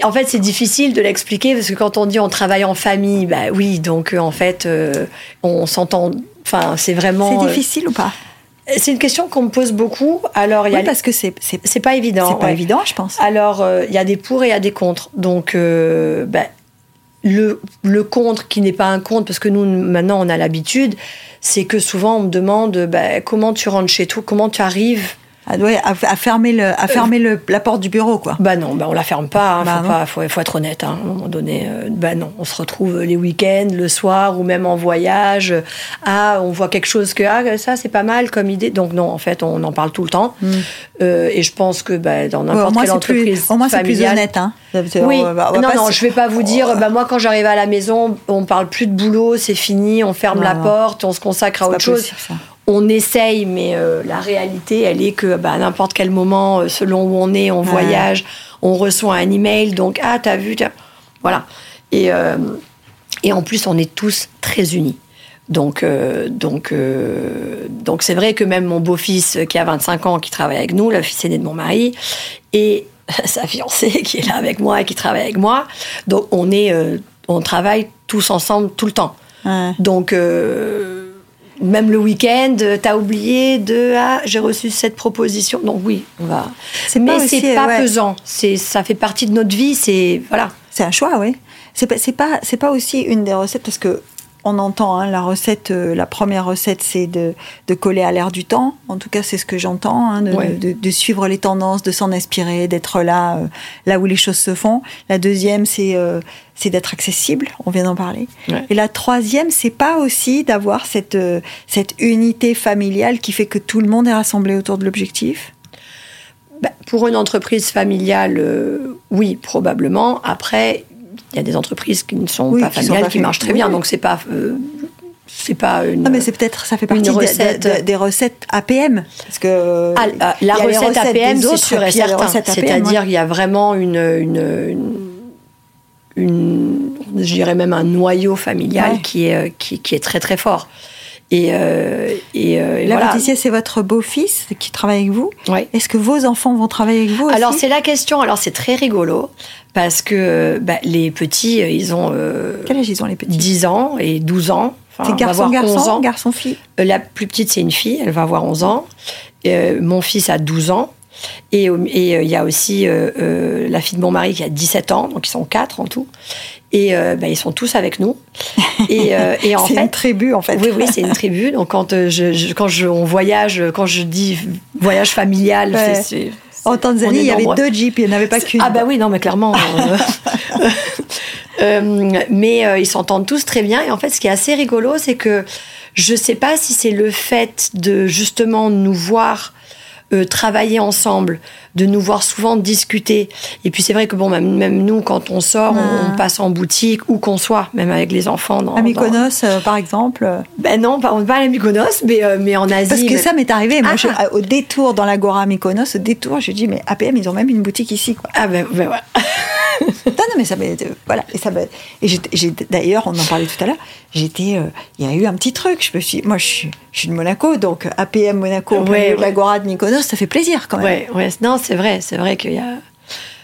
En 0.04 0.12
fait, 0.12 0.28
c'est 0.28 0.38
difficile 0.38 0.92
de 0.92 1.00
l'expliquer 1.00 1.54
parce 1.54 1.68
que 1.68 1.74
quand 1.74 1.96
on 1.96 2.06
dit 2.06 2.20
on 2.20 2.28
travaille 2.28 2.64
en 2.64 2.74
famille, 2.74 3.26
bah 3.26 3.50
oui, 3.52 3.80
donc 3.80 4.14
en 4.16 4.30
fait, 4.30 4.68
on 5.42 5.66
s'entend 5.66 6.10
Enfin, 6.46 6.76
c'est 6.76 6.94
vraiment. 6.94 7.40
C'est 7.40 7.46
difficile 7.48 7.88
ou 7.88 7.92
pas 7.92 8.12
c'est 8.78 8.92
une 8.92 8.98
question 8.98 9.28
qu'on 9.28 9.42
me 9.42 9.48
pose 9.50 9.72
beaucoup. 9.72 10.22
Alors, 10.34 10.66
il 10.68 10.72
y 10.72 10.76
a 10.76 10.82
parce 10.82 11.02
que 11.02 11.12
c'est 11.12 11.34
c'est 11.40 11.80
pas 11.80 11.96
évident. 11.96 12.28
C'est 12.30 12.38
pas 12.38 12.50
évident, 12.50 12.80
je 12.84 12.94
pense. 12.94 13.20
Alors, 13.20 13.60
euh, 13.60 13.84
il 13.86 13.94
y 13.94 13.98
a 13.98 14.04
des 14.04 14.16
pour 14.16 14.42
et 14.42 14.48
il 14.48 14.50
y 14.50 14.54
a 14.54 14.60
des 14.60 14.72
contre. 14.72 15.10
Donc, 15.14 15.54
euh, 15.54 16.24
ben, 16.24 16.46
le, 17.22 17.60
le 17.82 18.04
contre 18.04 18.48
qui 18.48 18.60
n'est 18.60 18.72
pas 18.72 18.86
un 18.86 19.00
contre, 19.00 19.26
parce 19.26 19.38
que 19.38 19.48
nous 19.48 19.64
maintenant 19.64 20.20
on 20.20 20.28
a 20.28 20.36
l'habitude, 20.36 20.94
c'est 21.40 21.64
que 21.64 21.78
souvent 21.78 22.16
on 22.16 22.20
me 22.24 22.28
demande 22.28 22.86
ben, 22.86 23.22
comment 23.22 23.52
tu 23.52 23.68
rentres 23.68 23.88
chez 23.88 24.06
toi, 24.06 24.22
comment 24.24 24.48
tu 24.48 24.62
arrives 24.62 25.14
à, 25.46 25.56
à, 25.90 26.16
fermer, 26.16 26.52
le, 26.52 26.64
à 26.64 26.88
fermer 26.88 27.18
le, 27.18 27.40
la 27.48 27.60
porte 27.60 27.80
du 27.80 27.90
bureau, 27.90 28.18
quoi. 28.18 28.36
Bah 28.40 28.56
non, 28.56 28.74
bah 28.74 28.86
on 28.88 28.92
la 28.92 29.02
ferme 29.02 29.28
pas. 29.28 29.62
Il 29.64 29.68
hein, 29.68 29.82
bah 29.86 30.06
faut, 30.06 30.26
faut, 30.28 30.40
être 30.40 30.56
honnête. 30.56 30.84
Hein, 30.84 30.98
à 30.98 31.04
un 31.04 31.06
moment 31.06 31.28
donné, 31.28 31.66
euh, 31.68 31.88
bah 31.90 32.14
non, 32.14 32.32
on 32.38 32.44
se 32.44 32.56
retrouve 32.56 33.02
les 33.02 33.16
week-ends, 33.16 33.68
le 33.72 33.88
soir 33.88 34.40
ou 34.40 34.42
même 34.42 34.64
en 34.64 34.76
voyage. 34.76 35.54
Ah, 36.04 36.40
on 36.42 36.50
voit 36.50 36.68
quelque 36.68 36.86
chose 36.86 37.12
que 37.12 37.22
ah 37.24 37.58
ça 37.58 37.76
c'est 37.76 37.88
pas 37.90 38.02
mal 38.02 38.30
comme 38.30 38.48
idée. 38.48 38.70
Donc 38.70 38.92
non, 38.94 39.10
en 39.10 39.18
fait, 39.18 39.42
on 39.42 39.62
en 39.64 39.72
parle 39.72 39.90
tout 39.90 40.02
le 40.02 40.10
temps. 40.10 40.34
Hmm. 40.40 40.52
Euh, 41.02 41.28
et 41.32 41.42
je 41.42 41.52
pense 41.52 41.82
que 41.82 41.92
bah, 41.92 42.28
dans 42.28 42.44
n'importe 42.44 42.76
quelle 42.80 42.92
entreprise 42.92 43.44
au 43.50 43.56
moins 43.56 43.68
c'est 43.68 43.82
plus 43.82 44.00
honnête. 44.02 44.36
Hein. 44.36 44.54
Oui. 44.74 45.22
non, 45.22 45.60
non, 45.76 45.90
je 45.90 46.00
vais 46.00 46.10
pas 46.10 46.28
vous 46.28 46.42
dire. 46.42 46.74
Bah 46.76 46.88
moi, 46.88 47.06
quand 47.08 47.18
j'arrive 47.18 47.46
à 47.46 47.56
la 47.56 47.66
maison, 47.66 48.16
on 48.28 48.44
parle 48.44 48.68
plus 48.68 48.86
de 48.86 48.92
boulot, 48.92 49.36
c'est 49.36 49.54
fini, 49.54 50.02
on 50.02 50.14
ferme 50.14 50.42
la 50.42 50.54
porte, 50.54 51.04
on 51.04 51.12
se 51.12 51.20
consacre 51.20 51.62
à 51.62 51.68
autre 51.68 51.80
chose 51.80 52.10
on 52.66 52.88
essaye, 52.88 53.44
mais 53.44 53.74
euh, 53.74 54.02
la 54.04 54.20
réalité, 54.20 54.82
elle 54.82 55.02
est 55.02 55.12
que 55.12 55.36
bah, 55.36 55.52
à 55.52 55.58
n'importe 55.58 55.92
quel 55.92 56.10
moment, 56.10 56.60
euh, 56.60 56.68
selon 56.68 57.02
où 57.02 57.16
on 57.16 57.34
est, 57.34 57.50
on 57.50 57.62
voyage, 57.62 58.24
on 58.62 58.74
reçoit 58.74 59.16
un 59.16 59.30
email, 59.30 59.72
donc 59.72 60.00
ah 60.02 60.18
t'as 60.18 60.36
vu, 60.36 60.56
voilà. 61.22 61.46
Et 61.92 62.12
euh, 62.12 62.36
et 63.22 63.32
en 63.32 63.42
plus, 63.42 63.66
on 63.66 63.76
est 63.76 63.94
tous 63.94 64.28
très 64.40 64.74
unis. 64.74 64.96
Donc 65.50 65.84
donc 66.30 66.72
donc 67.68 68.02
c'est 68.02 68.14
vrai 68.14 68.32
que 68.32 68.44
même 68.44 68.64
mon 68.64 68.80
beau-fils 68.80 69.38
qui 69.50 69.58
a 69.58 69.64
25 69.64 70.06
ans, 70.06 70.18
qui 70.18 70.30
travaille 70.30 70.56
avec 70.56 70.72
nous, 70.72 70.90
le 70.90 71.02
fils 71.02 71.22
aîné 71.26 71.36
de 71.36 71.44
mon 71.44 71.52
mari, 71.52 71.94
et 72.54 72.86
sa 73.26 73.46
fiancée 73.46 73.90
qui 73.90 74.18
est 74.18 74.26
là 74.26 74.36
avec 74.36 74.58
moi 74.58 74.80
et 74.80 74.84
qui 74.86 74.94
travaille 74.94 75.20
avec 75.20 75.36
moi, 75.36 75.66
donc 76.06 76.28
on 76.30 76.50
est 76.50 76.72
on 77.28 77.42
travaille 77.42 77.88
tous 78.06 78.30
ensemble 78.30 78.70
tout 78.74 78.86
le 78.86 78.92
temps. 78.92 79.16
Donc 79.78 80.14
même 81.64 81.90
le 81.90 81.98
week-end, 81.98 82.56
t'as 82.80 82.96
oublié 82.96 83.58
de 83.58 83.94
ah 83.96 84.20
j'ai 84.24 84.38
reçu 84.38 84.70
cette 84.70 84.96
proposition. 84.96 85.60
Donc 85.62 85.80
oui, 85.84 86.04
on 86.20 86.26
va. 86.26 86.50
Mais 87.00 87.18
c'est 87.26 87.54
pas 87.54 87.78
pesant. 87.78 88.16
C'est 88.24 88.56
ça 88.56 88.84
fait 88.84 88.94
partie 88.94 89.26
de 89.26 89.32
notre 89.32 89.56
vie. 89.56 89.74
C'est 89.74 90.22
voilà. 90.28 90.50
C'est 90.70 90.84
un 90.84 90.90
choix, 90.90 91.18
oui. 91.18 91.36
C'est 91.72 91.86
pas 91.86 91.98
c'est 91.98 92.12
pas 92.12 92.38
c'est 92.42 92.56
pas 92.56 92.70
aussi 92.70 93.00
une 93.00 93.24
des 93.24 93.34
recettes 93.34 93.62
parce 93.62 93.78
que 93.78 94.02
on 94.44 94.58
entend 94.58 94.98
hein, 94.98 95.10
la 95.10 95.22
recette, 95.22 95.70
euh, 95.70 95.94
la 95.94 96.06
première 96.06 96.44
recette, 96.44 96.82
c'est 96.82 97.06
de, 97.06 97.34
coller 97.80 98.02
à 98.02 98.12
l'air 98.12 98.30
du 98.30 98.44
temps. 98.44 98.76
En 98.88 98.98
tout 98.98 99.08
cas, 99.08 99.22
c'est 99.22 99.38
ce 99.38 99.46
que 99.46 99.58
j'entends, 99.58 100.10
hein, 100.10 100.22
de, 100.22 100.90
suivre 100.90 101.26
les 101.28 101.38
tendances, 101.38 101.82
de 101.82 101.90
s'en 101.90 102.12
inspirer, 102.12 102.68
d'être 102.68 103.02
là, 103.02 103.38
euh, 103.38 103.46
là 103.86 103.98
où 103.98 104.06
les 104.06 104.16
choses 104.16 104.38
se 104.38 104.54
font. 104.54 104.82
La 105.08 105.18
deuxième, 105.18 105.66
c'est 105.66 105.94
euh, 105.96 106.20
d'être 106.66 106.94
accessible. 106.94 107.48
On 107.64 107.70
vient 107.70 107.84
d'en 107.84 107.96
parler. 107.96 108.28
Et 108.70 108.74
la 108.74 108.88
troisième, 108.88 109.50
c'est 109.50 109.70
pas 109.70 109.98
aussi 109.98 110.44
d'avoir 110.44 110.86
cette 110.86 111.18
cette 111.66 111.94
unité 111.98 112.54
familiale 112.54 113.18
qui 113.18 113.32
fait 113.32 113.46
que 113.46 113.58
tout 113.58 113.80
le 113.80 113.88
monde 113.88 114.06
est 114.06 114.14
rassemblé 114.14 114.56
autour 114.56 114.78
de 114.78 114.84
l'objectif? 114.84 115.52
Bah, 116.62 116.70
pour 116.86 117.08
une 117.08 117.16
entreprise 117.16 117.70
familiale, 117.70 118.42
oui, 119.10 119.36
probablement. 119.36 120.22
Après, 120.22 120.84
il 121.34 121.38
y 121.38 121.40
a 121.40 121.42
des 121.42 121.56
entreprises 121.56 122.02
qui 122.02 122.16
ne 122.16 122.26
sont 122.26 122.52
pas 122.58 122.70
familiales, 122.70 123.08
qui, 123.08 123.18
marchent 123.18 123.40
très 123.40 123.52
bien. 123.52 123.68
Donc 123.68 123.86
c'est 123.86 123.98
pas 123.98 124.20
euh, 124.30 124.56
c'est 125.26 125.54
pas 125.54 125.84
une. 125.84 126.02
Non, 126.02 126.10
mais 126.10 126.20
c'est 126.20 126.32
peut-être 126.32 126.64
ça 126.66 126.76
fait 126.76 126.86
partie 126.86 127.10
recette. 127.10 127.84
des 127.84 127.96
recettes 127.96 128.46
APM 128.50 129.04
parce 129.26 129.38
que 129.38 129.94
ah, 129.96 130.06
ah, 130.20 130.36
la 130.40 130.54
recette 130.54 130.96
APM 130.96 131.40
c'est 131.40 131.56
sûr 131.56 131.82
et 131.82 131.90
certain. 131.90 132.28
C'est-à-dire 132.28 133.02
qu'il 133.02 133.10
y 133.10 133.16
a 133.16 133.26
vraiment 133.26 133.74
une, 133.74 133.96
une, 133.96 134.84
une, 136.16 136.90
je 137.16 137.34
dirais 137.34 137.54
même 137.54 137.72
un 137.72 137.84
noyau 137.84 138.36
familial 138.36 139.00
qui 139.02 139.26
est 139.26 139.54
qui, 139.58 139.80
qui, 139.80 139.94
est 139.94 140.02
très 140.02 140.20
très 140.20 140.36
fort. 140.36 140.68
Et, 141.30 141.48
euh, 141.52 142.14
et, 142.34 142.60
euh, 142.60 142.84
la 142.86 142.96
voilà. 142.96 143.18
c'est 143.18 143.50
votre 143.50 143.82
beau-fils 143.82 144.46
qui 144.58 144.70
travaille 144.70 145.00
avec 145.00 145.10
vous. 145.10 145.30
Est-ce 145.72 145.88
que 145.88 145.96
vos 145.96 146.24
enfants 146.26 146.54
vont 146.54 146.68
travailler 146.68 147.00
avec 147.00 147.10
vous 147.12 147.28
Alors 147.28 147.54
c'est 147.54 147.68
la 147.68 147.80
question. 147.80 148.20
Alors 148.20 148.38
c'est 148.38 148.50
très 148.50 148.74
rigolo 148.74 149.30
parce 149.72 150.02
que 150.02 150.58
bah, 150.62 150.78
les 150.84 151.10
petits, 151.10 151.62
euh, 151.62 151.68
ils 151.68 151.94
ont. 151.94 152.10
Euh, 152.12 152.62
Quel 152.66 152.76
âge 152.78 152.88
ils 152.88 153.02
ont 153.02 153.06
les 153.06 153.16
petits? 153.16 153.36
10 153.36 153.66
ans 153.66 153.96
et 153.98 154.20
12 154.20 154.50
ans. 154.50 154.74
c'est 155.04 155.16
garçon, 155.16 155.48
garçon, 155.50 156.00
garçon, 156.00 156.30
fille? 156.30 156.56
Euh, 156.78 156.84
La 156.84 157.00
plus 157.00 157.26
petite, 157.26 157.50
c'est 157.50 157.60
une 157.60 157.72
fille, 157.72 158.00
elle 158.02 158.12
va 158.12 158.22
avoir 158.22 158.44
11 158.44 158.62
ans. 158.62 158.86
mon 159.80 160.00
fils 160.00 160.28
a 160.30 160.38
12 160.38 160.70
ans. 160.70 160.92
Et 161.52 161.66
il 161.66 162.28
y 162.28 162.36
a 162.36 162.44
aussi 162.44 162.86
la 162.86 163.80
fille 163.80 163.96
de 163.98 164.02
mon 164.02 164.10
mari 164.10 164.34
qui 164.34 164.42
a 164.42 164.48
17 164.48 164.92
ans, 164.92 165.08
donc 165.08 165.26
ils 165.26 165.30
sont 165.30 165.44
quatre 165.44 165.80
en 165.80 165.86
tout. 165.86 166.06
Et 166.76 166.92
bah, 166.92 167.28
ils 167.28 167.36
sont 167.36 167.52
tous 167.52 167.76
avec 167.76 168.00
nous. 168.00 168.16
Et, 168.88 169.12
et 169.44 169.56
en 169.56 169.64
c'est 169.64 169.76
une 169.76 169.90
tribu 169.90 170.34
en 170.34 170.42
fait. 170.42 170.56
Oui, 170.56 170.70
oui, 170.76 170.86
c'est 170.92 171.02
une 171.02 171.12
tribu. 171.12 171.52
Donc 171.52 171.68
quand, 171.68 171.90
je, 171.90 172.52
quand 172.52 172.66
je, 172.66 172.88
on 172.88 173.04
voyage, 173.04 173.62
quand 173.72 173.86
je 173.86 174.02
dis 174.02 174.38
voyage 174.80 175.10
familial, 175.10 175.78
c'est, 176.02 176.32
en 176.64 176.76
Tanzanie, 176.76 177.18
il 177.18 177.26
y 177.26 177.30
avait 177.30 177.46
deux 177.56 177.72
jeeps, 177.72 177.98
il 177.98 178.06
n'y 178.06 178.12
en 178.12 178.16
avait 178.16 178.26
pas 178.26 178.40
qu'une. 178.40 178.60
Ah 178.62 178.70
bah 178.70 178.84
oui, 178.86 178.96
non, 178.98 179.08
mais 179.08 179.20
clairement. 179.20 179.54
Euh, 179.54 179.98
euh, 181.62 182.22
mais 182.30 182.66
euh, 182.66 182.78
ils 182.78 182.86
s'entendent 182.86 183.26
tous 183.26 183.44
très 183.44 183.62
bien. 183.62 183.82
Et 183.82 183.90
en 183.90 183.98
fait, 183.98 184.10
ce 184.10 184.20
qui 184.20 184.28
est 184.28 184.30
assez 184.30 184.54
rigolo, 184.54 184.94
c'est 184.96 185.16
que 185.16 185.44
je 185.92 186.12
ne 186.12 186.18
sais 186.18 186.34
pas 186.34 186.56
si 186.56 186.72
c'est 186.72 186.90
le 186.90 187.10
fait 187.10 187.70
de 187.74 188.06
justement 188.06 188.70
nous 188.70 188.94
voir 188.94 189.52
euh, 190.12 190.24
travailler 190.24 190.80
ensemble, 190.80 191.40
de 191.74 191.86
nous 191.86 192.00
voir 192.00 192.22
souvent 192.22 192.56
discuter. 192.56 193.28
Et 193.64 193.70
puis 193.70 193.82
c'est 193.82 193.92
vrai 193.92 194.06
que 194.06 194.16
bon, 194.16 194.28
même, 194.28 194.56
même 194.56 194.84
nous, 194.84 195.00
quand 195.00 195.30
on 195.30 195.40
sort, 195.40 195.74
on, 195.74 196.16
passe 196.16 196.38
en 196.38 196.50
boutique, 196.50 197.08
où 197.08 197.18
qu'on 197.18 197.36
soit, 197.36 197.68
même 197.74 197.90
avec 197.90 198.12
les 198.12 198.28
enfants. 198.28 198.62
Dans, 198.62 198.74
à 198.74 198.82
Mykonos, 198.82 199.42
euh, 199.42 199.60
par 199.60 199.76
exemple 199.76 200.28
Ben 200.58 200.80
non, 200.80 201.00
pas, 201.00 201.14
pas 201.26 201.36
à 201.36 201.48
Mykonos, 201.48 202.04
mais, 202.06 202.22
euh, 202.22 202.38
mais 202.40 202.56
en 202.56 202.70
Asie. 202.70 202.88
Parce 202.88 203.02
que 203.02 203.18
ça 203.18 203.32
m'est 203.32 203.50
arrivé, 203.50 203.82
moi, 203.82 203.94
ah. 204.16 204.32
au 204.32 204.40
détour 204.40 204.94
dans 204.94 205.04
l'Agora 205.04 205.46
Mykonos, 205.46 205.96
au 205.96 205.98
détour, 205.98 206.40
je 206.40 206.52
dis, 206.52 206.68
mais 206.68 206.82
APM, 206.86 207.16
ils 207.16 207.28
ont 207.28 207.32
même 207.32 207.48
une 207.48 207.62
boutique 207.62 207.90
ici. 207.90 208.14
Quoi. 208.14 208.30
Ah 208.34 208.46
ben, 208.46 208.66
ben 208.72 208.86
voilà. 208.86 209.02
non, 209.80 210.12
non, 210.28 210.34
mais 210.36 210.44
ça 210.44 210.56
voilà. 211.06 211.24
Et, 211.32 211.38
ça 211.38 211.50
et 212.02 212.08
j'ai, 212.08 212.52
d'ailleurs, 212.70 213.06
on 213.06 213.18
en 213.18 213.24
parlait 213.24 213.46
tout 213.46 213.62
à 213.62 213.66
l'heure, 213.66 213.76
j'étais, 214.12 214.56
euh, 214.56 214.64
il 214.98 215.06
y 215.06 215.08
a 215.08 215.14
eu 215.14 215.26
un 215.26 215.34
petit 215.34 215.52
truc. 215.52 215.84
Je 215.84 215.96
me 215.96 216.00
suis, 216.00 216.22
moi, 216.22 216.38
je 216.38 216.44
suis, 216.44 216.70
je 216.92 217.00
suis 217.00 217.08
de 217.08 217.14
Monaco, 217.14 217.56
donc 217.56 217.88
APM 217.96 218.38
Monaco, 218.38 218.78
ouais, 218.84 219.16
l'Agora 219.18 219.58
de 219.58 219.66
Mykonos, 219.66 220.02
ça 220.02 220.16
fait 220.16 220.26
plaisir 220.26 220.68
quand 220.68 220.78
même. 220.78 220.86
Ouais, 220.86 221.08
ouais. 221.14 221.28
Non, 221.40 221.58
c'est 221.64 221.76
vrai, 221.76 222.00
c'est 222.00 222.16
vrai 222.16 222.36
qu'il 222.36 222.52
y 222.52 222.58
a. 222.58 222.76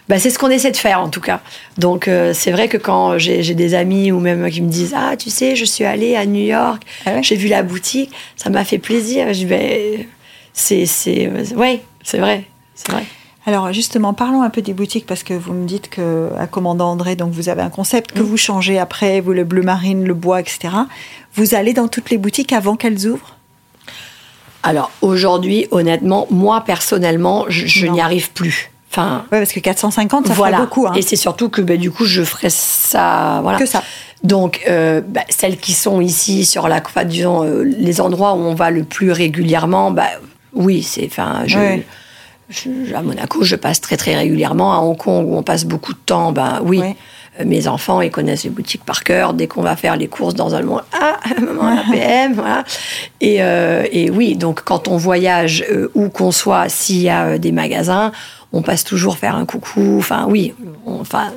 Bah, 0.09 0.19
c'est 0.19 0.31
ce 0.31 0.39
qu'on 0.39 0.51
essaie 0.51 0.73
de 0.73 0.77
faire 0.77 1.01
en 1.01 1.09
tout 1.09 1.21
cas. 1.21 1.41
Donc 1.79 2.09
euh, 2.09 2.33
c'est 2.35 2.51
vrai 2.51 2.69
que 2.69 2.77
quand 2.77 3.17
j'ai, 3.19 3.55
des 3.55 3.75
amis 3.75 4.13
ou 4.13 4.19
même 4.19 4.51
qui 4.51 4.61
me 4.61 4.69
disent 4.69 4.95
ah 4.97 5.17
tu 5.17 5.31
sais 5.31 5.55
je 5.55 5.65
suis 5.65 5.85
allée 5.85 6.17
à 6.17 6.27
New 6.27 6.45
York, 6.45 6.83
ah 7.07 7.23
j'ai 7.23 7.37
vu 7.37 7.49
la 7.49 7.63
boutique, 7.63 8.11
ça 8.37 8.51
m'a 8.51 8.65
fait 8.65 8.79
plaisir. 8.79 9.33
Je 9.33 9.47
vais 9.47 10.09
c'est 10.53 10.85
c'est 10.87 11.31
ouais 11.55 11.81
c'est 12.03 12.19
vrai 12.19 12.45
c'est 12.75 12.91
vrai. 12.93 13.05
Alors 13.47 13.73
justement, 13.73 14.13
parlons 14.13 14.43
un 14.43 14.51
peu 14.51 14.61
des 14.61 14.75
boutiques 14.75 15.07
parce 15.07 15.23
que 15.23 15.33
vous 15.33 15.55
me 15.55 15.67
dites 15.67 15.89
que 15.89 16.29
à 16.39 16.47
commandant 16.47 16.91
André, 16.91 17.17
donc 17.17 17.33
vous 17.33 17.49
avez 17.49 17.63
un 17.63 17.71
concept 17.71 18.13
que 18.13 18.21
vous 18.21 18.37
changez 18.37 18.79
après, 18.79 19.21
vous 19.21 19.33
le 19.33 19.45
bleu 19.45 19.63
marine, 19.63 20.05
le 20.05 20.15
bois, 20.15 20.41
etc. 20.41 20.75
Vous 21.35 21.55
allez 21.55 21.73
dans 21.73 21.89
toutes 21.89 22.11
les 22.11 22.19
boutiques 22.19 22.53
avant 22.53 22.77
qu'elles 22.77 23.07
ouvrent? 23.07 23.39
Alors 24.62 24.90
aujourd'hui, 25.01 25.66
honnêtement, 25.70 26.27
moi 26.31 26.62
personnellement, 26.62 27.46
je, 27.49 27.87
n'y 27.87 28.01
arrive 28.01 28.31
plus. 28.33 28.70
Enfin, 28.90 29.25
ouais, 29.31 29.38
parce 29.38 29.53
que 29.53 29.61
450, 29.61 30.27
ça 30.27 30.35
voilà. 30.35 30.59
beaucoup. 30.59 30.87
Hein. 30.87 30.92
Et 30.96 31.03
c'est 31.03 31.16
surtout 31.16 31.49
que 31.49 31.62
bah, 31.62 31.77
du 31.77 31.90
coup, 31.90 32.05
je 32.05 32.23
ferai 32.23 32.51
ça, 32.51 33.38
voilà. 33.42 33.59
Que 33.59 33.66
ça. 33.66 33.83
Donc, 34.25 34.62
euh, 34.68 35.01
bah, 35.07 35.23
celles 35.29 35.57
qui 35.57 35.73
sont 35.73 36.01
ici 36.01 36.44
sur 36.44 36.68
la, 36.68 36.83
enfin, 36.85 37.05
disons, 37.05 37.44
euh, 37.44 37.62
les 37.62 38.01
endroits 38.01 38.35
où 38.35 38.38
on 38.38 38.55
va 38.55 38.70
le 38.70 38.83
plus 38.83 39.12
régulièrement, 39.12 39.92
bah, 39.92 40.09
oui, 40.53 40.83
c'est, 40.83 41.07
enfin, 41.07 41.44
je, 41.46 41.59
à 42.94 43.03
Monaco, 43.03 43.44
je 43.44 43.57
passe 43.57 43.81
très 43.81 43.96
très 43.96 44.16
régulièrement. 44.16 44.75
À 44.75 44.79
Hong 44.79 44.96
Kong, 44.96 45.27
où 45.29 45.37
on 45.37 45.42
passe 45.42 45.64
beaucoup 45.64 45.92
de 45.92 45.99
temps, 46.05 46.33
ben 46.33 46.61
oui. 46.64 46.83
Mes 47.44 47.66
enfants, 47.66 48.00
ils 48.00 48.11
connaissent 48.11 48.44
les 48.44 48.50
boutiques 48.50 48.85
par 48.85 49.05
cœur. 49.05 49.35
Dès 49.35 49.46
qu'on 49.46 49.62
va 49.62 49.76
faire 49.76 49.96
les 49.96 50.09
courses 50.09 50.35
dans 50.35 50.55
un 50.55 50.62
monde, 50.62 50.83
ah, 50.92 51.18
maman, 51.40 51.79
APM, 51.79 52.35
voilà. 52.35 52.64
Et, 53.20 53.42
euh, 53.42 53.87
et, 53.90 54.11
oui, 54.11 54.37
donc 54.37 54.62
quand 54.64 54.88
on 54.88 54.96
voyage, 54.96 55.64
euh, 55.70 55.90
où 55.94 56.09
qu'on 56.09 56.33
soit, 56.33 56.68
s'il 56.68 57.03
y 57.03 57.11
a 57.11 57.38
des 57.38 57.53
magasins, 57.53 58.12
on 58.53 58.62
passe 58.62 58.85
toujours 58.85 59.18
faire 59.18 59.37
un 59.37 59.46
coucou. 59.46 59.96
Enfin, 59.98 60.26
oui, 60.29 60.55
enfin, 60.87 61.33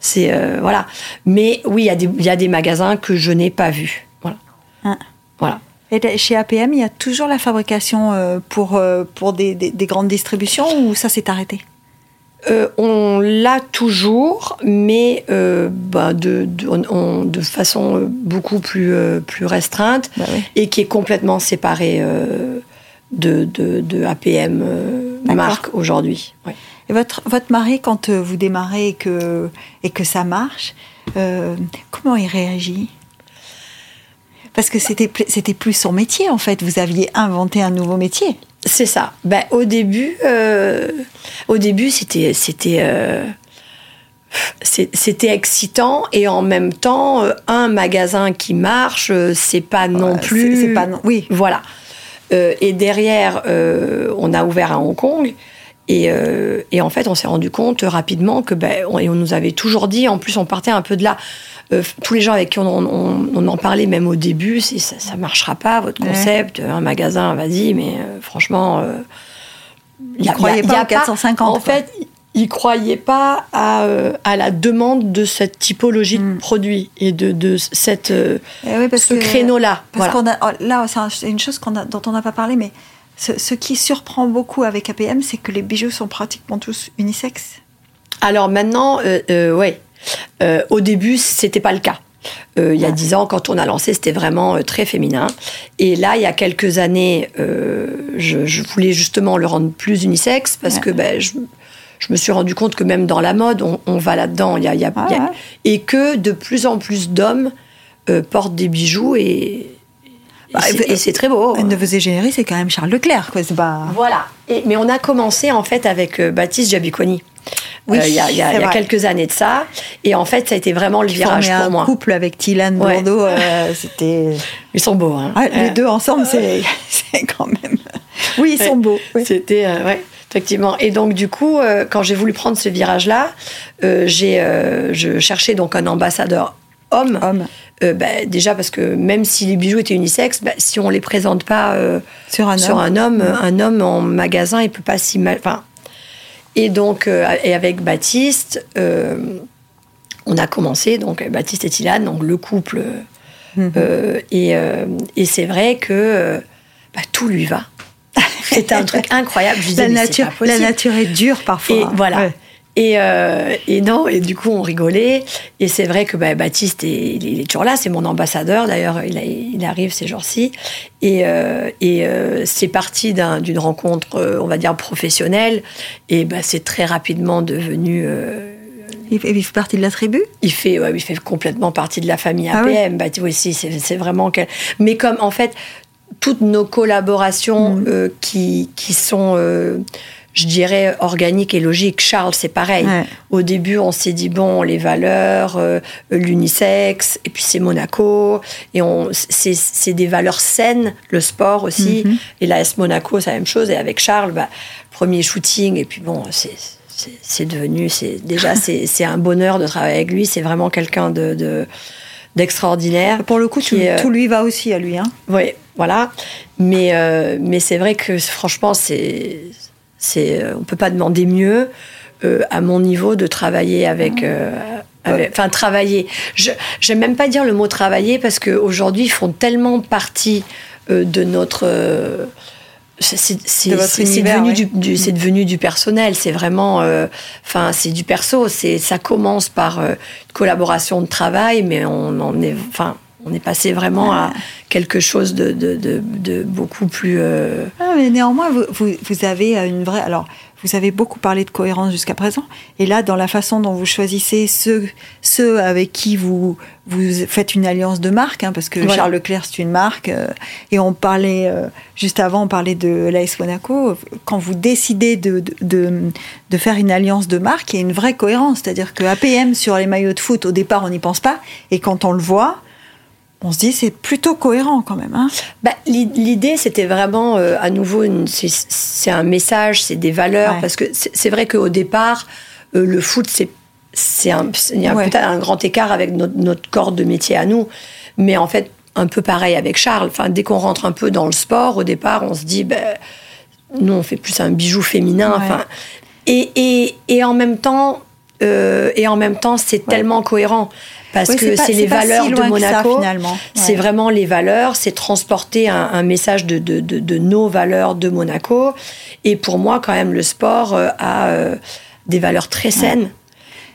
c'est 0.00 0.32
voilà. 0.60 0.86
Mais 1.24 1.60
oui, 1.64 1.88
il 1.90 2.24
y, 2.24 2.28
a 2.28 2.36
des 2.36 2.48
magasins 2.48 2.96
que 2.96 3.14
je 3.14 3.30
n'ai 3.30 3.50
pas 3.50 3.70
vus. 3.70 4.06
Voilà. 4.22 4.36
Ah. 4.84 4.96
Voilà. 5.38 5.60
Et 5.92 6.16
chez 6.16 6.36
APM, 6.36 6.72
il 6.72 6.80
y 6.80 6.82
a 6.82 6.88
toujours 6.88 7.28
la 7.28 7.38
fabrication 7.38 8.12
euh, 8.14 8.38
pour, 8.48 8.76
euh, 8.76 9.04
pour 9.14 9.34
des, 9.34 9.54
des, 9.54 9.86
grandes 9.86 10.08
distributions 10.08 10.66
ou 10.80 10.94
ça 10.94 11.10
s'est 11.10 11.28
arrêté? 11.28 11.60
Euh, 12.50 12.68
on 12.76 13.20
l'a 13.20 13.60
toujours, 13.60 14.58
mais 14.64 15.24
bah, 15.28 16.12
de, 16.12 16.44
de, 16.46 17.24
de, 17.24 17.40
façon 17.40 18.08
beaucoup 18.10 18.58
plus, 18.58 18.94
plus 19.26 19.46
restreinte 19.46 20.10
bah 20.16 20.24
et 20.56 20.68
qui 20.68 20.80
est 20.80 20.86
complètement 20.86 21.38
séparée 21.38 22.02
de, 23.12 23.44
de, 23.44 24.04
APM 24.04 24.64
marque 25.24 25.72
aujourd'hui. 25.72 26.34
Et 26.88 26.92
votre, 26.92 27.22
votre 27.26 27.50
mari, 27.50 27.80
quand 27.80 28.10
vous 28.10 28.36
démarrez 28.36 28.88
et 28.88 28.94
que, 28.94 29.48
et 29.82 29.90
que 29.90 30.04
ça 30.04 30.24
marche, 30.24 30.74
comment 31.14 32.16
il 32.16 32.26
réagit? 32.26 32.88
Parce 34.54 34.68
que 34.68 34.78
c'était 34.78 35.10
c'était 35.28 35.54
plus 35.54 35.72
son 35.72 35.92
métier 35.92 36.28
en 36.28 36.38
fait. 36.38 36.62
Vous 36.62 36.78
aviez 36.78 37.10
inventé 37.14 37.62
un 37.62 37.70
nouveau 37.70 37.96
métier. 37.96 38.38
C'est 38.64 38.86
ça. 38.86 39.12
Ben, 39.24 39.42
au 39.50 39.64
début, 39.64 40.16
euh, 40.24 40.88
au 41.48 41.58
début, 41.58 41.90
c'était 41.90 42.32
c'était 42.32 42.78
euh, 42.80 43.24
c'était 44.62 45.34
excitant 45.34 46.04
et 46.12 46.28
en 46.28 46.42
même 46.42 46.72
temps, 46.72 47.24
euh, 47.24 47.32
un 47.48 47.68
magasin 47.68 48.32
qui 48.32 48.54
marche, 48.54 49.10
c'est 49.34 49.60
pas 49.60 49.88
non 49.88 50.16
plus. 50.16 50.60
C'est 50.60 50.74
pas 50.74 50.86
non. 50.86 51.00
Oui. 51.04 51.26
Voilà. 51.30 51.62
et 52.30 52.72
derrière, 52.72 53.42
on 54.16 54.32
a 54.32 54.44
ouvert 54.44 54.72
à 54.72 54.78
Hong 54.78 54.94
Kong. 54.96 55.34
Et, 55.88 56.10
et 56.70 56.80
en 56.80 56.90
fait, 56.90 57.08
on 57.08 57.14
s'est 57.14 57.26
rendu 57.26 57.50
compte 57.50 57.82
rapidement 57.82 58.42
que, 58.42 58.54
ben, 58.54 58.84
on, 58.88 58.98
et 58.98 59.08
on 59.08 59.14
nous 59.14 59.34
avait 59.34 59.52
toujours 59.52 59.88
dit, 59.88 60.08
en 60.08 60.18
plus, 60.18 60.36
on 60.36 60.44
partait 60.44 60.70
un 60.70 60.80
peu 60.80 60.96
de 60.96 61.02
là. 61.02 61.16
Euh, 61.72 61.82
tous 62.02 62.14
les 62.14 62.20
gens 62.20 62.32
avec 62.32 62.50
qui 62.50 62.58
on, 62.58 63.48
en 63.48 63.56
parlait, 63.56 63.86
même 63.86 64.06
au 64.06 64.16
début, 64.16 64.60
c'est 64.60 64.78
ça, 64.78 65.14
ne 65.14 65.20
marchera 65.20 65.54
pas 65.54 65.80
votre 65.80 66.04
concept, 66.04 66.60
un 66.60 66.80
magasin, 66.80 67.34
vas-y, 67.34 67.72
mais 67.74 67.94
euh, 67.98 68.20
franchement, 68.20 68.84
il 70.18 70.26
ne 70.26 70.32
croyait 70.32 70.62
pas 70.62 70.80
à 70.80 70.84
450. 70.84 71.56
En 71.56 71.60
fait, 71.60 71.90
il 72.34 72.48
croyait 72.48 72.96
pas 72.96 73.46
à, 73.52 73.82
euh, 73.84 74.12
à, 74.24 74.36
la 74.36 74.50
demande 74.50 75.12
de 75.12 75.24
cette 75.24 75.58
typologie 75.58 76.18
de 76.18 76.24
hmm. 76.24 76.38
produit 76.38 76.90
et 76.98 77.12
de, 77.12 77.32
de 77.32 77.56
cette, 77.56 78.10
eh 78.10 78.96
ce 78.96 79.14
créneau-là. 79.14 79.82
Parce 79.92 80.10
voilà. 80.10 80.38
a, 80.40 80.50
oh, 80.50 80.56
là, 80.60 80.86
c'est 81.10 81.28
une 81.28 81.38
chose 81.38 81.60
a, 81.64 81.84
dont 81.84 82.02
on 82.06 82.12
n'a 82.12 82.22
pas 82.22 82.32
parlé, 82.32 82.56
mais 82.56 82.72
ce, 83.22 83.38
ce, 83.38 83.54
qui 83.54 83.76
surprend 83.76 84.26
beaucoup 84.26 84.62
avec 84.64 84.90
APM, 84.90 85.22
c'est 85.22 85.36
que 85.36 85.52
les 85.52 85.62
bijoux 85.62 85.90
sont 85.90 86.08
pratiquement 86.08 86.58
tous 86.58 86.90
unisexes. 86.98 87.60
Alors 88.20 88.48
maintenant, 88.48 89.00
oui. 89.28 89.74
Euh, 90.42 90.62
au 90.70 90.80
début, 90.80 91.16
c'était 91.16 91.60
pas 91.60 91.72
le 91.72 91.78
cas. 91.78 92.00
Euh, 92.58 92.74
il 92.74 92.80
y 92.80 92.84
a 92.84 92.90
dix 92.90 93.14
ans, 93.14 93.26
quand 93.26 93.48
on 93.48 93.58
a 93.58 93.66
lancé, 93.66 93.94
c'était 93.94 94.12
vraiment 94.12 94.56
euh, 94.56 94.62
très 94.62 94.84
féminin. 94.84 95.26
Et 95.78 95.96
là, 95.96 96.16
il 96.16 96.22
y 96.22 96.26
a 96.26 96.32
quelques 96.32 96.78
années, 96.78 97.30
euh, 97.38 98.12
je, 98.16 98.46
je, 98.46 98.62
voulais 98.62 98.92
justement 98.92 99.36
le 99.38 99.46
rendre 99.46 99.70
plus 99.70 100.04
unisexe 100.04 100.56
parce 100.60 100.78
que 100.78 100.90
ben, 100.90 101.20
je, 101.20 101.32
je, 101.98 102.06
me 102.10 102.16
suis 102.16 102.30
rendu 102.30 102.54
compte 102.54 102.74
que 102.76 102.84
même 102.84 103.06
dans 103.06 103.20
la 103.20 103.34
mode, 103.34 103.62
on, 103.62 103.80
on 103.86 103.98
va 103.98 104.14
là-dedans. 104.14 104.56
Il 104.56 104.64
y 104.64 104.68
a, 104.68 104.74
il 104.74 104.80
y 104.80 104.84
a, 104.84 104.92
Ah 104.94 105.06
il 105.10 105.16
y 105.16 105.18
a- 105.18 105.22
ouais. 105.24 105.30
et 105.64 105.80
que 105.80 106.16
de 106.16 106.30
plus 106.32 106.66
en 106.66 106.78
plus 106.78 107.10
d'hommes 107.10 107.50
euh, 108.08 108.22
portent 108.22 108.54
des 108.54 108.68
bijoux 108.68 109.16
et, 109.16 109.71
et 110.52 110.58
Bah, 110.58 110.60
c'est- 110.62 110.80
euh, 110.80 110.92
et 110.92 110.96
c'est 110.96 111.12
très 111.12 111.28
beau. 111.28 111.54
Un 111.56 111.64
de 111.64 111.76
vos 111.76 111.84
égéries, 111.84 112.32
c'est 112.32 112.44
quand 112.44 112.56
même 112.56 112.70
Charles 112.70 112.90
Leclerc, 112.90 113.30
quoi. 113.32 113.42
C'est 113.42 113.54
pas. 113.56 113.80
Voilà. 113.94 114.26
Et, 114.48 114.62
mais 114.66 114.76
on 114.76 114.88
a 114.88 114.98
commencé 114.98 115.50
en 115.50 115.62
fait 115.64 115.86
avec 115.86 116.20
euh, 116.20 116.30
Baptiste 116.30 116.70
Jabiconi. 116.70 117.22
Oui, 117.88 117.98
Euh, 117.98 118.06
il 118.06 118.14
y 118.14 118.20
a, 118.20 118.30
il 118.30 118.36
y 118.36 118.42
a- 118.42 118.52
y 118.52 118.62
a 118.62 118.68
quelques 118.68 119.04
années 119.04 119.26
de 119.26 119.32
ça. 119.32 119.64
Et 120.04 120.14
en 120.14 120.24
fait, 120.24 120.48
ça 120.48 120.54
a 120.54 120.58
été 120.58 120.72
vraiment 120.72 121.02
le 121.02 121.08
virage 121.08 121.46
pour 121.48 121.56
un 121.56 121.68
moi. 121.70 121.84
couple 121.84 122.12
avec 122.12 122.38
Tilan 122.38 122.74
Ouais. 122.76 123.02
Bordeaux, 123.02 123.24
euh, 123.24 123.72
c'était. 123.74 124.36
Ils 124.74 124.80
sont 124.80 124.94
beaux. 124.94 125.14
Hein. 125.14 125.32
Ah, 125.34 125.48
les 125.48 125.70
Euh, 125.70 125.70
deux 125.70 125.86
ensemble, 125.86 126.24
c'est 126.30 126.62
quand 127.36 127.46
même. 127.46 127.78
Oui, 128.38 128.56
ils 128.58 128.64
sont 128.64 128.76
beaux. 128.76 129.00
oui. 129.16 129.24
C'était, 129.26 129.64
euh, 129.66 129.84
ouais, 129.84 130.00
effectivement. 130.30 130.78
Et 130.78 130.90
donc, 130.92 131.14
du 131.14 131.28
coup, 131.28 131.58
euh, 131.58 131.84
quand 131.88 132.02
j'ai 132.04 132.14
voulu 132.14 132.32
prendre 132.32 132.56
ce 132.56 132.68
virage-là, 132.68 133.32
euh, 133.82 134.04
j'ai, 134.06 134.40
euh, 134.40 134.92
je 134.94 135.18
cherchais 135.18 135.54
donc 135.54 135.74
un 135.74 135.86
ambassadeur 135.88 136.54
homme. 136.92 137.18
Homme 137.22 137.46
Euh, 137.82 137.94
bah, 137.94 138.24
déjà 138.26 138.54
parce 138.54 138.70
que 138.70 138.80
même 138.80 139.24
si 139.24 139.46
les 139.46 139.56
bijoux 139.56 139.78
étaient 139.78 139.94
unisexes, 139.94 140.42
bah, 140.42 140.52
si 140.56 140.78
on 140.78 140.88
les 140.88 141.00
présente 141.00 141.44
pas 141.44 141.74
euh, 141.74 142.00
sur 142.28 142.48
un 142.48 142.58
sur 142.58 142.76
homme. 142.76 142.80
un 142.80 142.96
homme, 142.96 143.22
un 143.22 143.60
homme 143.60 143.82
en 143.82 144.00
magasin, 144.00 144.62
il 144.62 144.70
peut 144.70 144.82
pas 144.82 144.98
s'y 144.98 145.18
mal. 145.18 145.38
Enfin, 145.38 145.64
et 146.54 146.68
donc, 146.68 147.08
euh, 147.08 147.26
et 147.42 147.54
avec 147.54 147.80
Baptiste, 147.80 148.64
on 148.76 150.38
a 150.38 150.46
commencé, 150.46 150.98
donc 150.98 151.28
Baptiste 151.28 151.64
et 151.64 151.70
Tilane, 151.70 152.04
donc 152.04 152.22
le 152.22 152.36
couple. 152.36 152.82
Mhm. 153.54 153.72
et 154.30 154.54
et 155.16 155.24
c'est 155.26 155.44
vrai 155.44 155.76
que 155.76 156.40
bah, 156.94 157.02
tout 157.10 157.28
lui 157.28 157.46
va. 157.46 157.64
C'était 158.44 158.74
un 158.74 158.84
truc 158.84 159.06
incroyable. 159.10 159.60
Je 159.60 159.68
disais, 159.68 159.88
la, 159.88 160.06
c'est 160.06 160.22
nature, 160.22 160.92
la 160.92 161.00
est 161.00 161.06
dure 161.06 161.42
parfois. 161.44 161.76
Et 161.76 161.84
voilà. 161.94 162.16
Ouais. 162.18 162.32
Et, 162.74 162.94
euh, 162.98 163.54
et 163.68 163.82
non, 163.82 164.08
et 164.08 164.20
du 164.20 164.34
coup, 164.34 164.50
on 164.50 164.62
rigolait. 164.62 165.24
Et 165.60 165.68
c'est 165.68 165.84
vrai 165.84 166.06
que 166.06 166.16
bah, 166.16 166.34
Baptiste, 166.34 166.84
est, 166.84 167.16
il 167.16 167.40
est 167.40 167.44
toujours 167.50 167.64
là, 167.64 167.76
c'est 167.76 167.90
mon 167.90 168.04
ambassadeur. 168.06 168.66
D'ailleurs, 168.66 169.02
il, 169.04 169.62
arrive 169.64 169.92
ces 169.92 170.06
jours-ci. 170.06 170.52
Et, 171.02 171.26
euh, 171.26 171.68
et 171.82 172.06
euh, 172.06 172.44
c'est 172.46 172.68
parti 172.68 173.12
d'un- 173.12 173.40
d'une 173.42 173.58
rencontre, 173.58 174.16
euh, 174.16 174.38
on 174.40 174.46
va 174.46 174.56
dire, 174.56 174.74
professionnelle. 174.74 175.62
Et 176.08 176.24
bah, 176.24 176.38
c'est 176.40 176.64
très 176.64 176.86
rapidement 176.86 177.42
devenu. 177.42 178.04
euh, 178.06 178.48
Il, 179.10 179.20
fait, 179.20 179.30
il 179.32 179.44
fait 179.44 179.52
partie 179.52 179.76
de 179.76 179.82
la 179.82 179.90
tribu? 179.90 180.22
Il 180.40 180.50
fait, 180.52 180.78
ouais, 180.78 180.90
il 180.94 181.00
fait 181.00 181.18
complètement 181.18 181.72
partie 181.72 182.00
de 182.00 182.06
la 182.06 182.16
famille 182.16 182.50
Ah 182.50 182.62
oui 182.64 182.74
APM. 182.74 182.96
Bah, 182.96 183.04
si, 183.32 183.52
c'est 183.52 183.96
vraiment. 183.96 184.30
quel- 184.30 184.48
Mais 184.78 184.96
comme, 184.96 185.16
en 185.20 185.30
fait, 185.30 185.52
toutes 186.20 186.40
nos 186.40 186.64
collaborations 186.64 187.74
Mhm. 187.76 187.84
euh, 187.88 188.08
qui, 188.22 188.70
qui 188.76 188.94
sont. 188.94 189.34
Je 190.34 190.46
dirais 190.46 190.96
organiques 191.00 191.52
et 191.54 191.60
logiques. 191.60 192.00
Charles, 192.00 192.34
c'est 192.34 192.48
pareil. 192.48 192.86
Ouais. 192.86 193.04
Au 193.30 193.42
début, 193.42 193.76
on 193.78 193.92
s'est 193.92 194.12
dit 194.12 194.28
bon, 194.30 194.62
les 194.62 194.78
valeurs, 194.78 195.56
euh, 195.58 195.80
l'unisexe, 196.10 197.18
et 197.24 197.30
puis 197.30 197.42
c'est 197.42 197.58
Monaco, 197.58 198.40
et 198.74 198.80
on, 198.82 199.08
c'est, 199.12 199.54
c'est 199.54 199.92
des 199.92 200.06
valeurs 200.06 200.40
saines, 200.40 200.94
le 201.10 201.20
sport 201.20 201.64
aussi, 201.64 202.02
Mhm. 202.04 202.16
et 202.40 202.46
la 202.46 202.60
S 202.60 202.78
Monaco, 202.78 203.20
c'est 203.20 203.30
la 203.30 203.36
même 203.36 203.46
chose. 203.46 203.68
Et 203.70 203.76
avec 203.76 204.00
Charles, 204.00 204.32
bah, 204.32 204.48
premier 204.90 205.22
shooting, 205.22 205.76
et 205.76 205.84
puis 205.84 206.00
bon, 206.00 206.22
c'est, 206.30 206.50
c'est, 206.88 207.10
c'est 207.20 207.44
devenu, 207.46 207.88
c'est 207.88 208.24
déjà 208.24 208.54
c'est, 208.64 208.86
c'est 208.86 209.04
un 209.04 209.18
bonheur 209.18 209.58
de 209.58 209.66
travailler 209.66 209.96
avec 209.96 210.10
lui. 210.10 210.24
C'est 210.26 210.40
vraiment 210.42 210.70
quelqu'un 210.70 211.10
de, 211.10 211.34
de- 211.34 211.66
d'extraordinaire. 212.36 213.24
Pour 213.24 213.38
le 213.38 213.48
coup, 213.48 213.60
tout, 213.60 213.76
euh, 213.76 214.00
tout 214.00 214.10
lui 214.10 214.26
va 214.26 214.42
aussi 214.42 214.72
à 214.72 214.78
lui. 214.78 214.96
Hein. 214.96 215.04
Oui, 215.28 215.52
voilà. 215.76 216.10
Mais, 216.58 216.90
euh, 216.94 217.36
mais 217.40 217.60
c'est 217.60 217.76
vrai 217.78 217.94
que 217.94 218.16
franchement, 218.18 218.72
c'est, 218.74 219.40
c'est, 220.02 220.42
euh, 220.42 220.54
on 220.58 220.64
peut 220.64 220.76
pas 220.76 220.90
demander 220.90 221.24
mieux 221.26 221.70
euh, 222.24 222.40
à 222.50 222.60
mon 222.60 222.80
niveau 222.80 223.14
de 223.16 223.26
travailler 223.26 223.86
avec. 223.86 224.22
euh, 224.22 224.50
avec- 225.04 225.30
Enfin, 225.32 225.48
travailler. 225.48 226.06
Je 226.36 226.50
n'aime 226.88 226.98
même 226.98 227.16
pas 227.16 227.26
dire 227.28 227.44
le 227.44 227.52
mot 227.54 227.66
travailler 227.66 228.18
parce 228.18 228.38
qu'aujourd'hui, 228.38 229.04
ils 229.04 229.08
font 229.10 229.32
tellement 229.32 229.80
partie 229.80 230.44
euh, 230.90 231.04
de 231.04 231.24
notre. 231.24 231.62
euh, 231.64 232.26
c'est, 233.00 233.16
devenu, 234.22 234.52
du, 234.52 234.66
du- 234.66 234.96
c'est 234.96 235.10
devenu 235.12 235.44
du 235.44 235.58
personnel. 235.58 236.14
C'est 236.14 236.30
vraiment. 236.32 236.82
euh, 236.82 237.06
Enfin, 237.44 237.72
c'est 237.72 237.90
du 237.90 238.04
perso. 238.04 238.46
C'est, 238.48 238.78
ça 238.78 238.98
commence 238.98 239.48
par 239.48 239.80
euh, 239.80 239.88
une 239.90 240.32
collaboration 240.32 241.00
de 241.00 241.06
travail, 241.08 241.62
mais 241.64 241.84
on 241.84 242.20
en 242.20 242.40
est. 242.42 242.54
Enfin, 242.68 242.96
on 243.24 243.32
est 243.32 243.40
passé 243.40 243.72
vraiment 243.72 244.12
à 244.12 244.32
quelque 244.68 245.00
chose 245.00 245.34
de, 245.34 245.52
de, 245.52 245.76
de, 245.76 246.00
de 246.02 246.42
beaucoup 246.42 246.86
plus. 246.86 247.16
euh, 247.18 247.66
Ah, 247.80 247.94
mais 247.96 248.10
néanmoins, 248.10 248.50
vous, 248.50 248.64
vous, 248.70 248.92
vous 249.08 249.24
avez 249.24 249.58
euh, 249.58 249.66
une 249.66 249.84
vraie. 249.84 250.00
Alors, 250.00 250.26
vous 250.64 250.76
avez 250.76 250.92
beaucoup 250.92 251.18
parlé 251.18 251.44
de 251.44 251.50
cohérence 251.50 251.90
jusqu'à 251.90 252.14
présent. 252.14 252.44
Et 252.78 252.86
là, 252.86 253.02
dans 253.02 253.16
la 253.16 253.26
façon 253.26 253.58
dont 253.58 253.72
vous 253.74 253.84
choisissez 253.84 254.46
ceux, 254.46 254.88
ceux 255.20 255.58
avec 255.60 255.90
qui 255.92 256.16
vous, 256.16 256.56
vous 256.86 257.26
faites 257.26 257.56
une 257.56 257.66
alliance 257.66 258.00
de 258.00 258.10
marque, 258.10 258.44
hein, 258.44 258.52
parce 258.52 258.68
que 258.68 258.78
Voilà. 258.78 258.94
Charles 258.94 259.12
Leclerc, 259.12 259.44
c'est 259.44 259.58
une 259.60 259.72
marque. 259.72 260.08
euh, 260.08 260.28
et 260.70 260.78
on 260.78 260.92
parlait, 260.92 261.48
euh, 261.48 261.66
juste 261.96 262.20
avant, 262.20 262.44
on 262.44 262.48
parlait 262.48 262.76
de 262.76 263.08
l'AS 263.12 263.40
Monaco. 263.40 263.96
Quand 264.24 264.38
vous 264.38 264.54
décidez 264.54 265.16
de, 265.16 265.40
de, 265.40 265.54
de, 265.62 265.92
de 266.50 266.56
faire 266.58 266.76
une 266.76 266.92
alliance 266.92 267.26
de 267.26 267.38
marque, 267.38 267.72
il 267.72 267.76
y 267.76 267.78
a 267.80 267.82
une 267.82 267.92
vraie 267.92 268.14
cohérence. 268.14 268.60
C'est-à-dire 268.62 268.94
que 268.94 269.02
APM, 269.02 269.54
sur 269.56 269.76
les 269.76 269.86
maillots 269.86 270.12
de 270.12 270.20
foot, 270.20 270.46
au 270.46 270.52
départ, 270.52 270.84
on 270.84 270.90
n'y 270.90 271.00
pense 271.00 271.18
pas. 271.18 271.38
Et 271.72 271.80
quand 271.80 272.04
on 272.04 272.12
le 272.12 272.22
voit, 272.22 272.58
on 273.44 273.52
se 273.52 273.58
dit 273.58 273.72
c'est 273.72 273.90
plutôt 273.90 274.34
cohérent 274.34 274.82
quand 274.82 274.96
même. 274.96 275.14
Hein. 275.14 275.28
Bah, 275.62 275.72
l'i- 275.86 276.10
L'idée, 276.14 276.56
c'était 276.56 276.86
vraiment, 276.86 277.36
euh, 277.38 277.56
à 277.60 277.70
nouveau, 277.70 278.04
c'est 278.26 279.10
un 279.10 279.22
message, 279.22 279.82
c'est 279.82 279.96
des 279.96 280.12
valeurs, 280.12 280.54
Ouais. 280.54 280.60
parce 280.60 280.76
que 280.76 280.84
c'est 280.92 281.30
vrai 281.30 281.46
qu'au 281.46 281.68
départ, 281.68 282.26
euh, 282.76 282.84
le 282.86 283.00
foot, 283.00 283.26
c'est 283.28 283.48
il 284.24 284.80
y 284.80 284.86
a 284.86 284.94
Ouais. 284.94 285.14
un 285.16 285.38
grand 285.38 285.62
écart 285.64 285.92
avec 285.92 286.12
notre, 286.12 286.32
notre 286.36 286.70
corps 286.70 286.92
de 286.92 287.04
métier 287.04 287.36
à 287.36 287.44
nous, 287.44 287.68
mais 288.16 288.38
en 288.38 288.46
fait, 288.46 288.70
un 288.94 289.06
peu 289.06 289.20
pareil 289.20 289.54
avec 289.54 289.76
Charles. 289.76 290.08
Enfin, 290.08 290.30
dès 290.30 290.42
qu'on 290.42 290.56
rentre 290.58 290.86
un 290.86 290.92
peu 290.92 291.10
dans 291.10 291.26
le 291.26 291.32
sport, 291.32 291.76
au 291.76 291.84
départ, 291.84 292.22
on 292.22 292.32
se 292.34 292.44
dit, 292.44 292.64
ben, 292.64 292.82
nous, 293.80 293.92
on 293.92 294.02
fait 294.02 294.16
plus 294.16 294.38
un 294.40 294.50
bijou 294.50 294.80
féminin. 294.82 295.30
Ouais. 295.32 295.36
Enfin, 295.44 295.64
et, 296.26 296.50
et, 296.56 296.94
et 297.08 297.22
en 297.24 297.34
même 297.34 297.58
temps, 297.58 298.00
euh, 298.42 298.90
et 298.96 299.06
en 299.08 299.16
même 299.16 299.36
temps, 299.36 299.56
c'est 299.58 299.84
tellement 299.86 300.22
cohérent 300.22 300.70
parce 301.12 301.28
Oui, 301.28 301.36
que 301.36 301.56
c'est 301.56 301.72
les 301.72 301.86
valeurs 301.86 302.24
si 302.26 302.32
de 302.32 302.42
Monaco. 302.42 302.96
finalement. 302.96 303.36
C'est 303.54 303.72
Ouais. 303.72 303.78
vraiment 303.78 304.08
les 304.10 304.26
valeurs, 304.26 304.76
c'est 304.76 304.92
transporter 304.92 305.68
un, 305.68 305.90
un 305.92 306.02
message 306.02 306.46
de, 306.46 306.58
de, 306.58 306.80
de, 306.80 306.98
de 306.98 307.18
nos 307.18 307.48
valeurs 307.48 307.94
de 307.94 308.08
Monaco. 308.08 308.72
Et 309.24 309.36
pour 309.36 309.58
moi, 309.58 309.80
quand 309.80 309.92
même, 309.92 310.12
le 310.12 310.22
sport 310.22 310.74
euh, 310.74 310.88
a 310.98 311.26
euh, 311.28 311.56
des 312.06 312.18
valeurs 312.18 312.48
très 312.48 312.70
saines. 312.70 313.10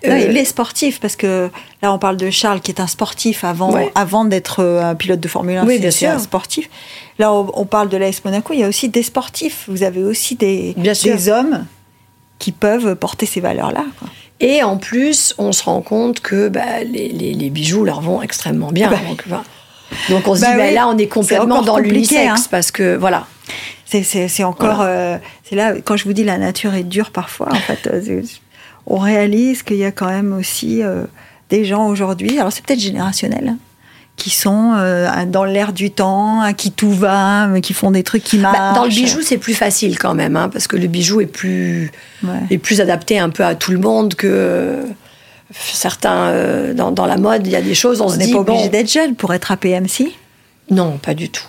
Non, 0.05 0.11
Euh, 0.13 0.27
les 0.27 0.45
sportifs, 0.45 0.99
parce 0.99 1.15
que 1.15 1.49
là 1.81 1.91
on 1.91 1.97
parle 1.97 2.17
de 2.17 2.29
Charles 2.29 2.61
qui 2.61 2.69
est 2.69 2.79
un 2.79 2.85
sportif 2.85 3.43
avant, 3.43 3.71
Ouais. 3.71 3.91
avant 3.95 4.25
d'être 4.25 4.63
un 4.63 4.93
pilote 4.93 5.19
de 5.19 5.27
Formule 5.27 5.57
1, 5.57 5.65
Oui, 5.65 5.79
bien 5.79 5.89
sûr. 5.89 6.09
un 6.11 6.19
sportif. 6.19 6.69
Là 7.17 7.33
on, 7.33 7.49
on 7.55 7.65
parle 7.65 7.89
de 7.89 7.97
l'AS 7.97 8.23
Monaco, 8.23 8.53
il 8.53 8.59
y 8.59 8.63
a 8.63 8.67
aussi 8.67 8.89
des 8.89 9.01
sportifs. 9.01 9.65
Vous 9.67 9.81
avez 9.81 10.03
aussi 10.03 10.35
des, 10.35 10.75
Bien 10.77 10.93
sûr. 10.93 11.15
des 11.15 11.29
hommes 11.29 11.65
qui 12.37 12.51
peuvent 12.51 12.95
porter 12.95 13.25
ces 13.25 13.41
valeurs-là. 13.41 13.85
Et 14.39 14.61
en 14.63 14.77
plus, 14.77 15.33
on 15.37 15.51
se 15.51 15.63
rend 15.63 15.81
compte 15.81 16.19
que 16.19 16.47
bah, 16.47 16.83
les, 16.83 17.09
les, 17.09 17.33
les 17.33 17.49
bijoux 17.49 17.83
leur 17.83 18.01
vont 18.01 18.21
extrêmement 18.21 18.71
bien. 18.71 18.91
Bah 18.91 18.97
donc, 20.09 20.27
on 20.27 20.35
se 20.35 20.41
Bah 20.41 20.51
dit, 20.55 20.61
oui, 20.61 20.73
là, 20.73 20.87
on 20.87 20.97
est 20.97 21.07
complètement 21.07 21.61
dans 21.61 21.77
l'unisexe 21.77 22.17
hein. 22.27 22.47
parce 22.51 22.71
que 22.71 22.95
voilà. 22.95 23.25
C'est, 23.85 24.43
encore. 24.43 24.81
euh, 24.81 25.17
c'est 25.43 25.55
là, 25.55 25.73
quand 25.83 25.95
je 25.95 26.03
vous 26.03 26.13
dis 26.13 26.25
la 26.25 26.37
nature 26.37 26.73
est 26.73 26.83
dure 26.83 27.11
parfois, 27.11 27.47
en 27.51 27.55
fait, 27.55 27.87
euh, 27.87 28.21
on 28.85 28.97
réalise 28.97 29.63
qu'il 29.63 29.77
y 29.77 29.85
a 29.85 29.91
quand 29.91 30.07
même 30.09 30.33
aussi 30.33 30.83
euh, 30.83 31.05
des 31.49 31.63
gens 31.63 31.87
aujourd'hui, 31.87 32.37
alors 32.37 32.51
c'est 32.51 32.65
peut-être 32.65 32.81
générationnel, 32.81 33.47
hein, 33.47 33.57
qui 34.17 34.29
sont 34.31 34.73
euh, 34.77 35.25
dans 35.25 35.45
l'air 35.45 35.71
du 35.71 35.91
temps, 35.91 36.41
à 36.41 36.51
qui 36.53 36.71
tout 36.71 36.91
va, 36.91 37.47
qui 37.61 37.73
font 37.73 37.91
des 37.91 38.03
trucs 38.03 38.23
qui 38.23 38.37
marchent. 38.39 38.57
Bah, 38.57 38.73
dans 38.73 38.83
le 38.83 38.89
bijou, 38.89 39.21
c'est 39.21 39.37
plus 39.37 39.53
facile 39.53 39.97
quand 39.99 40.13
même, 40.15 40.35
hein, 40.35 40.49
parce 40.51 40.67
que 40.67 40.75
le 40.75 40.87
bijou 40.87 41.21
est 41.21 41.27
plus, 41.27 41.91
Ouais. 42.23 42.29
est 42.49 42.57
plus 42.57 42.81
adapté 42.81 43.19
un 43.19 43.29
peu 43.29 43.45
à 43.45 43.53
tout 43.55 43.71
le 43.71 43.77
monde 43.77 44.15
que 44.15 44.27
euh, 44.27 44.83
certains. 45.53 46.29
euh, 46.29 46.73
dans, 46.73 46.91
dans 46.91 47.05
la 47.05 47.17
mode, 47.17 47.45
il 47.45 47.53
y 47.53 47.55
a 47.55 47.61
des 47.61 47.75
choses, 47.75 48.01
on, 48.01 48.05
On 48.05 48.09
se 48.09 48.17
n'est 48.17 48.25
dit. 48.25 48.33
pas 48.33 48.39
obligé 48.39 48.63
bon, 48.65 48.69
d'être 48.69 48.91
jeune 48.91 49.15
pour 49.15 49.33
être 49.35 49.51
APM, 49.51 49.87
si 49.87 50.13
Non, 50.71 50.97
pas 50.97 51.13
du 51.13 51.29
tout. 51.29 51.45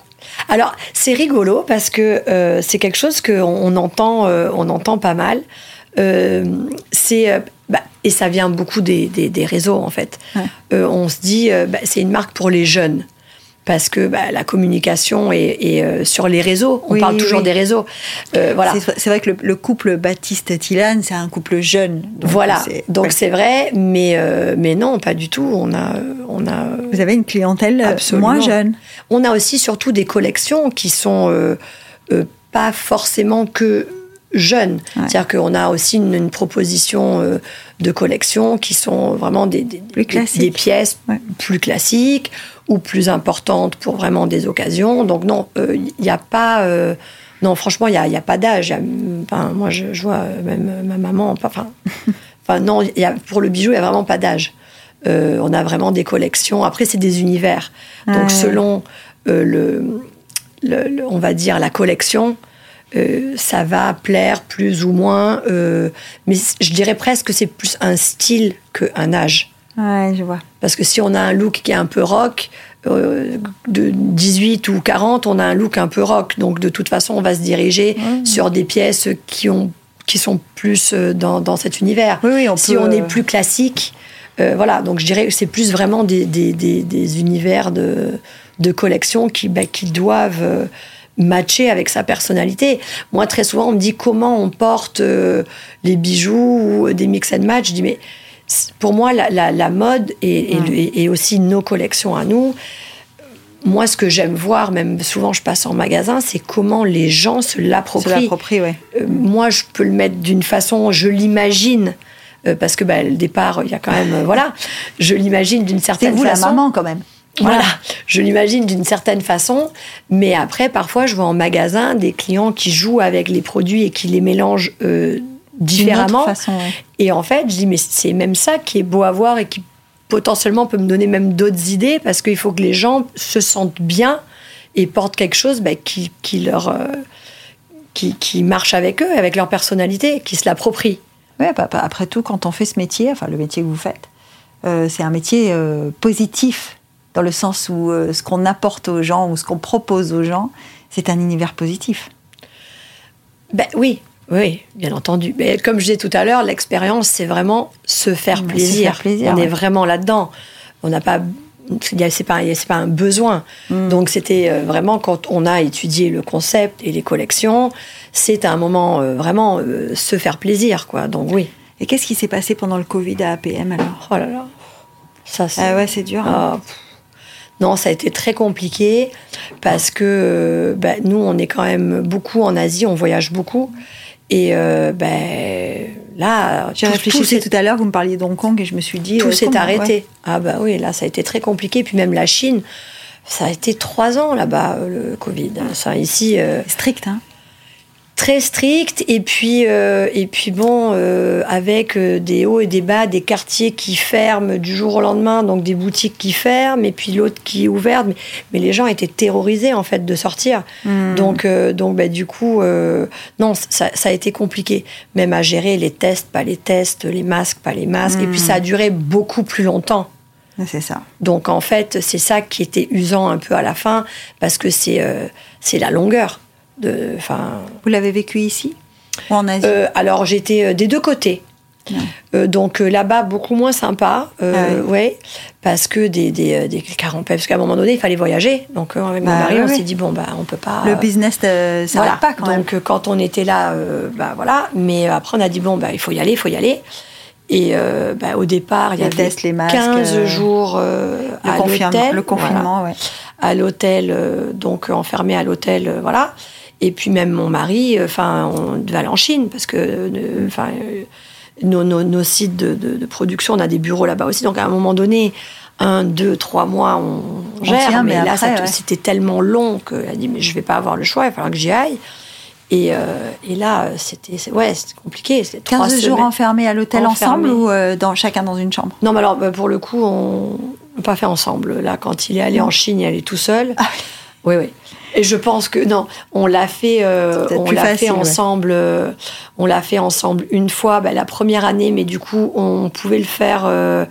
Alors, 0.51 0.77
c'est 0.93 1.15
rigolo 1.15 1.65
parce 1.67 1.89
que 1.91 2.23
euh, 2.29 2.61
c'est 2.63 2.79
quelque 2.79 2.97
chose 2.99 3.21
qu'on 3.23 3.43
on 3.43 3.77
entend, 3.77 4.27
on 4.29 4.69
entend 4.69 4.99
pas 4.99 5.15
mal. 5.15 5.41
C'est 6.93 7.43
bah, 7.69 7.81
et 8.05 8.11
ça 8.11 8.29
vient 8.29 8.49
beaucoup 8.51 8.81
des, 8.81 9.07
des- 9.07 9.29
des 9.29 9.45
réseaux 9.45 9.77
en 9.77 9.91
fait. 9.91 10.19
Ouais. 10.37 10.43
Euh, 10.73 10.87
on 10.89 11.09
se 11.09 11.21
dit, 11.21 11.51
euh, 11.51 11.67
bah, 11.67 11.79
c'est 11.85 12.01
une 12.01 12.11
marque 12.11 12.33
pour 12.33 12.51
les 12.51 12.65
jeunes 12.65 13.05
parce 13.65 13.89
que 13.91 14.07
bah, 14.07 14.31
la 14.33 14.45
communication 14.45 15.31
est, 15.31 15.83
euh, 15.83 16.03
sur 16.05 16.27
les 16.29 16.41
réseaux. 16.41 16.83
On 16.89 16.99
parle 16.99 17.19
toujours 17.19 17.43
des 17.43 17.53
réseaux. 17.53 17.85
Voilà. 18.33 18.73
C'est 18.97 19.11
vrai 19.11 19.21
que 19.21 19.31
le, 19.41 19.57
couple 19.57 19.97
Baptiste-Tilane, 19.99 21.03
c'est 21.03 21.13
un 21.15 21.29
couple 21.29 21.61
jeune. 21.61 22.03
voilà. 22.23 22.63
Donc 22.89 23.13
c'est 23.13 23.29
vrai, 23.29 23.71
mais, 23.75 24.17
mais 24.57 24.75
non, 24.75 24.99
pas 24.99 25.13
du 25.13 25.29
tout. 25.29 25.51
On 25.53 25.75
a, 25.75 25.97
on 26.29 26.47
a. 26.47 26.65
Vous 26.93 27.01
avez 27.01 27.13
une 27.13 27.25
clientèle 27.25 27.97
moins 28.13 28.41
jeune. 28.41 28.73
On 29.11 29.23
a 29.25 29.35
aussi 29.37 29.59
surtout 29.59 29.93
des 29.93 30.07
collections 30.07 30.71
qui 30.71 30.89
sont 30.89 31.31
pas 32.53 32.73
forcément 32.73 33.45
que 33.45 33.87
jeunes. 34.33 34.81
C'est-à-dire 34.95 35.29
qu'on 35.29 35.55
a 35.55 35.69
aussi 35.69 35.97
une, 35.97 36.31
proposition 36.31 37.41
de 37.81 37.93
collection 37.93 38.59
qui 38.59 38.75
sont 38.75 39.15
vraiment 39.15 39.47
des, 39.47 39.63
des, 39.63 39.83
des 40.37 40.51
pièces 40.51 40.99
plus 41.39 41.59
classiques 41.59 42.31
ou 42.69 42.79
plus 42.79 43.09
importante 43.09 43.77
pour 43.77 43.97
vraiment 43.97 44.27
des 44.27 44.47
occasions. 44.47 45.05
Donc 45.05 45.25
non, 45.25 45.49
il 45.57 45.63
euh, 45.63 45.77
n'y 45.99 46.11
a 46.11 46.19
pas... 46.19 46.63
Euh, 46.63 46.95
non, 47.41 47.55
franchement, 47.55 47.87
il 47.87 47.93
n'y 47.93 47.97
a, 47.97 48.07
y 48.07 48.17
a, 48.17 48.21
pas 48.21 48.37
d'âge. 48.37 48.75
Enfin, 49.25 49.53
moi, 49.55 49.71
je, 49.71 49.87
vois 50.03 50.17
euh, 50.17 50.43
même 50.43 50.87
ma 50.87 50.99
maman... 50.99 51.35
Enfin, 51.43 51.69
enfin 52.43 52.61
non, 52.61 52.83
y 52.83 53.05
a, 53.05 53.15
pour 53.27 53.41
le 53.41 53.49
bijou, 53.49 53.71
il 53.71 53.75
n'y 53.75 53.79
a 53.79 53.81
vraiment 53.81 54.05
pas 54.05 54.19
d'âge. 54.19 54.55
on 55.07 55.53
a 55.53 55.63
vraiment 55.63 55.93
des 55.93 56.05
collections. 56.05 56.65
Après, 56.65 56.85
c'est 56.85 56.99
des 56.99 57.21
univers. 57.21 57.73
Donc, 58.07 58.31
selon 58.31 58.83
le, 59.25 60.03
le, 60.63 61.07
on 61.09 61.19
va 61.19 61.33
dire, 61.33 61.59
la 61.59 61.71
collection, 61.71 62.37
ça 63.37 63.65
va 63.65 63.95
plaire 63.95 64.43
plus 64.43 64.85
ou 64.85 64.93
moins. 64.93 65.43
mais 66.27 66.37
je 66.61 66.73
dirais 66.73 66.95
presque 66.95 67.27
que 67.27 67.33
c'est 67.33 67.47
plus 67.47 67.77
un 67.81 67.97
style 67.97 68.55
qu'un 68.73 69.13
âge. 69.13 69.53
Ouais, 69.77 70.13
je 70.17 70.25
vois. 70.25 70.41
Parce 70.61 70.75
que 70.75 70.83
si 70.83 71.01
on 71.01 71.15
a 71.15 71.21
un 71.21 71.33
look 71.33 71.61
qui 71.63 71.71
est 71.71 71.75
un 71.75 71.87
peu 71.87 72.03
rock, 72.03 72.51
euh, 72.87 73.39
de 73.67 73.91
18 73.93 74.69
ou 74.69 74.81
40, 74.81 75.27
on 75.27 75.39
a 75.39 75.45
un 75.45 75.55
look 75.55 75.79
un 75.79 75.89
peu 75.89 76.03
rock. 76.03 76.39
Donc 76.39 76.61
de 76.61 76.69
toute 76.69 76.89
façon, 76.89 77.15
on 77.15 77.23
va 77.23 77.35
se 77.35 77.41
diriger 77.41 77.97
sur 78.25 78.51
des 78.51 78.65
pièces 78.65 79.09
qui, 79.27 79.49
ont, 79.49 79.73
qui 80.07 80.19
sont 80.19 80.41
plus 80.55 80.93
euh, 80.93 81.13
dans, 81.13 81.41
dans 81.41 81.57
cet 81.57 81.81
univers. 81.81 82.21
Oui, 82.23 82.47
si 82.57 82.77
on 82.77 82.91
est 82.91 83.03
plus 83.03 83.25
classique, 83.25 83.95
euh, 84.41 84.55
voilà. 84.57 84.83
Donc 84.83 85.01
je 85.01 85.07
dirais 85.07 85.27
que 85.27 85.33
c'est 85.33 85.47
plus 85.47 85.73
vraiment 85.73 86.03
des, 86.05 86.25
des, 86.25 86.53
des, 86.53 87.21
univers 87.21 87.73
de, 87.73 88.21
de 88.59 88.73
collection 88.73 89.29
qui, 89.29 89.49
bah, 89.49 89.67
qui 89.67 89.87
doivent 89.87 90.69
matcher 91.19 91.71
avec 91.71 91.89
sa 91.89 92.03
personnalité. 92.03 92.81
Moi, 93.13 93.27
très 93.27 93.45
souvent, 93.45 93.69
on 93.69 93.73
me 93.73 93.79
dit 93.79 93.95
comment 93.95 94.41
on 94.41 94.51
porte 94.51 95.01
les 95.01 95.97
bijoux 95.97 96.87
ou 96.89 96.93
des 96.93 97.07
mix 97.07 97.33
and 97.33 97.43
match. 97.43 97.69
Je 97.69 97.75
dis, 97.75 97.83
mais 97.83 97.99
pour 98.79 98.95
moi, 98.95 99.13
la, 99.13 99.71
mode 99.71 100.13
et, 100.23 101.09
aussi 101.09 101.39
nos 101.39 101.63
collections 101.63 102.17
à 102.17 102.25
nous, 102.25 102.55
moi, 103.65 103.87
ce 103.87 103.97
que 103.97 104.09
j'aime 104.09 104.35
voir, 104.35 104.71
même 104.71 105.01
souvent 105.03 105.33
je 105.33 105.43
passe 105.43 105.67
en 105.67 105.75
magasin, 105.75 106.21
c'est 106.21 106.39
comment 106.39 106.85
les 106.85 107.11
gens 107.11 107.43
se 107.43 107.61
l'approprient. 107.61 108.29
ouais. 108.61 108.75
Euh, 108.97 109.07
moi, 109.09 109.51
je 109.51 109.65
peux 109.73 109.83
le 109.83 109.91
mettre 109.91 110.17
d'une 110.17 110.43
façon, 110.43 110.93
je 110.93 111.09
l'imagine. 111.09 111.95
Euh, 112.47 112.55
parce 112.55 112.77
que 112.77 112.85
bah, 112.85 113.03
le 113.03 113.17
départ, 113.17 113.63
il 113.65 113.71
y 113.71 113.75
a 113.75 113.81
quand 113.81 113.91
même, 113.91 114.15
euh, 114.15 114.23
voilà, 114.25 114.55
je 115.01 115.17
l'imagine 115.17 115.65
d'une 115.65 115.81
certaine 115.81 116.13
façon. 116.13 116.25
C'est 116.25 116.35
vous 116.35 116.41
la 116.41 116.47
maman 116.47 116.71
quand 116.71 116.85
même. 116.85 117.01
Voilà, 117.41 117.63
je 118.07 118.21
l'imagine 118.21 118.67
d'une 118.67 118.83
certaine 118.83 119.21
façon, 119.21 119.71
mais 120.11 120.35
après, 120.35 120.69
parfois, 120.69 121.07
je 121.07 121.15
vois 121.15 121.27
en 121.27 121.35
magasin 121.35 121.95
des 121.95 122.13
clients 122.13 122.51
qui 122.51 122.73
jouent 122.73 123.01
avec 123.01 123.29
les 123.29 123.43
produits 123.43 123.85
et 123.85 123.91
qui 123.91 124.09
les 124.09 124.21
mélangent 124.21 124.73
différemment. 125.59 126.27
Et 126.99 127.13
en 127.13 127.23
fait, 127.23 127.43
je 127.49 127.57
dis, 127.57 127.67
mais 127.67 127.77
c'est 127.77 128.13
même 128.13 128.35
ça 128.35 128.59
qui 128.59 128.79
est 128.79 128.83
beau 128.83 129.03
à 129.03 129.13
voir 129.13 129.39
et 129.39 129.47
qui 129.47 129.63
potentiellement 130.09 130.67
peut 130.67 130.79
me 130.79 130.87
donner 130.87 131.07
même 131.07 131.35
d'autres 131.35 131.71
idées 131.71 132.01
parce 132.03 132.23
qu'il 132.23 132.37
faut 132.37 132.53
que 132.53 132.63
les 132.63 132.73
gens 132.73 133.07
se 133.15 133.41
sentent 133.41 133.81
bien 133.81 134.21
et 134.75 134.87
portent 134.87 135.17
quelque 135.17 135.35
chose 135.35 135.61
bah, 135.61 135.75
qui, 135.75 136.11
qui, 136.23 136.41
leur. 136.41 136.69
Euh, 136.69 136.87
qui, 137.95 138.15
qui, 138.15 138.45
marche 138.45 138.75
avec 138.75 139.03
eux, 139.03 139.11
avec 139.17 139.35
leur 139.35 139.49
personnalité, 139.49 140.21
qui 140.21 140.37
se 140.37 140.45
l'approprie. 140.45 141.01
Oui, 141.41 141.47
bah, 141.57 141.69
bah, 141.71 141.81
après 141.83 142.07
tout, 142.07 142.23
quand 142.23 142.47
on 142.47 142.53
fait 142.53 142.65
ce 142.65 142.79
métier, 142.79 143.11
enfin 143.11 143.27
le 143.27 143.37
métier 143.37 143.63
que 143.63 143.67
vous 143.67 143.77
faites, 143.77 144.09
euh, 144.65 144.89
c'est 144.89 145.03
un 145.03 145.11
métier 145.11 145.51
euh, 145.51 145.91
positif, 146.01 146.78
dans 147.15 147.23
le 147.23 147.33
sens 147.33 147.69
où 147.69 147.91
ce 148.13 148.23
qu'on 148.23 148.45
apporte 148.47 148.89
aux 148.89 149.03
gens 149.03 149.29
ou 149.29 149.37
ce 149.37 149.45
qu'on 149.45 149.59
propose 149.59 150.13
aux 150.13 150.23
gens, 150.23 150.51
c'est 150.91 151.11
un 151.11 151.19
univers 151.19 151.55
positif. 151.55 152.11
Ben 153.53 153.67
oui, 153.75 154.01
oui, 154.31 154.63
bien 154.75 154.93
entendu. 154.93 155.35
Mais 155.39 155.57
comme 155.57 155.79
je 155.79 155.85
disais 155.85 155.97
tout 155.97 156.11
à 156.13 156.25
l'heure, 156.25 156.43
l'expérience, 156.43 157.09
c'est 157.09 157.27
vraiment 157.27 157.73
se 157.87 158.15
faire, 158.15 158.45
plaisir. 158.45 159.01
On 159.05 159.37
est 159.37 159.47
vraiment 159.47 159.85
là-dedans. 159.85 160.31
On 160.83 160.91
n'a 160.91 161.01
pas. 161.01 161.21
C'est 161.83 162.25
pas, 162.25 162.41
pas 162.67 162.75
un 162.77 162.87
besoin. 162.87 163.45
Mm. 163.69 163.89
Donc, 163.89 164.09
c'était 164.09 164.49
euh, 164.49 164.63
vraiment 164.63 164.99
quand 164.99 165.27
on 165.29 165.45
a 165.45 165.61
étudié 165.61 166.09
le 166.09 166.23
concept 166.23 166.81
et 166.83 166.93
les 166.93 167.03
collections, 167.03 167.71
c'est 168.11 168.47
un 168.47 168.57
moment 168.57 169.03
euh, 169.03 169.15
vraiment 169.15 169.59
euh, 169.59 169.95
se 169.95 170.17
faire 170.17 170.39
plaisir, 170.39 170.87
quoi. 170.87 171.09
Donc, 171.09 171.29
oui. 171.31 171.51
Et 171.81 171.85
qu'est-ce 171.85 172.07
qui 172.07 172.15
s'est 172.15 172.29
passé 172.29 172.55
pendant 172.55 172.79
le 172.79 172.85
Covid 172.85 173.23
à 173.23 173.33
APM 173.33 173.73
alors? 173.73 174.09
Oh 174.11 174.15
là 174.15 174.27
là. 174.27 174.47
Ça, 175.27 175.47
c'est. 175.47 175.61
Ah 175.63 175.77
ouais, 175.77 175.87
c'est 175.87 176.05
dur. 176.05 176.27
Hein. 176.27 176.59
Ah, 176.59 176.61
non, 177.61 177.77
ça 177.77 177.89
a 177.89 177.93
été 177.93 178.11
très 178.11 178.35
compliqué 178.35 179.11
parce 179.61 179.91
que 179.91 180.75
bah, 180.79 180.95
nous, 181.03 181.19
on 181.19 181.37
est 181.39 181.47
quand 181.47 181.65
même 181.65 182.03
beaucoup 182.03 182.43
en 182.43 182.57
Asie, 182.57 182.87
on 182.87 182.95
voyage 182.95 183.33
beaucoup. 183.33 183.73
Et 184.31 184.51
euh, 184.53 184.93
ben 184.93 185.89
là, 186.17 186.71
j'ai 186.75 186.87
réfléchi 186.87 187.41
tout 187.41 187.57
à 187.57 187.63
l'heure, 187.63 187.77
vous 187.77 187.87
me 187.87 187.91
parliez 187.91 188.17
de 188.17 188.25
Hong 188.25 188.37
Kong 188.37 188.61
et 188.61 188.65
je 188.65 188.75
me 188.75 188.81
suis 188.81 189.01
dit 189.01 189.19
tout 189.19 189.29
euh, 189.29 189.33
s'est 189.33 189.57
arrêté. 189.57 190.07
Ah 190.25 190.39
bah 190.39 190.57
oui, 190.61 190.77
là 190.79 190.93
ça 190.93 191.05
a 191.05 191.09
été 191.09 191.23
très 191.23 191.41
compliqué. 191.41 191.83
Puis 191.83 191.97
même 191.97 192.13
la 192.13 192.27
Chine, 192.27 192.61
ça 193.25 193.47
a 193.47 193.51
été 193.51 193.75
trois 193.75 194.19
ans 194.19 194.35
là-bas 194.35 194.79
le 194.87 195.17
Covid. 195.17 195.53
Ça 195.73 195.97
ici 195.97 196.39
euh, 196.39 196.63
strict, 196.67 197.07
hein 197.07 197.21
très 198.19 198.41
strict 198.41 199.05
et 199.07 199.21
puis 199.21 199.65
euh, 199.69 200.09
et 200.13 200.27
puis 200.27 200.51
bon 200.51 200.91
euh, 200.93 201.45
avec 201.47 201.97
euh, 201.97 202.19
des 202.19 202.47
hauts 202.47 202.59
et 202.59 202.67
des 202.67 202.81
bas 202.81 203.07
des 203.07 203.21
quartiers 203.21 203.71
qui 203.71 203.95
ferment 203.95 204.57
du 204.57 204.75
jour 204.75 204.97
au 204.97 205.01
lendemain 205.01 205.45
donc 205.45 205.63
des 205.63 205.77
boutiques 205.77 206.19
qui 206.19 206.33
ferment 206.33 206.83
et 206.83 206.91
puis 206.91 207.13
l'autre 207.13 207.41
qui 207.45 207.67
est 207.67 207.69
ouverte 207.69 208.09
mais, 208.53 208.59
les 208.59 208.73
gens 208.73 208.89
étaient 208.89 209.07
terrorisés 209.07 209.73
en 209.73 209.85
fait 209.85 210.05
de 210.05 210.15
sortir 210.17 210.65
hmm. 210.85 211.15
donc 211.15 211.47
donc 211.47 211.95
bah, 211.95 212.09
du 212.09 212.27
coup 212.27 212.61
non 213.39 213.55
ça, 213.55 213.91
ça, 213.95 214.09
a 214.09 214.13
été 214.13 214.33
compliqué 214.33 214.85
même 215.15 215.33
à 215.33 215.43
gérer 215.43 215.77
les 215.77 215.93
tests 215.93 216.27
pas 216.27 216.43
les 216.43 216.57
tests 216.57 217.05
les 217.05 217.23
masques 217.23 217.59
pas 217.61 217.73
les 217.73 217.87
masques 217.87 218.21
et 218.21 218.27
puis 218.27 218.41
ça 218.41 218.55
a 218.55 218.59
hmm. 218.59 218.63
duré 218.63 218.91
beaucoup 218.91 219.45
plus 219.45 219.63
longtemps 219.63 220.11
c'est 220.67 220.81
ça. 220.81 221.03
Donc 221.21 221.49
en 221.49 221.61
fait, 221.61 221.99
c'est 222.01 222.19
ça 222.19 222.41
qui 222.41 222.63
était 222.63 222.89
usant 222.91 223.29
un 223.29 223.39
peu 223.39 223.55
à 223.55 223.63
la 223.63 223.77
fin, 223.77 224.05
parce 224.41 224.59
que 224.59 224.71
c'est 224.71 225.01
c'est 225.61 225.79
la 225.79 225.93
longueur. 225.93 226.41
Vous 226.83 227.91
l'avez 227.91 228.13
vécu 228.13 228.41
ici 228.41 228.75
ou 229.31 229.35
en 229.35 229.49
Asie 229.49 229.63
euh, 229.65 229.87
Alors 229.95 230.25
j'étais 230.25 230.65
euh, 230.65 230.75
des 230.75 230.87
deux 230.87 231.01
côtés. 231.01 231.43
Euh, 232.35 232.47
donc 232.47 232.81
là-bas, 232.81 233.23
beaucoup 233.23 233.55
moins 233.55 233.73
sympa, 233.73 234.29
ah 234.43 234.45
ouais, 234.87 235.19
parce 235.63 235.87
que 235.87 236.07
des, 236.07 236.31
des, 236.31 236.69
des 236.69 236.85
parce 237.27 237.47
qu'à 237.47 237.55
un 237.55 237.59
moment 237.59 237.77
donné, 237.77 237.95
il 237.95 237.99
fallait 237.99 238.15
voyager. 238.15 238.67
Donc 238.75 238.95
avec 238.99 239.23
mon 239.25 239.31
bah 239.31 239.39
mari, 239.39 239.57
on 239.63 239.69
s'est 239.69 239.81
dit, 239.81 239.95
bon, 239.95 240.13
bah, 240.13 240.27
on 240.39 240.45
peut 240.45 240.59
pas. 240.59 240.83
Le 240.85 240.97
business, 240.97 241.39
ça 241.41 242.03
va 242.03 242.19
pas 242.21 242.35
quand 242.35 242.47
même. 242.47 242.59
Donc 242.59 242.75
quand 242.85 243.09
on 243.09 243.19
était 243.19 243.45
là, 243.45 243.75
bah 244.15 244.35
voilà, 244.37 244.69
mais 244.75 245.09
après 245.09 245.39
on 245.39 245.41
a 245.41 245.49
dit, 245.49 245.61
bon, 245.61 245.79
bah, 245.79 245.89
il 245.91 245.99
faut 245.99 246.11
y 246.11 246.21
aller, 246.21 246.33
il 246.33 246.37
faut 246.37 246.49
y 246.49 246.57
aller. 246.57 246.83
Et 247.49 247.73
bah, 248.21 248.37
au 248.37 248.45
départ, 248.45 248.93
il 248.93 249.01
y 249.01 249.05
avait 249.05 249.31
les 249.43 249.53
masques, 249.55 249.75
15 249.75 250.25
jours 250.27 250.77
à 250.77 251.57
l'hôtel. 251.57 252.15
Le 252.15 252.23
confinement, 252.23 252.83
ouais. 252.83 252.93
À 253.41 253.55
l'hôtel, 253.55 254.15
donc 254.53 254.91
enfermé 254.91 255.35
à 255.39 255.43
l'hôtel, 255.43 256.01
voilà. 256.03 256.35
Et 256.81 256.93
puis 256.93 257.11
même 257.11 257.31
mon 257.31 257.51
mari, 257.51 257.99
euh, 257.99 258.05
enfin, 258.05 258.51
on 258.55 258.77
devait 258.77 258.99
aller 258.99 259.09
en 259.09 259.17
Chine 259.17 259.49
parce 259.49 259.67
que, 259.67 259.77
euh, 259.77 260.47
enfin, 260.47 260.69
euh, 260.69 261.03
nos, 261.63 261.83
nos, 261.83 262.23
sites 262.23 262.57
de, 262.57 262.75
de, 262.75 263.07
production, 263.07 263.55
on 263.55 263.59
a 263.59 263.67
des 263.67 263.79
bureaux 263.79 264.07
là-bas 264.07 264.27
aussi. 264.27 264.45
Donc 264.45 264.59
à 264.59 264.65
un 264.65 264.69
moment 264.69 264.95
donné, 264.95 265.33
un, 265.81 266.05
deux, 266.05 266.37
trois 266.37 266.67
mois, 266.67 266.97
on, 266.97 267.65
gère. 267.65 268.05
mais, 268.05 268.25
là, 268.25 268.37
c'était 268.67 268.97
tellement 268.97 269.41
long 269.41 269.81
qu'elle 269.81 270.09
a 270.09 270.15
dit 270.15 270.29
mais 270.29 270.41
je 270.41 270.55
vais 270.55 270.63
pas 270.63 270.77
avoir 270.77 270.97
le 270.97 271.05
choix, 271.05 271.25
il 271.25 271.29
va 271.29 271.33
falloir 271.33 271.51
que 271.51 271.57
j'y 271.57 271.73
aille. 271.73 271.99
Et, 272.71 272.93
et, 273.49 273.55
là, 273.55 273.89
c'était 273.97 274.37
ouais, 274.53 274.75
compliqué. 275.03 275.43
15 275.65 276.05
jours 276.05 276.21
enfermés 276.21 276.69
à 276.69 276.75
l'hôtel 276.75 277.07
ensemble 277.07 277.49
ou 277.49 277.71
dans, 277.97 278.15
chacun 278.15 278.43
dans 278.43 278.57
une 278.57 278.73
chambre? 278.73 278.95
Non, 279.03 279.13
mais 279.13 279.21
alors 279.21 279.37
bah, 279.37 279.51
pour 279.51 279.69
le 279.69 279.79
coup, 279.79 280.03
on 280.03 280.59
n'a 280.97 281.03
pas 281.03 281.17
fait 281.17 281.27
ensemble. 281.27 281.81
Là, 281.81 281.97
quand 281.97 282.29
il 282.29 282.37
est 282.37 282.43
allé 282.43 282.61
en 282.61 282.71
Chine, 282.71 283.01
il 283.01 283.05
est 283.05 283.09
allé 283.09 283.23
tout 283.23 283.39
seul. 283.39 283.75
Oui, 284.49 284.57
oui. 284.57 284.71
Et 285.15 285.23
je 285.23 285.37
pense 285.37 285.69
que 285.69 285.79
non, 285.79 286.07
on 286.33 286.47
l'a 286.47 286.67
fait, 286.67 287.01
euh, 287.03 287.47
on 287.51 287.71
l'a 287.71 287.97
fait 287.97 288.09
ensemble. 288.09 288.71
Euh, 288.71 289.11
on 289.59 289.67
l'a 289.67 289.83
fait 289.83 289.99
ensemble 289.99 290.47
une 290.51 290.71
fois, 290.71 291.01
bah, 291.01 291.13
la 291.13 291.27
première 291.27 291.67
année, 291.67 291.91
mais 291.91 292.05
du 292.05 292.19
coup, 292.19 292.51
on 292.55 292.89
pouvait 292.89 293.19
le 293.19 293.25
faire. 293.25 293.65
Euh, 293.67 294.07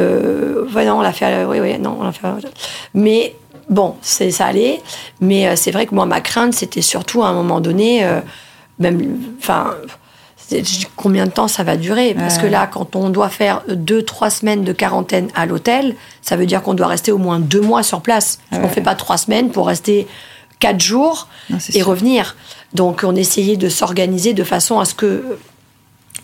euh 0.00 0.64
non, 0.74 0.98
on 0.98 1.02
l'a 1.02 1.12
fait. 1.12 1.44
oui, 1.44 1.60
oui, 1.60 1.78
non, 1.78 1.98
on 2.00 2.04
l'a 2.04 2.12
fait. 2.12 2.28
Mais 2.94 3.36
bon, 3.68 3.96
c'est 4.00 4.30
ça 4.30 4.46
allait. 4.46 4.80
Mais 5.20 5.54
c'est 5.54 5.70
vrai 5.70 5.84
que 5.84 5.94
moi, 5.94 6.06
ma 6.06 6.22
crainte, 6.22 6.54
c'était 6.54 6.82
surtout 6.82 7.22
à 7.22 7.28
un 7.28 7.34
moment 7.34 7.60
donné, 7.60 8.06
même, 8.78 9.18
enfin 9.38 9.74
combien 10.96 11.26
de 11.26 11.30
temps 11.30 11.48
ça 11.48 11.62
va 11.62 11.76
durer? 11.76 12.14
Parce 12.14 12.38
que 12.38 12.46
là, 12.46 12.66
quand 12.66 12.96
on 12.96 13.10
doit 13.10 13.28
faire 13.28 13.62
deux, 13.68 14.02
trois 14.02 14.30
semaines 14.30 14.64
de 14.64 14.72
quarantaine 14.72 15.28
à 15.34 15.46
l'hôtel, 15.46 15.96
ça 16.22 16.36
veut 16.36 16.46
dire 16.46 16.62
qu'on 16.62 16.74
doit 16.74 16.86
rester 16.86 17.12
au 17.12 17.18
moins 17.18 17.38
deux 17.38 17.60
mois 17.60 17.82
sur 17.82 18.00
place. 18.00 18.38
on 18.52 18.60
ne 18.60 18.68
fait 18.68 18.80
pas 18.80 18.94
trois 18.94 19.18
semaines 19.18 19.50
pour 19.50 19.66
rester 19.66 20.06
quatre 20.58 20.80
jours 20.80 21.28
et 21.72 21.82
revenir. 21.82 22.36
Donc, 22.72 23.02
on 23.04 23.14
essayait 23.14 23.56
de 23.56 23.68
s'organiser 23.68 24.32
de 24.32 24.44
façon 24.44 24.80
à 24.80 24.84
ce 24.84 24.94
que 24.94 25.38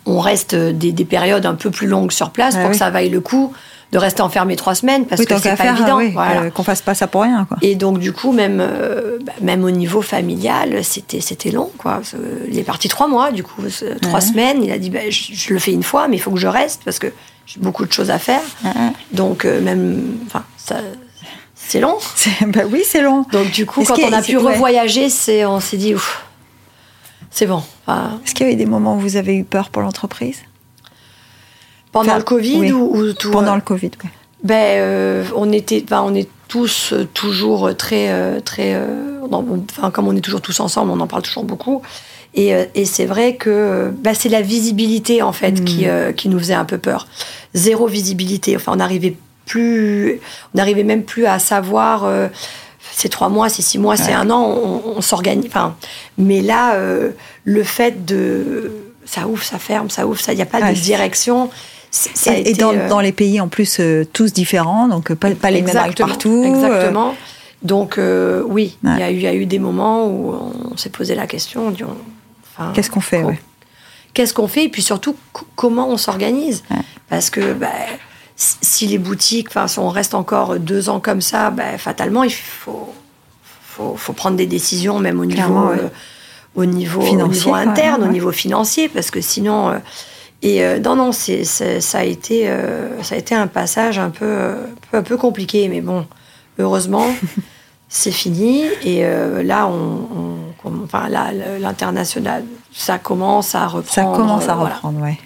on 0.06 0.18
reste 0.18 0.54
des, 0.54 1.04
périodes 1.04 1.46
un 1.46 1.54
peu 1.54 1.70
plus 1.70 1.86
longues 1.86 2.12
sur 2.12 2.30
place 2.30 2.56
pour 2.56 2.70
que 2.70 2.76
ça 2.76 2.90
vaille 2.90 3.10
le 3.10 3.20
coup 3.20 3.52
de 3.92 3.98
rester 3.98 4.22
enfermé 4.22 4.54
trois 4.56 4.74
semaines 4.74 5.06
parce 5.06 5.24
que 5.24 5.38
c'est 5.38 5.56
pas 5.56 5.72
évident. 5.72 5.98
Oui, 5.98 6.14
euh, 6.16 6.50
qu'on 6.50 6.62
fasse 6.62 6.82
pas 6.82 6.94
ça 6.94 7.06
pour 7.06 7.22
rien. 7.22 7.44
Quoi. 7.44 7.58
Et 7.62 7.74
donc 7.74 7.98
du 7.98 8.12
coup, 8.12 8.32
même 8.32 8.58
euh, 8.60 9.18
bah, 9.20 9.32
même 9.40 9.64
au 9.64 9.70
niveau 9.70 10.00
familial, 10.00 10.84
c'était 10.84 11.20
c'était 11.20 11.50
long. 11.50 11.70
Quoi. 11.76 12.00
Il 12.48 12.58
est 12.58 12.62
parti 12.64 12.88
trois 12.88 13.08
mois, 13.08 13.32
du 13.32 13.42
coup 13.42 13.62
trois 14.00 14.20
semaines. 14.20 14.62
Il 14.62 14.70
a 14.70 14.78
dit 14.78 14.90
bah, 14.90 15.10
je, 15.10 15.52
le 15.52 15.58
fais 15.58 15.72
une 15.72 15.82
fois, 15.82 16.08
mais 16.08 16.16
il 16.16 16.20
faut 16.20 16.30
que 16.30 16.38
je 16.38 16.46
reste 16.46 16.82
parce 16.84 16.98
que 16.98 17.08
j'ai 17.46 17.60
beaucoup 17.60 17.84
de 17.84 17.92
choses 17.92 18.10
à 18.10 18.18
faire. 18.18 18.42
Donc 19.12 19.44
euh, 19.44 19.60
même, 19.60 20.18
enfin 20.26 20.44
ça. 20.56 20.76
C'est 21.54 21.80
long. 21.80 21.98
Bah 22.46 22.62
oui, 22.68 22.82
c'est 22.84 23.02
long. 23.02 23.26
Donc 23.30 23.50
du 23.50 23.66
coup, 23.66 23.84
quand 23.84 23.98
on 23.98 24.12
a 24.12 24.22
pu 24.22 24.36
revoyager, 24.38 25.08
c'est, 25.08 25.44
on 25.44 25.60
s'est 25.60 25.76
dit, 25.76 25.94
c'est 27.30 27.46
bon. 27.46 27.62
Est-ce 27.86 28.34
qu'il 28.34 28.46
y 28.46 28.48
avait 28.48 28.56
des 28.56 28.66
moments 28.66 28.96
où 28.96 29.00
vous 29.00 29.16
avez 29.16 29.36
eu 29.36 29.44
peur 29.44 29.68
pour 29.68 29.82
l'entreprise? 29.82 30.42
Pendant 31.92 32.16
le 32.16 32.22
Covid 32.22 32.72
ou, 32.72 33.12
tout 33.12 33.30
Pendant 33.30 33.54
le 33.54 33.60
Covid, 33.60 33.90
oui. 34.02 34.10
Ben, 34.42 34.78
euh, 34.78 35.24
on 35.36 35.52
était, 35.52 35.82
ben, 35.82 36.02
on 36.02 36.14
est 36.14 36.28
tous 36.48 36.92
euh, 36.92 37.06
toujours 37.12 37.76
très, 37.76 38.08
euh, 38.08 38.40
très, 38.40 38.80
enfin, 39.70 39.90
comme 39.90 40.08
on 40.08 40.16
est 40.16 40.22
toujours 40.22 40.40
tous 40.40 40.60
ensemble, 40.60 40.90
on 40.90 41.00
en 41.00 41.06
parle 41.06 41.22
toujours 41.22 41.44
beaucoup. 41.44 41.82
Et, 42.32 42.52
et 42.76 42.84
c'est 42.84 43.06
vrai 43.06 43.34
que 43.34 43.92
ben, 43.98 44.14
c'est 44.14 44.28
la 44.28 44.40
visibilité 44.40 45.20
en 45.20 45.32
fait 45.32 45.64
qui, 45.64 45.86
hmm. 45.86 46.14
qui 46.14 46.28
nous 46.28 46.38
faisait 46.38 46.54
un 46.54 46.64
peu 46.64 46.78
peur. 46.78 47.08
Zéro 47.54 47.88
visibilité. 47.88 48.54
Enfin, 48.54 48.72
on 48.72 48.76
n'arrivait 48.76 49.16
plus, 49.46 50.20
on 50.54 50.58
n'arrivait 50.58 50.84
même 50.84 51.02
plus 51.02 51.26
à 51.26 51.40
savoir. 51.40 52.08
c'est 52.92 53.08
trois 53.08 53.30
mois, 53.30 53.48
c'est 53.48 53.62
six 53.62 53.78
mois, 53.78 53.96
c'est 53.96 54.12
un 54.12 54.30
an. 54.30 54.44
On, 54.96 55.00
s'organise. 55.00 55.46
Enfin, 55.48 55.74
mais 56.18 56.40
là, 56.40 56.78
le 57.42 57.62
fait 57.64 58.04
de 58.04 58.70
ça 59.04 59.26
ouvre, 59.26 59.42
ça 59.42 59.58
ferme, 59.58 59.90
ça 59.90 60.06
ouvre, 60.06 60.20
ça, 60.20 60.32
il 60.32 60.36
n'y 60.36 60.42
a 60.42 60.46
pas 60.46 60.70
de 60.70 60.78
direction 60.78 61.50
et, 62.26 62.62
euh, 62.62 62.88
dans, 62.88 63.00
les 63.00 63.12
pays 63.12 63.40
en 63.40 63.48
plus 63.48 63.78
euh, 63.80 64.06
tous 64.12 64.32
différents, 64.32 64.86
donc 64.88 65.10
euh, 65.10 65.16
pas, 65.16 65.30
pas 65.32 65.50
les 65.50 65.62
mêmes 65.62 65.76
règles 65.76 65.94
partout. 65.94 66.44
Exactement. 66.44 67.14
Donc 67.62 68.00
oui, 68.46 68.78
il 68.82 68.98
y, 68.98 69.02
a 69.02 69.10
eu, 69.10 69.18
y 69.18 69.26
a 69.26 69.34
eu 69.34 69.44
des 69.44 69.58
moments 69.58 70.06
où 70.06 70.34
on 70.72 70.76
s'est 70.78 70.88
posé 70.88 71.14
la 71.14 71.26
question. 71.26 71.74
Qu'est-ce 72.74 72.90
qu'on 72.90 73.00
fait 73.00 73.24
Qu'est-ce 74.14 74.34
qu'on 74.34 74.48
fait? 74.48 74.64
Et 74.64 74.68
puis 74.68 74.82
surtout, 74.82 75.14
comment 75.56 75.88
on 75.88 75.96
s'organise? 75.96 76.64
Parce 77.10 77.28
que 77.28 77.52
bah, 77.52 77.68
si 78.36 78.86
les 78.86 78.98
boutiques, 78.98 79.48
enfin, 79.48 79.68
si 79.68 79.78
on 79.78 79.88
reste 79.88 80.14
encore 80.14 80.58
deux 80.58 80.88
ans 80.88 81.00
comme 81.00 81.20
ça, 81.20 81.50
bah, 81.50 81.76
fatalement, 81.76 82.24
il 82.24 82.32
faut, 82.32 82.92
faut, 83.62 83.94
faut, 83.96 84.12
prendre 84.14 84.36
des 84.36 84.46
décisions, 84.46 84.98
même 84.98 85.20
au 85.20 85.26
niveau, 85.26 85.70
au 86.54 86.64
niveau, 86.64 87.02
au 87.02 87.26
niveau 87.28 87.54
interne, 87.54 88.02
au 88.04 88.08
niveau 88.08 88.32
financier, 88.32 88.88
parce 88.88 89.10
que 89.10 89.20
sinon 89.20 89.80
et 90.42 90.64
euh, 90.64 90.78
non, 90.78 90.96
non, 90.96 91.12
ça, 91.12 91.98
a 91.98 92.04
été, 92.04 92.48
euh, 92.48 93.02
ça 93.02 93.14
a 93.14 93.18
été 93.18 93.34
un 93.34 93.46
passage 93.46 93.98
un 93.98 94.10
peu, 94.10 94.54
un 94.92 95.02
peu 95.02 95.16
compliqué, 95.16 95.68
mais 95.68 95.82
bon, 95.82 96.06
heureusement, 96.58 97.06
c'est 97.88 98.10
fini. 98.10 98.62
Et 98.82 99.04
euh, 99.04 99.42
là, 99.42 99.66
on, 99.66 100.36
enfin, 100.84 101.08
l'international, 101.60 102.44
ça 102.72 102.98
commence 102.98 103.54
à 103.54 103.66
reprendre. 103.66 103.90
Ça 103.90 104.02
commence 104.04 104.48
à 104.48 104.54
reprendre, 104.54 105.00
ouais. 105.00 105.18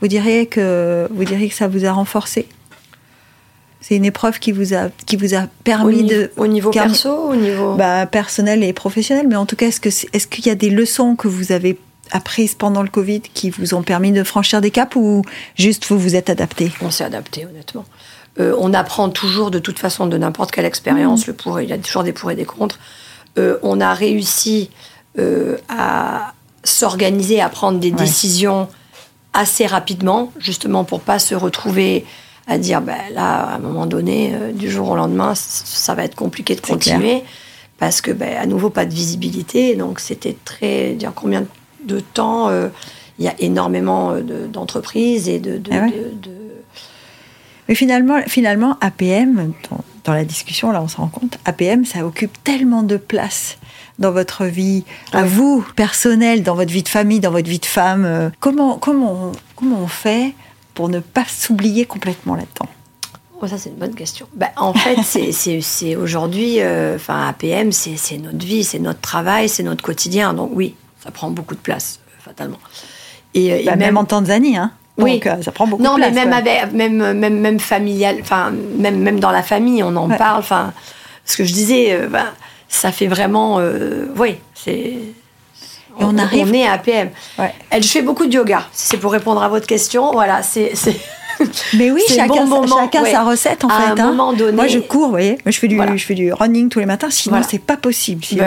Vous 0.00 0.08
diriez 0.08 0.46
que 0.46 1.08
vous 1.14 1.24
diriez 1.24 1.48
que 1.48 1.54
ça 1.54 1.68
vous 1.68 1.86
a 1.86 1.92
renforcé? 1.92 2.48
C'est 3.80 3.96
une 3.96 4.04
épreuve 4.04 4.38
qui 4.38 4.50
vous 4.50 4.74
a 4.74 4.88
qui 5.06 5.16
vous 5.16 5.34
a 5.34 5.46
permis 5.62 6.04
de 6.04 6.30
au 6.36 6.46
niveau 6.46 6.70
perso 6.70 7.10
au 7.10 7.36
niveau 7.36 7.74
bah, 7.74 8.06
personnel 8.06 8.64
et 8.64 8.72
professionnel 8.72 9.26
mais 9.28 9.36
en 9.36 9.44
tout 9.44 9.56
cas 9.56 9.66
est-ce 9.66 9.80
que 9.80 9.90
est-ce 9.90 10.26
qu'il 10.26 10.46
y 10.46 10.50
a 10.50 10.54
des 10.54 10.70
leçons 10.70 11.16
que 11.16 11.28
vous 11.28 11.52
avez 11.52 11.78
apprises 12.10 12.54
pendant 12.54 12.82
le 12.82 12.88
Covid 12.88 13.20
qui 13.20 13.50
vous 13.50 13.74
ont 13.74 13.82
permis 13.82 14.12
de 14.12 14.22
franchir 14.24 14.60
des 14.60 14.70
caps 14.70 14.96
ou 14.96 15.22
juste 15.56 15.86
vous 15.86 15.98
vous 15.98 16.14
êtes 16.16 16.30
adapté? 16.30 16.72
On 16.80 16.90
s'est 16.90 17.04
adapté, 17.04 17.46
honnêtement. 17.46 17.84
Euh, 18.40 18.54
on 18.58 18.74
apprend 18.74 19.10
toujours 19.10 19.50
de 19.50 19.58
toute 19.58 19.78
façon 19.78 20.06
de 20.06 20.16
n'importe 20.16 20.50
quelle 20.50 20.64
expérience. 20.64 21.26
Mmh. 21.26 21.30
Le 21.30 21.32
pour, 21.34 21.60
il 21.60 21.68
y 21.68 21.72
a 21.72 21.78
toujours 21.78 22.02
des 22.02 22.12
pour 22.12 22.30
et 22.30 22.34
des 22.34 22.44
contre. 22.44 22.78
Euh, 23.38 23.58
on 23.62 23.80
a 23.80 23.94
réussi 23.94 24.70
euh, 25.18 25.56
à 25.68 26.34
s'organiser, 26.64 27.40
à 27.40 27.48
prendre 27.48 27.78
des 27.78 27.90
décisions 27.90 28.68
assez 29.32 29.66
rapidement, 29.66 30.32
justement 30.38 30.84
pour 30.84 31.00
pas 31.00 31.18
se 31.18 31.34
retrouver 31.34 32.04
à 32.46 32.58
dire 32.58 32.80
ben 32.80 32.98
là, 33.12 33.44
à 33.44 33.54
un 33.54 33.58
moment 33.58 33.86
donné, 33.86 34.32
du 34.52 34.70
jour 34.70 34.90
au 34.90 34.96
lendemain, 34.96 35.34
ça 35.34 35.94
va 35.94 36.04
être 36.04 36.14
compliqué 36.14 36.54
de 36.54 36.60
continuer. 36.60 37.24
Parce 37.78 38.00
que, 38.00 38.12
ben, 38.12 38.36
à 38.36 38.46
nouveau, 38.46 38.70
pas 38.70 38.84
de 38.84 38.94
visibilité. 38.94 39.74
Donc, 39.74 40.00
c'était 40.00 40.36
très. 40.44 40.92
Dire 40.92 41.12
combien 41.14 41.40
de 41.42 41.48
de 41.86 42.00
temps. 42.00 42.48
Euh, 42.48 42.68
il 43.18 43.24
y 43.24 43.28
a 43.28 43.34
énormément 43.38 44.10
euh, 44.10 44.46
d'entreprises 44.48 45.28
et 45.28 45.38
de, 45.38 45.60
ah 45.70 45.86
Mais 47.68 47.74
finalement, 47.74 48.20
finalement 48.26 48.76
APM, 48.80 49.52
dans, 50.04 50.12
la 50.12 50.24
discussion, 50.24 50.72
là, 50.72 50.82
on 50.82 50.88
se 50.88 50.96
rend 50.96 51.08
compte, 51.08 51.38
APM, 51.44 51.84
ça 51.84 52.04
occupe 52.04 52.32
tellement 52.42 52.82
de 52.82 52.96
place 52.96 53.58
dans 53.98 54.10
votre 54.10 54.44
vie, 54.44 54.84
à 55.12 55.22
vous, 55.22 55.64
personnel, 55.76 56.42
dans 56.42 56.56
votre 56.56 56.72
vie 56.72 56.82
de 56.82 56.88
famille, 56.88 57.20
dans 57.20 57.30
votre 57.30 57.48
vie 57.48 57.60
de 57.60 57.66
femme. 57.66 58.04
Euh, 58.04 58.30
comment, 58.40 58.78
comment, 58.78 59.28
on, 59.28 59.32
comment 59.54 59.78
on 59.80 59.86
fait 59.86 60.34
pour 60.74 60.88
ne 60.88 60.98
pas 60.98 61.24
s'oublier 61.28 61.86
complètement 61.86 62.34
là-dedans? 62.34 62.68
Oh, 63.40 63.46
ça, 63.46 63.58
c'est 63.58 63.68
une 63.68 63.76
bonne 63.76 63.94
question. 63.94 64.26
Ben, 64.34 64.48
en 64.56 64.74
fait, 64.74 64.98
c'est 65.62 65.96
aujourd'hui, 65.96 66.58
enfin, 66.96 67.28
APM, 67.28 67.70
c'est 67.70 68.18
notre 68.18 68.44
vie, 68.44 68.64
c'est 68.64 68.80
notre 68.80 69.00
travail, 69.00 69.48
c'est 69.48 69.62
notre 69.62 69.84
quotidien. 69.84 70.34
Donc, 70.34 70.50
oui, 70.52 70.74
ça 71.04 71.10
prend 71.10 71.30
beaucoup 71.30 71.54
de 71.54 71.60
place, 71.60 72.00
fatalement. 72.18 72.58
Et, 73.34 73.64
bah, 73.66 73.76
même, 73.76 73.98
en 73.98 74.04
Tanzanie, 74.04 74.56
hein 74.56 74.72
oui. 74.96 75.14
Donc, 75.14 75.26
euh, 75.26 75.42
ça 75.42 75.52
prend 75.52 75.66
beaucoup 75.66 75.82
de 75.82 75.88
place. 75.88 75.98
Non, 76.00 76.06
mais 76.06 76.12
même, 76.12 76.32
avec, 76.32 76.72
même, 76.72 77.12
même, 77.12 77.40
même 77.40 77.60
familial, 77.60 78.18
enfin, 78.20 78.52
même, 78.78 78.98
même 79.00 79.20
dans 79.20 79.32
la 79.32 79.42
famille, 79.42 79.82
on 79.82 79.94
en 79.96 80.08
parle. 80.08 80.38
Enfin, 80.38 80.72
ce 81.24 81.36
que 81.36 81.44
je 81.44 81.52
disais, 81.52 81.92
euh, 81.92 82.08
bah, 82.08 82.26
ça 82.68 82.92
fait 82.92 83.08
vraiment. 83.08 83.58
Euh, 83.58 84.06
oui, 84.16 84.36
c'est. 84.54 84.94
On, 85.98 86.14
on, 86.14 86.18
arrive. 86.18 86.48
On 86.48 86.52
est 86.52 86.66
à. 86.66 86.80
Ouais. 87.38 87.54
Elle 87.70 87.82
fait 87.82 88.02
beaucoup 88.02 88.26
de 88.26 88.32
yoga. 88.32 88.66
C'est 88.72 88.96
pour 88.96 89.12
répondre 89.12 89.42
à 89.42 89.48
votre 89.48 89.66
question. 89.66 90.12
Voilà, 90.12 90.42
c'est. 90.42 90.72
Mais 91.74 91.90
oui, 91.90 92.02
chacun, 92.08 92.46
chacun 92.66 93.04
sa 93.04 93.24
recette 93.24 93.64
en 93.64 93.68
fait. 93.68 93.74
Un 93.74 93.98
hein. 93.98 94.06
moment 94.10 94.32
donné. 94.32 94.52
Moi, 94.52 94.66
je 94.66 94.78
cours, 94.78 95.06
vous 95.06 95.10
voyez. 95.10 95.38
Moi, 95.44 95.50
je 95.50 95.58
fais 95.58 95.68
du, 95.68 95.78
je 95.96 96.04
fais 96.04 96.14
du 96.14 96.32
running 96.32 96.68
tous 96.68 96.78
les 96.78 96.86
matins. 96.86 97.10
Sinon, 97.10 97.40
c'est 97.48 97.58
pas 97.58 97.76
possible. 97.76 98.24
Sinon, 98.24 98.44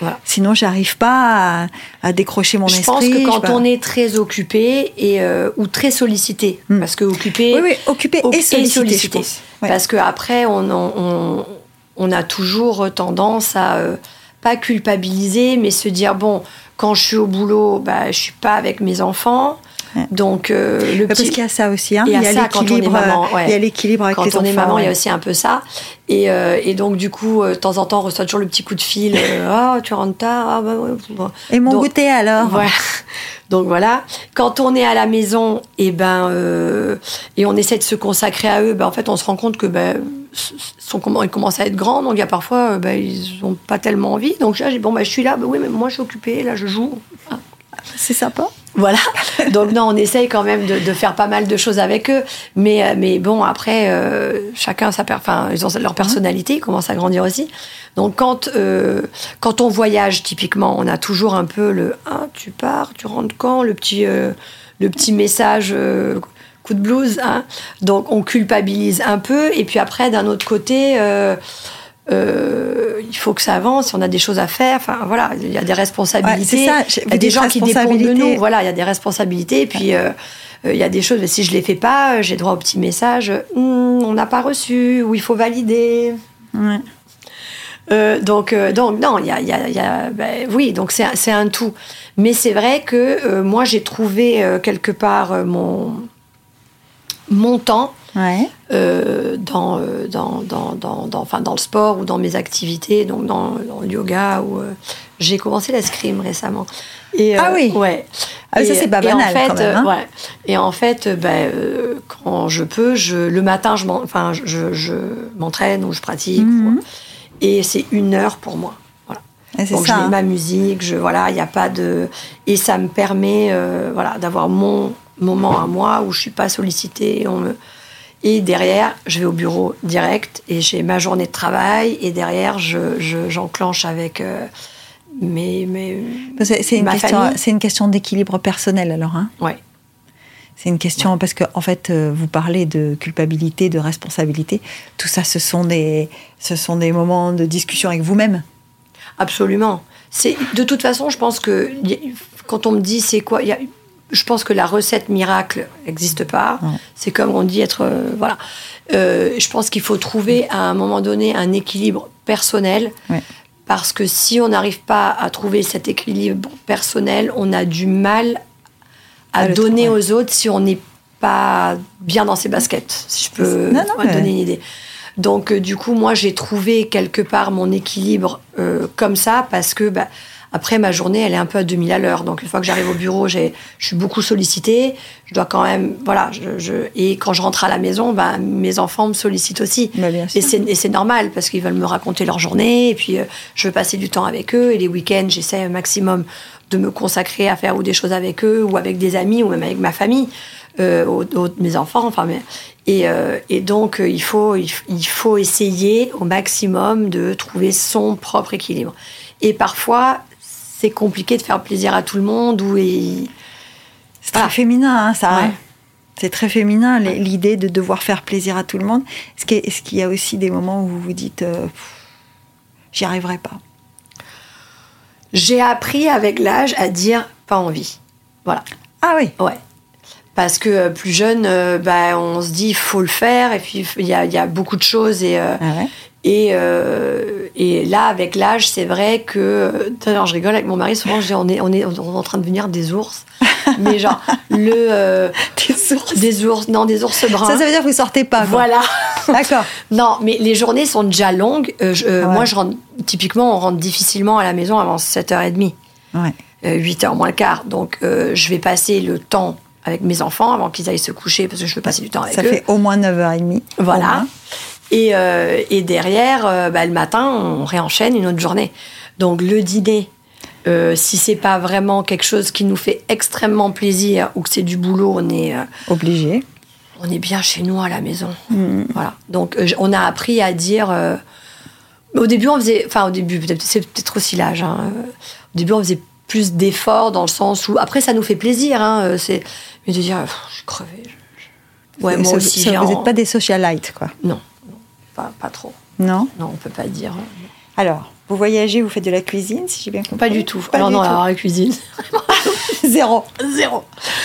ben 0.00 0.16
sinon, 0.24 0.54
j'arrive 0.54 0.96
pas 0.96 1.68
à, 2.02 2.12
décrocher 2.12 2.58
mon 2.58 2.66
esprit. 2.66 2.82
Je 2.82 2.86
pense 2.86 3.04
que 3.08 3.24
quand 3.24 3.50
on 3.50 3.64
est 3.64 3.82
très 3.82 4.18
occupé 4.18 4.92
et 4.96 5.20
euh, 5.20 5.50
ou 5.56 5.66
très 5.66 5.90
sollicité, 5.90 6.60
hmm. 6.68 6.78
parce 6.80 6.96
que 6.96 7.04
occupé, 7.04 7.54
oui, 7.54 7.60
oui, 7.62 7.74
occupé 7.86 8.22
et 8.32 8.42
sollicité, 8.42 9.20
parce 9.60 9.86
que 9.86 9.96
après, 9.96 10.46
on, 10.46 10.70
on, 10.70 11.46
on, 11.96 12.12
a 12.12 12.22
toujours 12.22 12.92
tendance 12.92 13.56
à 13.56 13.76
euh, 13.76 13.96
pas 14.40 14.56
culpabiliser, 14.56 15.56
mais 15.56 15.70
se 15.70 15.88
dire 15.88 16.14
bon, 16.14 16.42
quand 16.82 16.94
je 16.94 17.02
suis 17.04 17.16
au 17.16 17.28
boulot, 17.28 17.78
bah, 17.78 18.10
je 18.10 18.18
suis 18.18 18.32
pas 18.32 18.54
avec 18.54 18.80
mes 18.80 19.00
enfants. 19.00 19.56
Donc, 20.10 20.50
euh, 20.50 20.96
le 20.96 21.06
Parce 21.06 21.20
qu'il 21.20 21.38
y 21.38 21.42
a 21.42 21.48
ça 21.48 21.68
aussi, 21.68 21.96
hein. 21.96 22.02
il, 22.08 22.12
y 22.12 22.16
a 22.16 22.32
l'équilibre, 22.32 22.98
il 23.46 23.50
y 23.50 23.54
a 23.54 23.58
l'équilibre 23.58 24.04
avec 24.06 24.16
quand 24.16 24.24
les 24.24 24.36
on 24.36 24.42
est 24.42 24.52
maman, 24.52 24.78
il 24.78 24.86
y 24.86 24.88
a 24.88 24.90
aussi 24.90 25.08
un 25.08 25.20
peu 25.20 25.32
ça. 25.32 25.62
Et, 26.08 26.28
euh, 26.28 26.58
et 26.60 26.74
donc, 26.74 26.96
du 26.96 27.08
coup, 27.08 27.44
euh, 27.44 27.50
de 27.50 27.54
temps 27.54 27.76
en 27.76 27.86
temps, 27.86 28.00
on 28.00 28.02
reçoit 28.02 28.24
toujours 28.24 28.40
le 28.40 28.48
petit 28.48 28.64
coup 28.64 28.74
de 28.74 28.80
fil. 28.80 29.16
Ah, 29.48 29.78
tu 29.80 29.94
rentres 29.94 30.18
tard. 30.18 30.46
Ah, 30.48 30.60
bah. 30.60 31.30
Et 31.52 31.60
mon 31.60 31.78
goûter 31.78 32.08
alors? 32.08 32.48
voilà. 32.48 32.70
Donc 33.48 33.68
voilà. 33.68 34.02
Quand 34.34 34.58
on 34.58 34.74
est 34.74 34.84
à 34.84 34.94
la 34.94 35.06
maison, 35.06 35.62
et 35.78 35.88
eh 35.88 35.92
ben, 35.92 36.32
et 37.36 37.46
on 37.46 37.54
essaie 37.54 37.78
de 37.78 37.84
se 37.84 37.94
consacrer 37.94 38.48
à 38.48 38.60
eux, 38.60 38.74
ben, 38.74 38.86
en 38.86 38.92
fait, 38.92 39.08
on 39.08 39.16
se 39.16 39.24
rend 39.24 39.36
compte 39.36 39.56
que 39.56 39.66
ben, 39.66 40.00
sont, 40.32 41.00
ils 41.22 41.28
commencent 41.28 41.60
à 41.60 41.66
être 41.66 41.76
grands, 41.76 42.02
donc 42.02 42.14
il 42.14 42.18
y 42.18 42.22
a 42.22 42.26
parfois, 42.26 42.78
ben, 42.78 42.98
ils 42.98 43.40
n'ont 43.42 43.54
pas 43.54 43.78
tellement 43.78 44.14
envie. 44.14 44.34
Donc 44.40 44.58
là, 44.58 44.68
bon, 44.78 44.92
ben, 44.92 45.04
je 45.04 45.10
suis 45.10 45.22
là, 45.22 45.36
ben, 45.36 45.46
oui, 45.46 45.58
mais 45.60 45.68
moi, 45.68 45.88
je 45.88 45.94
suis 45.94 46.02
occupée, 46.02 46.42
là, 46.42 46.56
je 46.56 46.66
joue. 46.66 46.98
C'est 47.96 48.14
sympa. 48.14 48.48
Voilà. 48.74 48.98
Donc 49.52 49.72
non, 49.72 49.88
on 49.88 49.96
essaye 49.96 50.28
quand 50.28 50.42
même 50.42 50.66
de, 50.66 50.92
faire 50.92 51.14
pas 51.14 51.26
mal 51.26 51.46
de 51.46 51.56
choses 51.56 51.78
avec 51.78 52.08
eux, 52.10 52.22
mais 52.56 52.82
euh, 52.82 52.94
mais 52.96 53.18
bon 53.18 53.42
après 53.42 53.90
euh, 53.90 54.50
chacun 54.54 54.92
sa 54.92 55.04
enfin 55.10 55.48
ils 55.52 55.66
ont 55.66 55.68
leur 55.78 55.94
personnalité, 55.94 56.54
ils 56.54 56.60
commencent 56.60 56.90
à 56.90 56.94
grandir 56.94 57.22
aussi. 57.22 57.50
Donc 57.96 58.16
quand 58.16 58.48
euh, 58.48 59.02
quand 59.40 59.60
on 59.60 59.68
voyage 59.68 60.22
typiquement, 60.22 60.76
on 60.78 60.86
a 60.86 60.96
toujours 60.96 61.34
un 61.34 61.44
peu 61.44 61.72
le 61.72 61.96
ah 62.06 62.26
tu 62.32 62.50
pars, 62.50 62.92
tu 62.94 63.06
rentres 63.06 63.34
quand? 63.36 63.62
Le 63.62 63.74
petit 63.74 64.04
le 64.04 64.88
petit 64.90 65.12
message 65.12 65.74
coup 66.62 66.74
de 66.74 66.80
blues. 66.80 67.20
Hein. 67.22 67.44
Donc 67.80 68.10
on 68.12 68.22
culpabilise 68.22 69.02
un 69.04 69.18
peu 69.18 69.50
et 69.56 69.64
puis 69.64 69.78
après 69.78 70.10
d'un 70.10 70.26
autre 70.26 70.46
côté 70.46 70.94
il 72.10 72.16
il 73.10 73.16
faut 73.16 73.32
que 73.34 73.42
ça 73.42 73.54
avance, 73.54 73.94
on 73.94 74.00
a 74.02 74.08
des 74.08 74.18
choses 74.18 74.38
à 74.38 74.46
faire, 74.46 74.76
enfin 74.76 74.98
voilà, 75.06 75.30
il 75.40 75.52
y 75.52 75.58
a 75.58 75.62
des 75.64 75.72
responsabilités. 75.72 76.66
ça, 76.66 76.82
il 77.06 77.10
y 77.10 77.14
a 77.14 77.18
des 77.18 77.30
gens 77.30 77.46
qui 77.48 77.60
dépendent 77.60 77.98
de 77.98 78.12
nous, 78.12 78.36
voilà, 78.38 78.62
il 78.62 78.66
y 78.66 78.68
a 78.68 78.72
des 78.72 78.82
responsabilités, 78.82 79.62
et 79.62 79.66
puis 79.66 79.94
euh, 79.94 80.08
euh, 80.64 80.72
il 80.72 80.78
y 80.78 80.82
a 80.82 80.88
des 80.88 81.02
choses, 81.02 81.18
mais 81.20 81.26
si 81.26 81.42
je 81.44 81.52
les 81.52 81.62
fais 81.62 81.74
pas, 81.74 82.22
j'ai 82.22 82.36
droit 82.36 82.52
au 82.52 82.56
petit 82.56 82.78
message, 82.78 83.30
Hum, 83.54 84.02
on 84.02 84.12
n'a 84.14 84.26
pas 84.26 84.40
reçu, 84.42 85.02
ou 85.02 85.14
il 85.14 85.20
faut 85.20 85.34
valider. 85.34 86.14
Ouais. 86.54 86.80
Euh, 87.90 88.20
donc, 88.20 88.52
euh, 88.52 88.72
donc, 88.72 88.98
non, 89.00 89.18
il 89.18 89.26
y 89.26 89.30
a, 89.30 89.40
il 89.40 89.46
y 89.46 89.52
a- 89.52 89.68
il 89.68 89.74
y 89.74 89.78
a- 89.78 90.10
ben, 90.10 90.48
oui, 90.50 90.72
donc 90.72 90.92
c'est 90.92 91.30
un- 91.32 91.48
tout. 91.48 91.72
Mais 92.16 92.32
c'est 92.32 92.52
vrai 92.52 92.82
que 92.86 92.96
euh, 92.96 93.42
moi, 93.42 93.64
j'ai 93.64 93.82
trouvé 93.82 94.42
euh, 94.42 94.58
quelque 94.58 94.92
part 94.92 95.32
euh, 95.32 95.44
mon, 95.44 95.94
mon 97.32 97.58
temps 97.58 97.92
Ouais. 98.14 98.46
euh, 98.72 99.36
dans, 99.38 99.78
euh, 99.78 100.06
dans, 100.06 100.42
dans, 100.46 100.74
dans, 100.74 101.06
dans- 101.06 101.20
enfin, 101.22 101.40
dans 101.40 101.52
le 101.54 101.58
sport 101.58 101.98
ou 101.98 102.04
dans 102.04 102.18
mes 102.18 102.36
activités, 102.36 103.06
donc 103.06 103.24
dans, 103.26 103.52
dans 103.66 103.80
le 103.80 103.88
yoga. 103.88 104.42
Ou, 104.42 104.58
euh, 104.60 104.72
j'ai 105.18 105.38
commencé 105.38 105.72
l'escrime 105.72 106.20
récemment. 106.20 106.66
Et, 107.14 107.36
Ah 107.38 107.50
euh, 107.50 107.54
oui. 107.54 107.72
Ouais. 107.74 108.04
Ah 108.52 108.58
oui, 108.60 108.66
ça, 108.66 108.74
c'est 108.74 108.88
pas 108.88 109.02
et 109.02 109.12
en 109.12 109.16
banal, 109.16 109.32
fait, 109.32 109.48
quand 109.48 109.54
même, 109.54 109.76
hein. 109.76 109.84
ouais. 109.86 110.06
Et 110.46 110.56
en 110.58 110.72
fait, 110.72 111.08
ben, 111.18 111.50
euh, 111.54 111.94
quand 112.24 112.48
je 112.48 112.64
peux, 112.64 112.94
je, 112.96 113.16
le 113.16 113.40
matin, 113.42 113.76
je 113.76 113.86
m'en- 113.86 114.02
enfin, 114.02 114.32
je, 114.34 114.72
je 114.74 114.94
m'entraîne 115.38 115.84
ou 115.84 115.92
je 115.94 116.00
pratique. 116.02 116.44
Mhm. 116.46 116.76
ou- 116.78 116.80
et 117.40 117.62
c'est 117.62 117.86
une 117.92 118.14
heure 118.14 118.36
pour 118.36 118.56
moi. 118.58 118.74
Donc 119.58 119.86
ça. 119.86 119.94
je 119.94 119.98
mets 120.00 120.04
hein. 120.06 120.08
ma 120.08 120.22
musique, 120.22 120.80
je 120.82 120.96
voilà, 120.96 121.28
il 121.28 121.34
n'y 121.34 121.40
a 121.40 121.46
pas 121.46 121.68
de 121.68 122.08
et 122.46 122.56
ça 122.56 122.78
me 122.78 122.88
permet 122.88 123.48
euh, 123.50 123.90
voilà 123.92 124.16
d'avoir 124.18 124.48
mon 124.48 124.92
moment 125.20 125.60
à 125.62 125.66
moi 125.66 126.02
où 126.02 126.12
je 126.12 126.20
suis 126.20 126.30
pas 126.30 126.48
sollicitée, 126.48 127.26
on 127.28 127.38
me 127.38 127.56
et 128.24 128.40
derrière 128.40 128.94
je 129.06 129.18
vais 129.18 129.24
au 129.24 129.32
bureau 129.32 129.74
direct 129.82 130.42
et 130.48 130.60
j'ai 130.60 130.82
ma 130.84 130.98
journée 131.00 131.26
de 131.26 131.32
travail 131.32 131.98
et 132.00 132.12
derrière 132.12 132.58
je 132.58 132.98
je- 133.00 133.28
j'enclenche 133.28 133.84
avec 133.84 134.20
euh, 134.20 134.46
mes 135.20 135.66
mes 135.66 136.02
C'est 136.42 136.76
une, 136.78 136.84
une 137.46 137.58
question 137.58 137.88
d'équilibre 137.88 138.38
personnel 138.38 138.90
alors. 138.92 139.16
Hein 139.16 139.28
ouais 139.40 139.58
c'est 140.54 140.68
une 140.68 140.78
question 140.78 141.18
parce 141.18 141.34
que 141.34 141.42
en 141.54 141.60
fait, 141.60 141.90
euh, 141.90 142.12
vous 142.14 142.28
parlez 142.28 142.66
de 142.66 142.94
culpabilité, 143.00 143.68
de 143.68 143.80
responsabilité. 143.80 144.60
Tout 144.98 145.08
ça, 145.08 145.24
ce 145.24 145.38
sont 145.40 145.64
des, 145.64 146.08
ce 146.38 146.54
sont 146.54 146.76
des 146.76 146.92
moments 146.92 147.32
de 147.32 147.46
discussion 147.46 147.88
avec 147.88 148.02
vous-même. 148.02 148.44
Absolument. 149.18 149.82
C'est 150.10 150.36
de 150.54 150.62
toute 150.62 150.82
façon, 150.82 151.08
je 151.10 151.18
pense 151.18 151.40
que 151.40 151.72
quand 152.46 152.66
on 152.66 152.72
me 152.72 152.80
dit 152.80 153.00
c'est 153.00 153.22
quoi, 153.22 153.42
il 153.42 153.48
y 153.48 153.52
a- 153.52 153.58
je 154.12 154.24
pense 154.24 154.44
que 154.44 154.52
la 154.52 154.66
recette 154.66 155.08
miracle 155.08 155.66
n'existe 155.86 156.24
pas. 156.24 156.60
C'est 156.94 157.10
comme 157.10 157.34
on 157.34 157.42
dit 157.42 157.60
être 157.60 157.80
euh, 157.82 158.12
voilà. 158.18 158.38
Euh, 158.92 159.30
je 159.38 159.48
pense 159.50 159.70
qu'il 159.70 159.82
faut 159.82 159.96
trouver 159.96 160.46
à 160.50 160.58
un 160.58 160.74
moment 160.74 161.00
donné 161.00 161.34
un 161.34 161.52
équilibre 161.52 162.08
personnel. 162.24 162.92
Ouais. 163.10 163.22
Parce 163.66 163.92
que 163.92 164.06
si 164.06 164.40
on 164.40 164.48
n'arrive 164.48 164.80
pas 164.80 165.10
à 165.10 165.30
trouver 165.30 165.62
cet 165.62 165.88
équilibre 165.88 166.50
personnel, 166.66 167.32
on 167.36 167.52
a 167.52 167.64
du 167.64 167.86
mal 167.86 168.40
à 169.32 169.48
donner 169.48 169.88
aux 169.88 170.12
autres 170.12 170.32
si 170.32 170.50
on 170.50 170.60
n'est 170.60 170.78
pas 171.20 171.76
bien 172.00 172.24
dans 172.26 172.36
ses 172.36 172.48
baskets, 172.50 173.04
si 173.08 173.24
je 173.24 173.30
peux 173.30 173.70
Non, 173.70 173.84
non, 173.88 173.94
mais- 174.04 174.12
donner 174.12 174.30
une 174.30 174.38
idée. 174.38 174.60
Donc, 175.18 175.52
euh, 175.52 175.60
du 175.60 175.76
coup, 175.76 175.94
moi, 175.94 176.14
j'ai 176.14 176.34
trouvé 176.34 176.88
quelque 176.88 177.22
part 177.22 177.50
mon 177.50 177.70
équilibre 177.70 178.40
euh, 178.58 178.86
comme 178.96 179.16
ça 179.16 179.46
parce 179.50 179.74
que, 179.74 179.88
bah, 179.88 180.08
après, 180.54 180.78
ma 180.78 180.92
journée, 180.92 181.20
elle 181.20 181.32
est 181.32 181.36
un 181.36 181.46
peu 181.46 181.58
à 181.58 181.64
2000 181.64 181.92
à 181.92 181.98
l'heure. 181.98 182.24
Donc, 182.24 182.42
une 182.42 182.48
fois 182.48 182.60
que 182.60 182.66
j'arrive 182.66 182.88
au 182.90 182.94
bureau, 182.94 183.26
je 183.26 183.38
suis 183.78 183.96
beaucoup 183.96 184.20
sollicitée. 184.20 184.94
Je 185.24 185.32
dois 185.34 185.46
quand 185.46 185.62
même. 185.62 185.94
Voilà. 186.04 186.30
Je, 186.32 186.58
je- 186.58 186.88
et 186.94 187.16
quand 187.16 187.32
je 187.32 187.40
rentre 187.40 187.64
à 187.64 187.68
la 187.70 187.78
maison, 187.78 188.12
bah, 188.12 188.36
mes 188.38 188.78
enfants 188.78 189.08
me 189.08 189.14
sollicitent 189.14 189.62
aussi. 189.62 189.90
Bah, 190.40 190.40
et 190.68 190.74
c'est 190.74 190.88
normal 190.90 191.30
parce 191.30 191.48
qu'ils 191.48 191.62
veulent 191.62 191.72
me 191.72 191.86
raconter 191.86 192.26
leur 192.26 192.38
journée 192.38 192.90
et 192.90 192.94
puis 192.94 193.18
euh, 193.18 193.24
je 193.54 193.68
veux 193.68 193.72
passer 193.72 193.96
du 193.96 194.10
temps 194.10 194.24
avec 194.26 194.54
eux. 194.54 194.72
Et 194.72 194.78
les 194.78 194.88
week-ends, 194.88 195.26
j'essaie 195.28 195.62
un 195.62 195.70
maximum 195.70 196.24
de 196.70 196.76
me 196.78 196.90
consacrer 196.90 197.48
à 197.48 197.56
faire 197.56 197.76
ou 197.76 197.82
des 197.82 197.94
choses 197.94 198.12
avec 198.12 198.44
eux 198.44 198.62
ou 198.62 198.76
avec 198.76 198.98
des 198.98 199.16
amis 199.16 199.42
ou 199.42 199.48
même 199.48 199.62
avec 199.62 199.78
ma 199.78 199.92
famille, 199.92 200.28
euh, 200.80 201.06
aux- 201.06 201.24
aux- 201.34 201.48
mes 201.58 201.76
enfants. 201.76 202.06
Enfin, 202.06 202.24
mais, 202.26 202.40
et, 202.86 203.08
euh, 203.08 203.38
et 203.48 203.60
donc, 203.60 204.00
euh, 204.00 204.08
il, 204.08 204.22
faut, 204.22 204.56
il, 204.56 204.68
faut 205.06 205.36
essayer 205.36 206.10
au 206.14 206.24
maximum 206.24 207.08
de 207.10 207.32
trouver 207.34 207.70
son 207.72 208.16
propre 208.16 208.54
équilibre. 208.54 208.94
Et 209.40 209.52
parfois, 209.52 210.20
c'est 210.40 210.90
compliqué 210.90 211.36
de 211.36 211.42
faire 211.42 211.62
plaisir 211.62 211.94
à 211.94 212.02
tout 212.02 212.16
le 212.16 212.22
monde 212.22 212.60
ou 212.60 212.76
et- 212.76 213.28
C'est 214.20 214.32
très 214.32 214.50
féminin, 214.50 215.06
hein, 215.08 215.14
ça. 215.14 215.42
Ouais. 215.42 215.50
C'est 216.18 216.30
très 216.30 216.48
féminin, 216.48 216.98
l'idée 216.98 217.56
de 217.56 217.68
devoir 217.68 218.02
faire 218.02 218.22
plaisir 218.22 218.56
à 218.56 218.64
tout 218.64 218.78
le 218.78 218.84
monde. 218.84 219.02
Est-ce 219.36 219.46
qu'il 219.46 219.58
est-ce 219.58 219.82
qu'il 219.82 219.98
y 219.98 220.02
a 220.02 220.08
aussi 220.08 220.36
des 220.36 220.50
moments 220.50 220.84
où 220.84 220.86
vous 220.88 221.00
vous 221.00 221.12
dites, 221.14 221.42
euh, 221.42 221.66
j'y 222.92 223.04
arriverai 223.04 223.38
pas? 223.38 223.58
J'ai 225.32 225.60
appris 225.62 226.08
avec 226.08 226.38
l'âge 226.38 226.74
à 226.76 226.88
dire 226.88 227.28
pas 227.46 227.56
envie. 227.56 227.98
Voilà. 228.44 228.62
Ah 229.00 229.14
oui. 229.16 229.30
Ouais. 229.40 229.56
Parce 230.34 230.58
que 230.58 230.68
euh, 230.70 230.88
plus 230.90 231.10
jeune, 231.12 231.44
euh, 231.44 231.78
bah, 231.78 232.18
on 232.18 232.40
se 232.40 232.50
dit 232.50 232.68
il 232.68 232.74
faut 232.74 233.00
le 233.02 233.06
faire 233.06 233.52
et 233.52 233.58
puis 233.58 233.86
il 233.98 234.06
y 234.06 234.14
a, 234.14 234.24
il 234.24 234.32
y 234.32 234.38
a 234.38 234.46
beaucoup 234.46 234.76
de 234.76 234.82
choses 234.82 235.22
et 235.22 235.38
euh, 235.38 235.56
Ah 235.60 235.64
ouais? 235.80 235.88
et, 236.24 236.52
et 237.56 237.84
là 237.84 238.04
avec 238.06 238.36
l'âge 238.36 238.68
c'est 238.68 238.84
vrai 238.84 239.22
que 239.26 239.92
d'ailleurs 240.04 240.26
je 240.26 240.34
rigole 240.34 240.54
avec 240.54 240.66
mon 240.68 240.76
mari 240.76 240.94
souvent 240.94 241.20
je 241.20 241.26
dis 241.26 241.34
on 241.34 241.48
est 241.48 241.60
on 241.60 241.72
est, 241.72 241.84
on 241.84 241.90
est 241.92 241.98
en 241.98 242.22
train 242.22 242.38
de 242.38 242.42
devenir 242.42 242.68
des 242.68 242.92
ours 242.92 243.24
mais 243.80 243.98
genre 243.98 244.20
le 244.48 245.30
Des 245.68 245.92
ours? 245.94 246.14
des 246.14 246.46
ours 246.46 246.68
non 246.68 246.84
des 246.84 247.02
ours 247.02 247.24
bruns 247.28 247.46
Ça, 247.48 247.58
ça 247.58 247.64
veut 247.64 247.70
dire 247.72 247.80
que 247.80 247.86
vous 247.88 247.92
sortez 247.92 248.22
pas. 248.22 248.38
quoi. 248.42 248.46
voilà 248.50 248.80
D'accord. 249.26 249.64
non 249.90 250.18
mais 250.22 250.36
les 250.38 250.54
journées 250.54 250.86
sont 250.86 251.02
déjà 251.02 251.32
longues 251.32 251.74
je- 251.80 252.06
Ouais. 252.06 252.24
moi 252.32 252.44
je 252.44 252.54
rentre 252.54 252.76
typiquement 253.04 253.56
on 253.56 253.58
rentre 253.58 253.78
difficilement 253.78 254.38
à 254.38 254.44
la 254.44 254.52
maison 254.52 254.78
avant 254.78 254.96
7h30 254.98 255.72
Ouais. 256.14 256.34
euh, 256.64 256.76
8h 256.78 257.16
moins 257.16 257.26
le 257.28 257.32
quart. 257.32 257.64
Donc, 257.64 257.98
je 258.02 258.48
vais 258.50 258.58
passer 258.58 259.00
le 259.00 259.18
temps 259.18 259.56
avec 259.84 260.00
mes 260.02 260.22
enfants 260.22 260.52
avant 260.52 260.70
qu'ils 260.70 260.88
aillent 260.88 260.98
se 260.98 261.12
coucher 261.12 261.48
parce 261.48 261.60
que 261.60 261.66
je 261.66 261.74
veux 261.74 261.80
passer 261.80 262.02
du 262.02 262.10
temps 262.10 262.22
avec 262.22 262.34
Ça 262.34 262.42
eux. 262.42 262.48
fait 262.48 262.64
au 262.68 262.78
moins 262.78 262.96
9h30. 262.96 263.60
au 263.78 263.82
Voilà. 263.82 264.24
Et, 264.90 265.14
euh, 265.14 265.60
et 265.70 265.82
derrière, 265.82 266.44
euh, 266.46 266.70
bah, 266.70 266.84
le 266.86 266.92
matin, 266.92 267.26
on 267.26 267.64
réenchaîne 267.64 268.14
une 268.16 268.26
autre 268.26 268.38
journée. 268.40 268.70
Donc, 269.18 269.40
le 269.42 269.62
dîner, 269.62 270.08
euh, 270.66 270.94
si 270.94 271.16
c'est 271.16 271.34
pas 271.36 271.58
vraiment 271.58 272.02
quelque 272.02 272.24
chose 272.24 272.50
qui 272.50 272.64
nous 272.64 272.76
fait 272.76 273.02
extrêmement 273.08 273.70
plaisir 273.70 274.30
ou 274.34 274.42
que 274.42 274.50
c'est 274.50 274.62
du 274.62 274.76
boulot, 274.76 275.14
on 275.18 275.28
est, 275.30 275.54
euh, 275.54 275.62
Obligé. 275.88 276.44
on 277.00 277.10
est 277.10 277.18
bien 277.18 277.40
chez 277.42 277.62
nous 277.62 277.80
à 277.80 277.88
la 277.88 278.00
maison. 278.00 278.28
Mm. 278.50 278.82
Voilà. 278.92 279.14
Donc, 279.30 279.56
on 279.78 279.92
a 279.92 280.00
appris 280.00 280.40
à 280.42 280.52
dire. 280.52 280.94
au 282.14 282.26
début, 282.26 282.48
on 282.48 282.56
faisait. 282.56 282.84
Enfin, 282.86 283.08
au 283.08 283.10
début, 283.10 283.40
c'est 283.60 283.80
peut-être 283.80 284.16
aussi 284.18 284.36
l'âge. 284.36 284.62
hein, 284.62 284.92
au 285.54 285.58
début, 285.58 285.72
on 285.72 285.78
faisait 285.78 286.00
plus 286.32 286.54
d'efforts 286.54 287.12
dans 287.12 287.20
le 287.20 287.28
sens 287.28 287.68
où. 287.68 287.76
Après, 287.78 288.00
ça 288.00 288.14
nous 288.14 288.22
fait 288.22 288.36
plaisir. 288.36 288.80
Hein, 288.80 289.02
euh, 289.02 289.18
c'est, 289.18 289.42
mais 289.86 289.92
de 289.92 290.00
dire, 290.00 290.16
je 290.48 290.54
suis 290.54 290.64
crevée. 290.64 291.02
je- 291.04 292.02
Ouais, 292.02 292.16
moi 292.16 292.32
aussi. 292.32 292.62
ça- 292.62 292.80
vous 292.80 292.88
n'êtes 292.88 293.04
pas 293.04 293.12
des 293.12 293.26
socialites, 293.26 293.92
quoi. 293.94 294.08
Non, 294.24 294.40
non, 294.66 294.76
pas, 295.14 295.30
pas 295.38 295.50
trop. 295.50 295.74
Non? 295.98 296.26
Non, 296.40 296.48
on 296.54 296.56
peut 296.56 296.70
pas 296.70 296.84
dire. 296.84 297.12
hein. 297.12 297.24
Alors, 297.76 298.10
vous 298.30 298.36
voyagez, 298.38 298.80
vous 298.80 298.88
faites 298.88 299.04
de 299.04 299.10
la 299.10 299.20
cuisine, 299.20 299.68
si 299.68 299.82
j'ai 299.82 299.90
bien 299.90 300.00
compris? 300.02 300.16
Pas 300.16 300.30
du 300.30 300.46
tout. 300.46 300.60
Pas 300.72 300.78
alors 300.78 300.88
du 300.88 300.94
non, 300.94 301.00
tout. 301.02 301.06
alors 301.10 301.24
la 301.26 301.34
cuisine. 301.34 301.74
Zéro. 302.88 303.24
Zéro. 303.54 303.84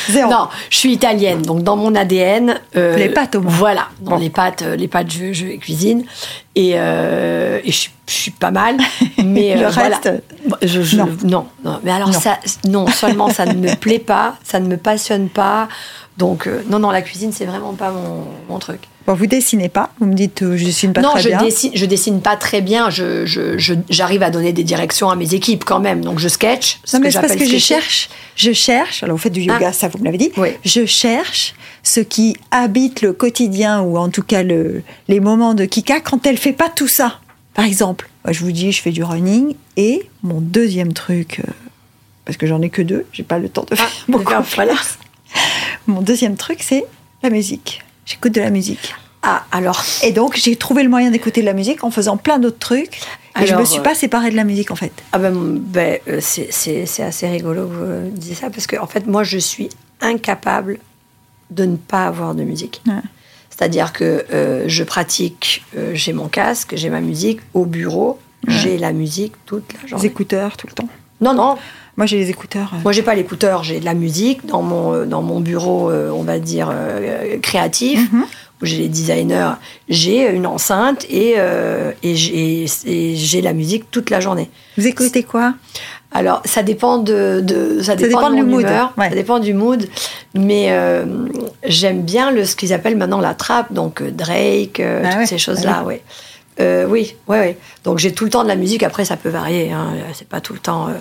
Zéro. 0.09 0.29
Non, 0.31 0.47
je 0.69 0.77
suis 0.77 0.91
italienne, 0.93 1.41
donc 1.41 1.63
dans 1.63 1.75
mon 1.75 1.93
ADN. 1.95 2.59
euh, 2.75 2.95
Les 2.95 3.09
pâtes, 3.09 3.35
au 3.35 3.41
moins. 3.41 3.51
Voilà, 3.51 3.87
dans 4.01 4.11
Bon. 4.11 4.17
les 4.17 4.29
pâtes, 4.29 4.61
euh, 4.63 4.75
les 4.75 4.87
pâtes, 4.87 5.11
je, 5.11 5.33
je 5.33 5.45
cuisine 5.57 6.03
et, 6.55 6.71
euh, 6.75 7.59
et 7.63 7.71
je, 7.71 7.77
suis- 7.77 7.91
je 8.07 8.13
suis 8.13 8.31
pas 8.31 8.51
mal. 8.51 8.77
Mais 9.23 9.55
Le 9.55 9.65
euh, 9.65 9.69
voilà. 9.69 9.97
reste, 9.97 10.11
je, 10.63 10.81
je- 10.81 10.97
non. 10.97 11.07
non. 11.23 11.47
non, 11.63 11.79
Mais 11.83 11.91
alors 11.91 12.09
Non. 12.09 12.19
ça, 12.19 12.39
non 12.67 12.87
seulement 12.87 13.29
ça 13.29 13.45
ne 13.45 13.53
me 13.53 13.75
plaît 13.75 13.99
pas, 13.99 14.35
ça 14.43 14.59
ne 14.59 14.67
me 14.67 14.77
passionne 14.77 15.29
pas. 15.29 15.67
Donc 16.17 16.49
non, 16.69 16.79
non, 16.79 16.89
la 16.91 17.01
cuisine 17.03 17.31
c'est 17.31 17.45
vraiment 17.45 17.73
pas 17.73 17.91
mon, 17.91 18.25
mon 18.49 18.57
truc. 18.59 18.81
Bon, 19.07 19.13
vous 19.13 19.25
dessinez 19.25 19.69
pas. 19.69 19.89
Vous 20.01 20.05
me 20.05 20.13
dites, 20.13 20.41
euh, 20.43 20.57
je 20.57 20.65
dessine 20.65 20.91
pas 20.91 20.99
non, 20.99 21.11
très 21.11 21.21
je 21.21 21.29
bien. 21.29 21.41
dessine, 21.41 21.71
je 21.73 21.85
dessine 21.85 22.19
pas 22.21 22.35
très 22.35 22.59
bien. 22.59 22.89
Je, 22.89 23.25
je- 23.25 23.57
je- 23.57 23.73
j'arrive 23.89 24.21
à 24.21 24.29
donner 24.29 24.51
des 24.51 24.65
directions 24.65 25.09
à 25.09 25.15
mes 25.15 25.33
équipes 25.33 25.63
quand 25.63 25.79
même. 25.79 26.03
Donc 26.03 26.19
je 26.19 26.27
sketch. 26.27 26.79
Non, 26.93 26.99
mais 26.99 27.09
c'est 27.11 27.21
parce 27.21 27.35
que 27.37 27.45
je 27.45 27.57
cherche, 27.57 28.09
je 28.35 28.51
cherche, 28.51 29.03
alors 29.03 29.15
vous 29.15 29.21
faites 29.23 29.31
du 29.31 29.39
yoga, 29.41 29.67
Ah. 29.69 29.73
ça 29.73 29.87
vous 29.87 29.97
me 29.99 30.03
l'avez 30.03 30.17
dit, 30.17 30.31
Oui. 30.35 30.49
je 30.65 30.85
cherche 30.85 31.55
ce 31.83 32.01
qui 32.01 32.35
habite 32.51 33.01
le 33.01 33.13
quotidien 33.13 33.79
ou 33.81 33.97
en 33.97 34.09
tout 34.09 34.23
cas 34.23 34.43
le, 34.43 34.83
les 35.07 35.21
moments 35.21 35.53
de 35.53 35.63
Kika 35.63 36.01
quand 36.01 36.25
elle 36.27 36.37
fait 36.37 36.51
pas 36.51 36.67
tout 36.69 36.89
ça. 36.89 37.21
Par 37.53 37.63
exemple, 37.63 38.09
je 38.27 38.41
vous 38.41 38.51
dis, 38.51 38.73
je 38.73 38.81
fais 38.81 38.91
du 38.91 39.05
running 39.05 39.55
et 39.77 40.07
mon 40.21 40.41
deuxième 40.41 40.91
truc, 40.91 41.39
euh, 41.39 41.49
parce 42.25 42.35
que 42.37 42.45
j'en 42.45 42.61
ai 42.61 42.69
que 42.69 42.81
deux, 42.81 43.05
j'ai 43.13 43.23
pas 43.23 43.39
le 43.39 43.47
temps 43.47 43.65
de 43.71 43.73
faire 43.73 43.87
Ah, 43.89 44.03
beaucoup 44.11 44.33
voilà. 44.53 44.73
Mon 45.87 46.01
deuxième 46.01 46.35
truc, 46.35 46.59
c'est 46.61 46.83
la 47.23 47.29
musique. 47.29 47.81
J'écoute 48.07 48.33
de 48.33 48.41
la 48.41 48.49
musique. 48.49 48.95
Ah, 49.21 49.45
alors. 49.51 49.83
Et 50.01 50.11
donc, 50.11 50.35
j'ai 50.35 50.55
trouvé 50.55 50.81
le 50.81 50.89
moyen 50.89 51.11
d'écouter 51.11 51.41
de 51.41 51.45
la 51.45 51.53
musique 51.53 51.83
en 51.83 51.91
faisant 51.91 52.17
plein 52.17 52.39
d'autres 52.39 52.57
trucs. 52.57 53.01
Et 53.39 53.45
je 53.45 53.51
Alors, 53.51 53.59
me 53.59 53.65
suis 53.65 53.79
euh, 53.79 53.83
pas 53.83 53.93
séparée 53.93 54.31
de 54.31 54.35
la 54.35 54.43
musique, 54.43 54.71
en 54.71 54.75
fait. 54.75 54.93
Ah 55.11 55.19
ben, 55.19 55.33
ben, 55.35 55.99
euh, 56.07 56.19
c'est, 56.19 57.03
assez 57.03 57.27
rigolo 57.27 57.67
que 57.67 57.73
vous 57.73 58.09
disiez 58.17 58.35
ça 58.35 58.49
parce 58.49 58.65
que 58.65 58.77
en 58.77 58.87
fait 58.87 59.05
moi 59.05 59.23
je 59.23 59.37
suis 59.37 59.69
incapable 60.01 60.79
de 61.51 61.65
ne 61.65 61.75
pas 61.75 62.07
avoir 62.07 62.33
de 62.33 62.43
musique. 62.43 62.81
Ouais. 62.87 62.93
C'est-à-dire 63.57 63.91
que 63.91 64.25
euh, 64.31 64.65
je 64.67 64.83
pratique, 64.83 65.65
euh, 65.75 65.91
j'ai 65.95 66.13
mon 66.13 66.27
casque, 66.27 66.73
j'ai 66.75 66.89
ma 66.89 67.01
musique 67.01 67.39
au 67.53 67.65
bureau 67.65 68.19
J'ai 68.47 68.77
la 68.77 68.93
musique 68.93 69.33
toute 69.45 69.73
la 69.73 69.87
journée. 69.87 70.03
Les 70.03 70.09
écouteurs 70.09 70.57
tout 70.57 70.67
le 70.67 70.73
temps. 70.73 70.89
Non, 71.21 71.33
non. 71.33 71.57
Moi, 71.97 72.05
j'ai 72.05 72.17
les 72.17 72.29
écouteurs. 72.29 72.71
euh, 72.75 72.77
Moi, 72.83 72.91
j'ai 72.91 73.01
pas 73.01 73.15
l'écouteur, 73.15 73.63
j'ai 73.63 73.79
de 73.79 73.85
la 73.85 73.95
musique 73.95 74.45
dans 74.45 74.61
mon, 74.61 74.93
euh, 74.93 75.05
dans 75.05 75.23
mon 75.23 75.39
bureau, 75.39 75.89
euh, 75.89 76.11
on 76.11 76.21
va 76.21 76.37
dire, 76.37 76.71
créatif, 77.41 77.99
Mhm. 78.13 78.23
où 78.61 78.65
j'ai 78.65 78.77
les 78.77 78.87
designers. 78.87 79.53
J'ai 79.89 80.29
une 80.29 80.45
enceinte 80.45 81.05
et, 81.09 81.33
euh, 81.37 81.91
et 82.03 82.15
j'ai 82.15 83.41
la 83.41 83.53
musique 83.53 83.89
toute 83.89 84.11
la 84.11 84.19
journée. 84.19 84.49
Vous 84.77 84.85
écoutez 84.85 85.23
quoi? 85.23 85.55
Alors, 86.11 86.41
ça 86.45 86.63
dépend 86.63 86.99
de, 86.99 87.41
de- 87.43 87.81
ça 87.81 87.95
dépend, 87.95 88.07
dépend 88.19 88.29
de 88.29 88.35
du 88.37 88.43
mood, 88.43 88.61
humeur, 88.61 88.93
ouais. 88.97 89.09
ça 89.09 89.15
dépend 89.15 89.39
du 89.39 89.53
mood. 89.53 89.87
Mais 90.35 90.67
euh, 90.69 91.03
j'aime 91.65 92.03
bien 92.03 92.31
le, 92.31 92.45
ce 92.45 92.55
qu'ils 92.55 92.73
appellent 92.73 92.95
maintenant 92.95 93.19
la 93.19 93.33
trappe, 93.33 93.73
donc 93.73 94.01
Drake, 94.03 94.79
Ah 94.81 95.09
toutes 95.09 95.17
ouais, 95.19 95.25
ces 95.25 95.37
choses-là, 95.37 95.79
ah 95.81 95.83
ouais. 95.83 96.01
Euh, 96.59 96.85
oui, 96.85 97.15
ouais, 97.27 97.39
ouais. 97.39 97.57
Donc 97.83 97.99
j'ai 97.99 98.11
tout 98.13 98.23
le 98.25 98.31
temps 98.31 98.43
de 98.43 98.47
la 98.47 98.55
musique. 98.55 98.83
Après, 98.83 99.05
ça 99.05 99.15
peut 99.17 99.29
varier, 99.29 99.71
hein, 99.71 99.93
c'est 100.13 100.27
pas 100.27 100.41
tout 100.41 100.53
le 100.53 100.59
temps. 100.59 100.87
euh, 100.89 100.93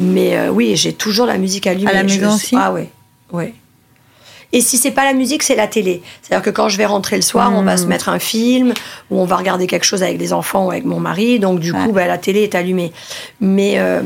mais 0.00 0.36
euh, 0.36 0.48
oui, 0.48 0.76
j'ai 0.76 0.92
toujours 0.92 1.26
la 1.26 1.36
musique 1.38 1.66
allumée. 1.66 1.90
À 1.90 1.94
la 2.02 2.06
Je- 2.06 2.20
maison 2.20 2.34
aussi? 2.34 2.56
Ah 2.58 2.72
ouais, 2.72 2.88
ouais. 3.32 3.52
Et 4.52 4.60
si 4.60 4.78
c'est 4.78 4.92
pas 4.92 5.04
la 5.04 5.14
musique, 5.14 5.42
c'est 5.42 5.56
la 5.56 5.66
télé. 5.66 6.00
C'est-à-dire 6.22 6.44
que 6.44 6.50
quand 6.50 6.68
je 6.68 6.78
vais 6.78 6.86
rentrer 6.86 7.16
le 7.16 7.22
soir, 7.22 7.52
on 7.52 7.62
va 7.62 7.74
Hmm. 7.74 7.78
se 7.78 7.84
mettre 7.86 8.08
un 8.08 8.20
film 8.20 8.72
ou 9.10 9.18
on 9.20 9.24
va 9.24 9.34
regarder 9.36 9.66
quelque 9.66 9.84
chose 9.84 10.02
avec 10.04 10.16
les 10.18 10.32
enfants 10.32 10.66
ou 10.66 10.70
avec 10.70 10.84
mon 10.84 11.00
mari. 11.00 11.40
Donc 11.40 11.58
du 11.58 11.72
coup, 11.72 11.90
bah, 11.92 12.06
la 12.06 12.18
télé 12.18 12.42
est 12.44 12.54
allumée. 12.54 12.92
Mais 13.40 13.78
euh, 13.80 14.00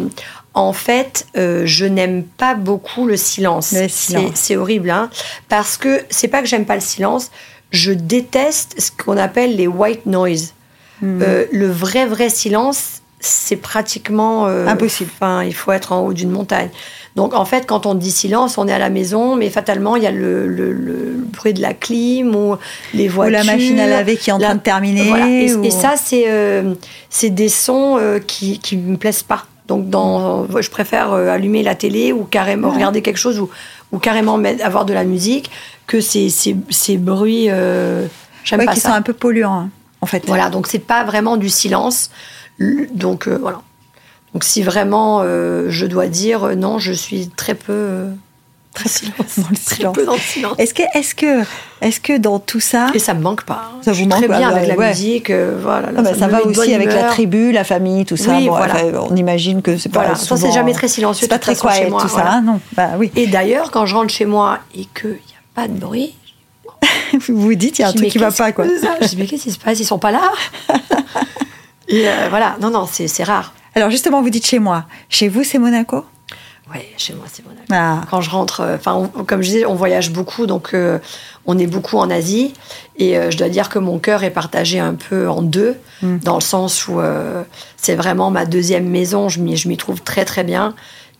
en 0.55 0.72
fait, 0.72 1.26
euh, 1.36 1.62
je 1.66 1.84
n'aime 1.84 2.24
pas 2.24 2.55
beaucoup 2.55 3.07
le 3.07 3.16
silence. 3.18 3.74
Silence. 3.88 4.30
C'est 4.34 4.57
horrible, 4.57 4.88
hein, 4.90 5.11
parce 5.51 5.76
que 5.76 6.03
c'est 6.09 6.28
pas 6.28 6.40
que 6.40 6.49
j'aime 6.49 6.64
pas 6.64 6.74
le 6.76 6.80
silence. 6.80 7.30
Je 7.70 7.92
déteste 7.92 8.74
ce 8.80 8.90
qu'on 8.90 9.18
appelle 9.18 9.55
les 9.55 9.66
white 9.66 10.07
noise. 10.07 10.55
Hmm. 11.03 11.20
Euh, 11.22 11.44
le 11.53 11.66
vrai 11.70 12.07
vrai 12.07 12.28
silence, 12.28 13.01
c'est 13.20 13.57
pratiquement 13.57 14.46
euh, 14.46 14.66
Impossible. 14.66 15.11
Enfin, 15.14 15.42
il 15.44 15.55
faut 15.55 15.72
être 15.72 15.92
en 15.92 16.01
haut 16.07 16.12
d'une 16.12 16.30
montagne. 16.30 16.68
Donc 17.16 17.34
en 17.34 17.44
fait, 17.44 17.66
quand 17.66 17.84
on 17.86 17.94
dit 17.94 18.12
silence, 18.12 18.59
on 18.59 18.68
est 18.68 18.72
à 18.72 18.78
la 18.78 18.90
maison, 18.90 19.34
mais 19.34 19.51
fatalement, 19.51 19.96
il 19.96 20.05
y 20.05 20.07
a 20.07 20.12
le, 20.12 20.46
le- 20.46 20.72
le 20.72 21.14
bruit 21.32 21.53
de 21.53 21.61
la 21.61 21.74
clim 21.74 22.34
ou 22.36 22.57
les 22.94 23.09
Ou 23.09 23.12
voitures. 23.12 23.38
la 23.38 23.44
machine 23.44 23.80
à 23.80 23.86
laver 23.88 24.16
qui 24.16 24.30
est 24.30 24.32
en 24.32 24.38
la- 24.38 24.46
train 24.46 24.55
de 24.57 24.61
terminer. 24.61 25.03
Voilà. 25.09 25.26
Et, 25.28 25.53
ou- 25.55 25.64
et 25.64 25.70
ça, 25.70 25.94
c'est 25.96 26.24
euh, 26.28 26.74
c'est 27.11 27.30
des 27.30 27.49
sons 27.49 27.96
euh, 27.99 28.18
qui 28.20 28.59
qui 28.61 28.76
me 28.76 28.96
plaisent 28.96 29.24
pas. 29.24 29.46
Donc 29.66 29.90
dans, 29.90 30.46
je 30.61 30.70
préfère 30.70 31.12
allumer 31.12 31.62
la 31.62 31.74
télé 31.74 32.12
ou 32.12 32.24
carrément 32.24 32.70
regarder 32.70 33.03
quelque 33.03 33.18
chose 33.18 33.38
ou, 33.38 33.51
ou 33.92 33.99
carrément 33.99 34.40
avoir 34.62 34.84
de 34.86 34.94
la 34.94 35.05
musique 35.05 35.51
que 35.86 36.01
ces, 36.01 36.30
ces, 36.30 36.57
ces 36.70 36.96
bruits. 36.96 37.49
J'aime 38.44 38.61
Ouais, 38.61 38.64
pas 38.66 38.72
qui 38.74 38.80
ça. 38.80 38.88
sont 38.90 38.94
un 38.94 39.03
peu 39.03 39.12
polluants, 39.12 39.53
hein, 39.64 39.70
en 40.01 40.07
fait. 40.07 40.24
Voilà, 40.26 40.51
donc 40.51 40.66
c'est 40.66 40.78
pas 40.78 41.05
vraiment 41.05 41.36
du 41.36 41.49
silence. 41.49 42.11
Donc 42.94 43.28
euh, 43.28 43.38
voilà. 43.40 43.61
Donc 44.34 44.44
si 44.44 44.62
vraiment 44.62 45.20
euh, 45.22 45.66
je 45.70 45.86
dois 45.86 46.07
dire 46.09 46.44
euh, 46.44 46.55
non, 46.55 46.78
je 46.78 46.92
suis 46.92 47.28
très 47.28 47.55
peu 47.55 47.72
euh, 47.72 48.11
Très 48.74 48.88
silence. 48.90 49.38
dans 49.38 49.49
le 49.51 49.57
Très 49.57 49.74
silence. 49.76 49.94
peu 49.96 50.05
dans 50.05 50.12
le 50.12 50.18
silence. 50.18 50.55
Est-ce 50.59 50.74
que, 50.74 50.82
est-ce 50.94 51.14
que, 51.14 51.42
est-ce 51.80 52.01
que 52.01 52.16
dans 52.18 52.38
tout 52.38 52.61
ça, 52.61 52.88
Et 52.94 52.99
ça 52.99 53.14
me 53.14 53.20
manque 53.22 53.42
pas. 53.44 53.72
Ça 53.82 53.92
je 53.92 53.96
suis 53.96 54.05
vous 54.05 54.11
très 54.11 54.28
manque, 54.28 54.38
bien 54.38 54.51
bah, 54.51 54.57
avec 54.59 54.76
la 54.76 54.88
musique. 54.88 55.30
voilà, 55.30 55.90
là, 55.90 55.94
Ah 55.99 56.03
bah, 56.03 56.14
ça, 56.14 56.28
va 56.28 56.42
aussi 56.44 56.74
avec 56.74 56.92
la 56.92 57.05
tribu, 57.05 57.51
la 57.51 57.64
famille, 57.64 58.05
tout 58.05 58.16
ça. 58.18 58.36
Oui, 58.36 58.46
Bon, 58.46 58.57
voilà. 58.57 58.74
enfin, 58.74 59.07
on 59.11 59.16
imagine 59.16 59.62
que 59.62 59.78
c'est 59.78 59.88
pas 59.88 60.01
Voilà, 60.01 60.14
ça 60.14 60.20
c'est 60.36 60.36
souvent- 60.42 60.53
jamais 60.53 60.74
très 60.74 60.86
silencieux. 60.86 61.22
C'est 61.22 61.28
pas 61.28 61.38
très 61.40 61.55
façon, 61.55 61.70
chez 61.70 61.80
quiet 61.80 61.90
moi, 61.90 62.03
tout 62.03 62.09
ça, 62.09 62.28
hein, 62.30 62.42
non 62.42 62.61
Bah 62.76 62.90
oui. 62.99 63.11
Et 63.16 63.26
d'ailleurs, 63.26 63.70
quand 63.72 63.86
je 63.86 63.94
rentre 63.96 64.12
chez 64.12 64.26
moi 64.26 64.59
et 64.74 64.84
qu'il 64.94 65.11
n'y 65.11 65.16
a 65.16 65.42
pas 65.55 65.66
de 65.66 65.72
bruit, 65.72 66.14
Vous 67.28 67.40
vous 67.40 67.54
dites, 67.54 67.78
il 67.78 67.82
y 67.82 67.84
a 67.84 67.88
un 67.88 67.92
je 67.92 67.96
truc 67.96 68.10
qui 68.10 68.18
va 68.18 68.26
qu'est-ce 68.26 68.38
pas, 68.38 68.52
quoi. 68.52 68.66
Je 68.66 69.06
dis, 69.06 69.16
mais 69.16 69.26
qu'est-ce 69.26 69.44
qui 69.44 69.52
se 69.52 69.58
passe? 69.58 69.80
Ils 69.80 69.84
sont 69.84 69.98
pas 69.98 70.10
là 70.10 70.32
Et 71.88 72.06
euh, 72.06 72.26
voilà, 72.28 72.56
non, 72.60 72.70
non, 72.70 72.86
c'est 72.86 73.24
rare. 73.24 73.54
Alors 73.74 73.90
justement, 73.90 74.22
vous 74.22 74.30
dites 74.30 74.46
chez 74.46 74.58
moi. 74.58 74.84
Chez 75.08 75.28
vous, 75.28 75.44
c'est 75.44 75.58
Monaco? 75.58 76.04
Ouais, 76.72 76.86
chez 76.98 77.14
moi, 77.14 77.24
c'est 77.32 77.44
Monaco. 77.44 77.64
Ah. 77.70 78.02
Quand 78.10 78.20
je 78.20 78.28
rentre, 78.28 78.60
euh, 78.60 78.76
enfin, 78.76 79.10
comme 79.26 79.40
je 79.40 79.48
disais, 79.48 79.66
on 79.66 79.74
voyage 79.74 80.10
beaucoup, 80.10 80.46
donc 80.46 80.74
euh, 80.74 80.98
on 81.46 81.58
est 81.58 81.66
beaucoup 81.66 81.96
en 81.96 82.10
Asie. 82.10 82.52
Et 82.96 83.16
euh, 83.16 83.30
je 83.30 83.38
dois 83.38 83.48
dire 83.48 83.70
que 83.70 83.78
mon 83.78 83.98
cœur 83.98 84.22
est 84.22 84.30
partagé 84.30 84.78
un 84.78 84.94
peu 84.94 85.28
en 85.28 85.42
deux, 85.42 85.76
Mm. 86.00 86.18
dans 86.18 86.36
le 86.36 86.40
sens 86.40 86.86
où 86.86 87.00
c'est 87.76 87.96
vraiment 87.96 88.30
ma 88.30 88.44
deuxième 88.46 88.88
maison. 88.88 89.28
Je 89.28 89.40
m'y 89.40 89.76
trouve 89.76 90.00
très, 90.00 90.24
très 90.24 90.44
bien. 90.44 90.74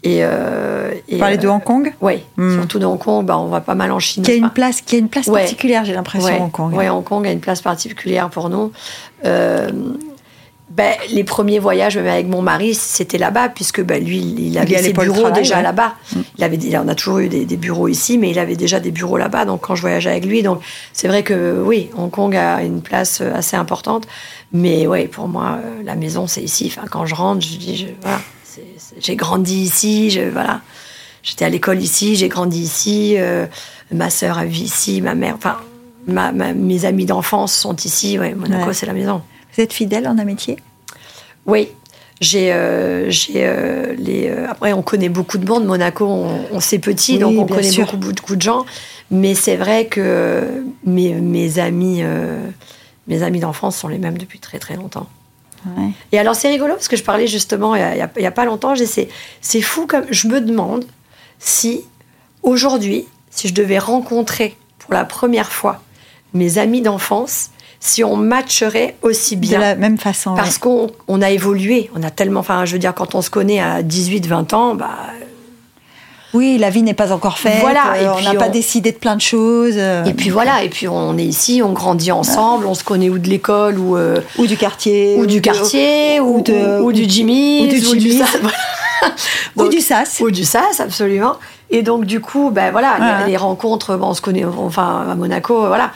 Et, 0.05 0.18
euh, 0.22 0.92
et, 1.09 1.18
de 1.18 1.46
euh, 1.46 1.51
Hong 1.51 1.62
Kong 1.64 1.92
Oui, 2.01 2.22
Mm. 2.36 2.55
surtout 2.59 2.78
de 2.78 2.86
Hong 2.86 2.99
Kong, 2.99 3.26
bah, 3.26 3.36
on 3.38 3.46
va 3.49 3.61
pas 3.61 3.74
mal 3.74 3.90
en 3.90 3.99
Chine. 3.99 4.22
qui 4.22 4.30
a 4.30 4.34
une 4.34 4.51
place, 4.51 4.80
qui 4.80 4.94
a 4.94 4.99
une 5.01 5.09
place 5.09 5.26
Ouais. 5.26 5.40
particulière, 5.40 5.84
j'ai 5.84 5.92
l'impression, 5.94 6.28
ouais, 6.34 6.40
Hong 6.40 6.51
Kong. 6.53 6.72
ouais, 6.74 6.88
Hong 6.88 7.03
Kong 7.03 7.26
a 7.26 7.32
une 7.32 7.40
place 7.40 7.62
particulière 7.62 8.30
pour 8.30 8.49
nous. 8.49 8.70
Euh, 9.24 9.68
ben, 10.70 10.94
les 11.11 11.24
premiers 11.24 11.59
voyages, 11.59 11.96
même 11.96 12.07
avec 12.07 12.28
mon 12.28 12.42
mari, 12.42 12.74
c'était 12.74 13.18
là-bas, 13.18 13.49
puisque 13.49 13.82
ben, 13.82 14.05
lui, 14.05 14.18
il 14.18 14.49
y 14.51 14.59
avait 14.59 14.76
allait 14.76 14.88
ses 14.88 14.92
bureaux 14.92 15.22
travail, 15.22 15.32
déjà 15.42 15.57
ouais. 15.57 15.62
là-bas. 15.62 15.94
Il 16.36 16.44
avait, 16.44 16.57
il- 16.57 16.76
on 16.76 16.86
a 16.86 16.94
toujours 16.94 17.18
eu 17.18 17.28
des, 17.28 17.46
des 17.46 17.57
bureaux 17.57 17.88
ici, 17.88 18.18
mais 18.18 18.30
il 18.30 18.38
avait 18.38 18.55
déjà 18.55 18.78
des 18.78 18.92
bureaux 18.92 19.16
là-bas. 19.16 19.46
Donc, 19.46 19.62
quand 19.62 19.74
je 19.74 19.80
voyageais 19.80 20.11
avec 20.11 20.26
lui, 20.26 20.42
donc 20.42 20.61
c'est 20.92 21.09
vrai 21.09 21.24
que 21.24 21.61
oui, 21.66 21.90
Hong 21.96 22.11
Kong 22.11 22.36
a 22.36 22.62
une 22.62 22.82
place 22.82 23.20
euh, 23.22 23.34
assez 23.34 23.57
importante. 23.57 24.07
Mais 24.53 24.86
oui, 24.86 25.09
pour 25.09 25.26
moi, 25.26 25.59
la 25.84 25.96
maison, 25.96 26.26
c'est 26.28 26.42
ici. 26.42 26.72
Enfin, 26.72 26.86
quand 26.88 27.07
je 27.07 27.14
rentre, 27.14 27.40
je 27.40 27.57
dis, 27.57 27.76
je- 27.78 27.86
voilà, 28.03 28.20
j'ai 28.99 29.16
grandi 29.16 29.57
ici, 29.62 30.11
je, 30.11 30.20
voilà. 30.22 30.61
J'étais 31.22 31.45
à 31.45 31.49
l'école 31.49 31.82
ici, 31.82 32.16
j'ai 32.16 32.28
grandi 32.28 32.61
ici, 32.61 33.14
euh, 33.18 33.47
ma 33.93 34.09
sœur 34.09 34.39
a 34.39 34.45
vécu 34.45 34.61
ici, 34.61 35.01
ma 35.03 35.14
mère, 35.14 35.34
enfin, 35.36 35.57
ma- 36.07 36.32
ma- 36.32 36.55
mes 36.55 36.84
amis 36.84 37.05
d'enfance 37.07 37.53
sont 37.53 37.76
ici. 37.76 38.18
Ouais, 38.18 38.34
Monaco, 38.34 38.68
Ouais. 38.68 38.74
c'est 38.74 38.86
la 38.86 38.93
maison. 38.95 39.20
Vous 39.55 39.62
êtes 39.62 39.72
fidèle 39.72 40.07
en 40.09 40.16
amitié? 40.18 40.57
Oui. 41.47 41.68
J'ai, 42.20 42.53
euh, 42.53 43.11
j'ai 43.11 43.47
euh, 43.47 43.95
les. 43.97 44.28
après, 44.30 44.72
on 44.72 44.82
connaît 44.82 45.09
beaucoup 45.09 45.39
de 45.39 45.47
monde. 45.49 45.64
Monaco, 45.66 46.05
on, 46.05 46.41
on 46.53 46.59
c'est 46.61 46.78
petit, 46.80 47.12
Oui, 47.14 47.18
donc 47.20 47.39
on 47.39 47.47
connaît 47.47 47.70
sûr. 47.70 47.84
beaucoup, 47.84 47.97
beaucoup 47.97 48.36
de 48.36 48.43
gens. 48.43 48.64
Mais 49.11 49.34
c'est 49.36 49.57
vrai 49.57 49.86
que 49.86 50.64
mes, 50.84 51.14
mes 51.14 51.59
amis, 51.61 52.03
mes 53.07 53.22
amis 53.22 53.39
d'enfance 53.41 53.76
sont 53.76 53.89
les 53.89 53.99
mêmes 53.99 54.18
depuis 54.18 54.39
très 54.41 54.59
très 54.59 54.74
longtemps. 54.76 55.07
Ouais. 55.66 55.90
Et 56.12 56.18
alors 56.18 56.34
c'est 56.34 56.48
rigolo 56.48 56.74
parce 56.74 56.88
que 56.88 56.96
je 56.96 57.02
parlais 57.04 57.26
justement 57.26 57.74
il 57.74 57.80
y 58.20 58.26
a, 58.26 58.30
pas 58.30 58.44
longtemps, 58.44 58.74
j'ai- 58.74 58.86
c'est, 58.86 59.09
c'est 59.40 59.61
fou 59.62 59.86
comme 59.86 60.04
je 60.11 60.28
me 60.28 60.40
demande 60.40 60.84
si 61.38 61.82
aujourd'hui, 62.42 63.06
si 63.30 63.48
je 63.48 63.54
devais 63.54 63.78
rencontrer 63.78 64.56
pour 64.78 64.94
la 64.94 65.04
première 65.04 65.50
fois 65.52 65.80
mes 66.34 66.59
amis 66.59 66.80
d'enfance, 66.82 67.50
si 67.80 68.02
on 68.04 68.16
matcherait 68.16 68.96
aussi 69.02 69.36
De 69.36 69.40
bien. 69.40 69.59
la 69.59 69.74
même 69.76 69.98
façon. 69.98 70.34
Parce 70.34 70.54
ouais. 70.56 70.61
qu'on 70.61 70.90
on 71.06 71.22
a 71.22 71.30
évolué, 71.30 71.90
on 71.94 72.02
a 72.02 72.11
tellement, 72.11 72.40
enfin 72.40 72.64
je 72.64 72.72
veux 72.72 72.78
dire 72.78 72.94
quand 72.94 73.14
on 73.14 73.22
se 73.22 73.30
connaît 73.30 73.61
à 73.61 73.82
18-20 73.82 74.54
ans, 74.54 74.74
bah 74.74 74.90
Oui, 76.35 76.59
la 76.59 76.68
vie 76.70 76.83
n'est 76.83 76.95
pas 76.95 77.12
encore 77.12 77.39
faite. 77.39 77.61
Voilà, 77.61 78.01
et 78.01 78.05
euh, 78.07 78.12
on 78.12 78.16
puis 78.16 78.24
n'a 78.26 78.35
pas 78.35 78.49
on- 78.49 78.51
décidé 78.51 78.93
de 78.93 78.99
plein 78.99 79.16
de 79.16 79.20
choses. 79.20 79.74
euh, 79.76 80.05
et 80.05 80.12
puis 80.12 80.29
voilà, 80.31 80.62
et 80.62 80.68
puis 80.68 80.87
on 80.89 81.16
est 81.16 81.24
ici, 81.24 81.62
on 81.64 81.72
grandit 81.72 82.12
ensemble, 82.12 82.66
on 82.66 82.74
se 82.74 82.85
connaît 82.85 83.09
ou 83.09 83.18
de 83.18 83.29
l'école 83.29 83.79
ou 83.79 83.97
euh, 83.97 84.20
ou 84.37 84.47
du 84.47 84.57
quartier. 84.59 85.16
ou 85.18 85.24
du 85.26 85.41
quartier 85.41 86.20
ou, 86.20 86.39
ou 86.39 86.41
de- 86.43 86.81
ou, 86.83 86.93
du 86.93 87.05
Jimmy 87.09 87.62
ou 87.64 87.66
du 87.68 87.81
voilà. 88.43 88.57
Ou 89.57 89.68
du 89.68 89.81
sas. 89.81 90.20
Ou 90.20 90.31
du 90.31 90.45
SAS, 90.45 90.81
absolument. 90.81 91.37
Et 91.70 91.83
donc, 91.83 92.05
du 92.05 92.20
coup, 92.20 92.51
ben 92.51 92.72
voilà, 92.72 92.93
les- 92.95 92.99
Voilà. 92.99 93.26
les, 93.26 93.37
rencontres, 93.37 93.97
bon, 93.97 94.09
on 94.09 94.14
se 94.14 94.20
connaît, 94.20 94.45
enfin, 94.45 95.07
à 95.11 95.14
Monaco, 95.14 95.66
voilà. 95.66 95.93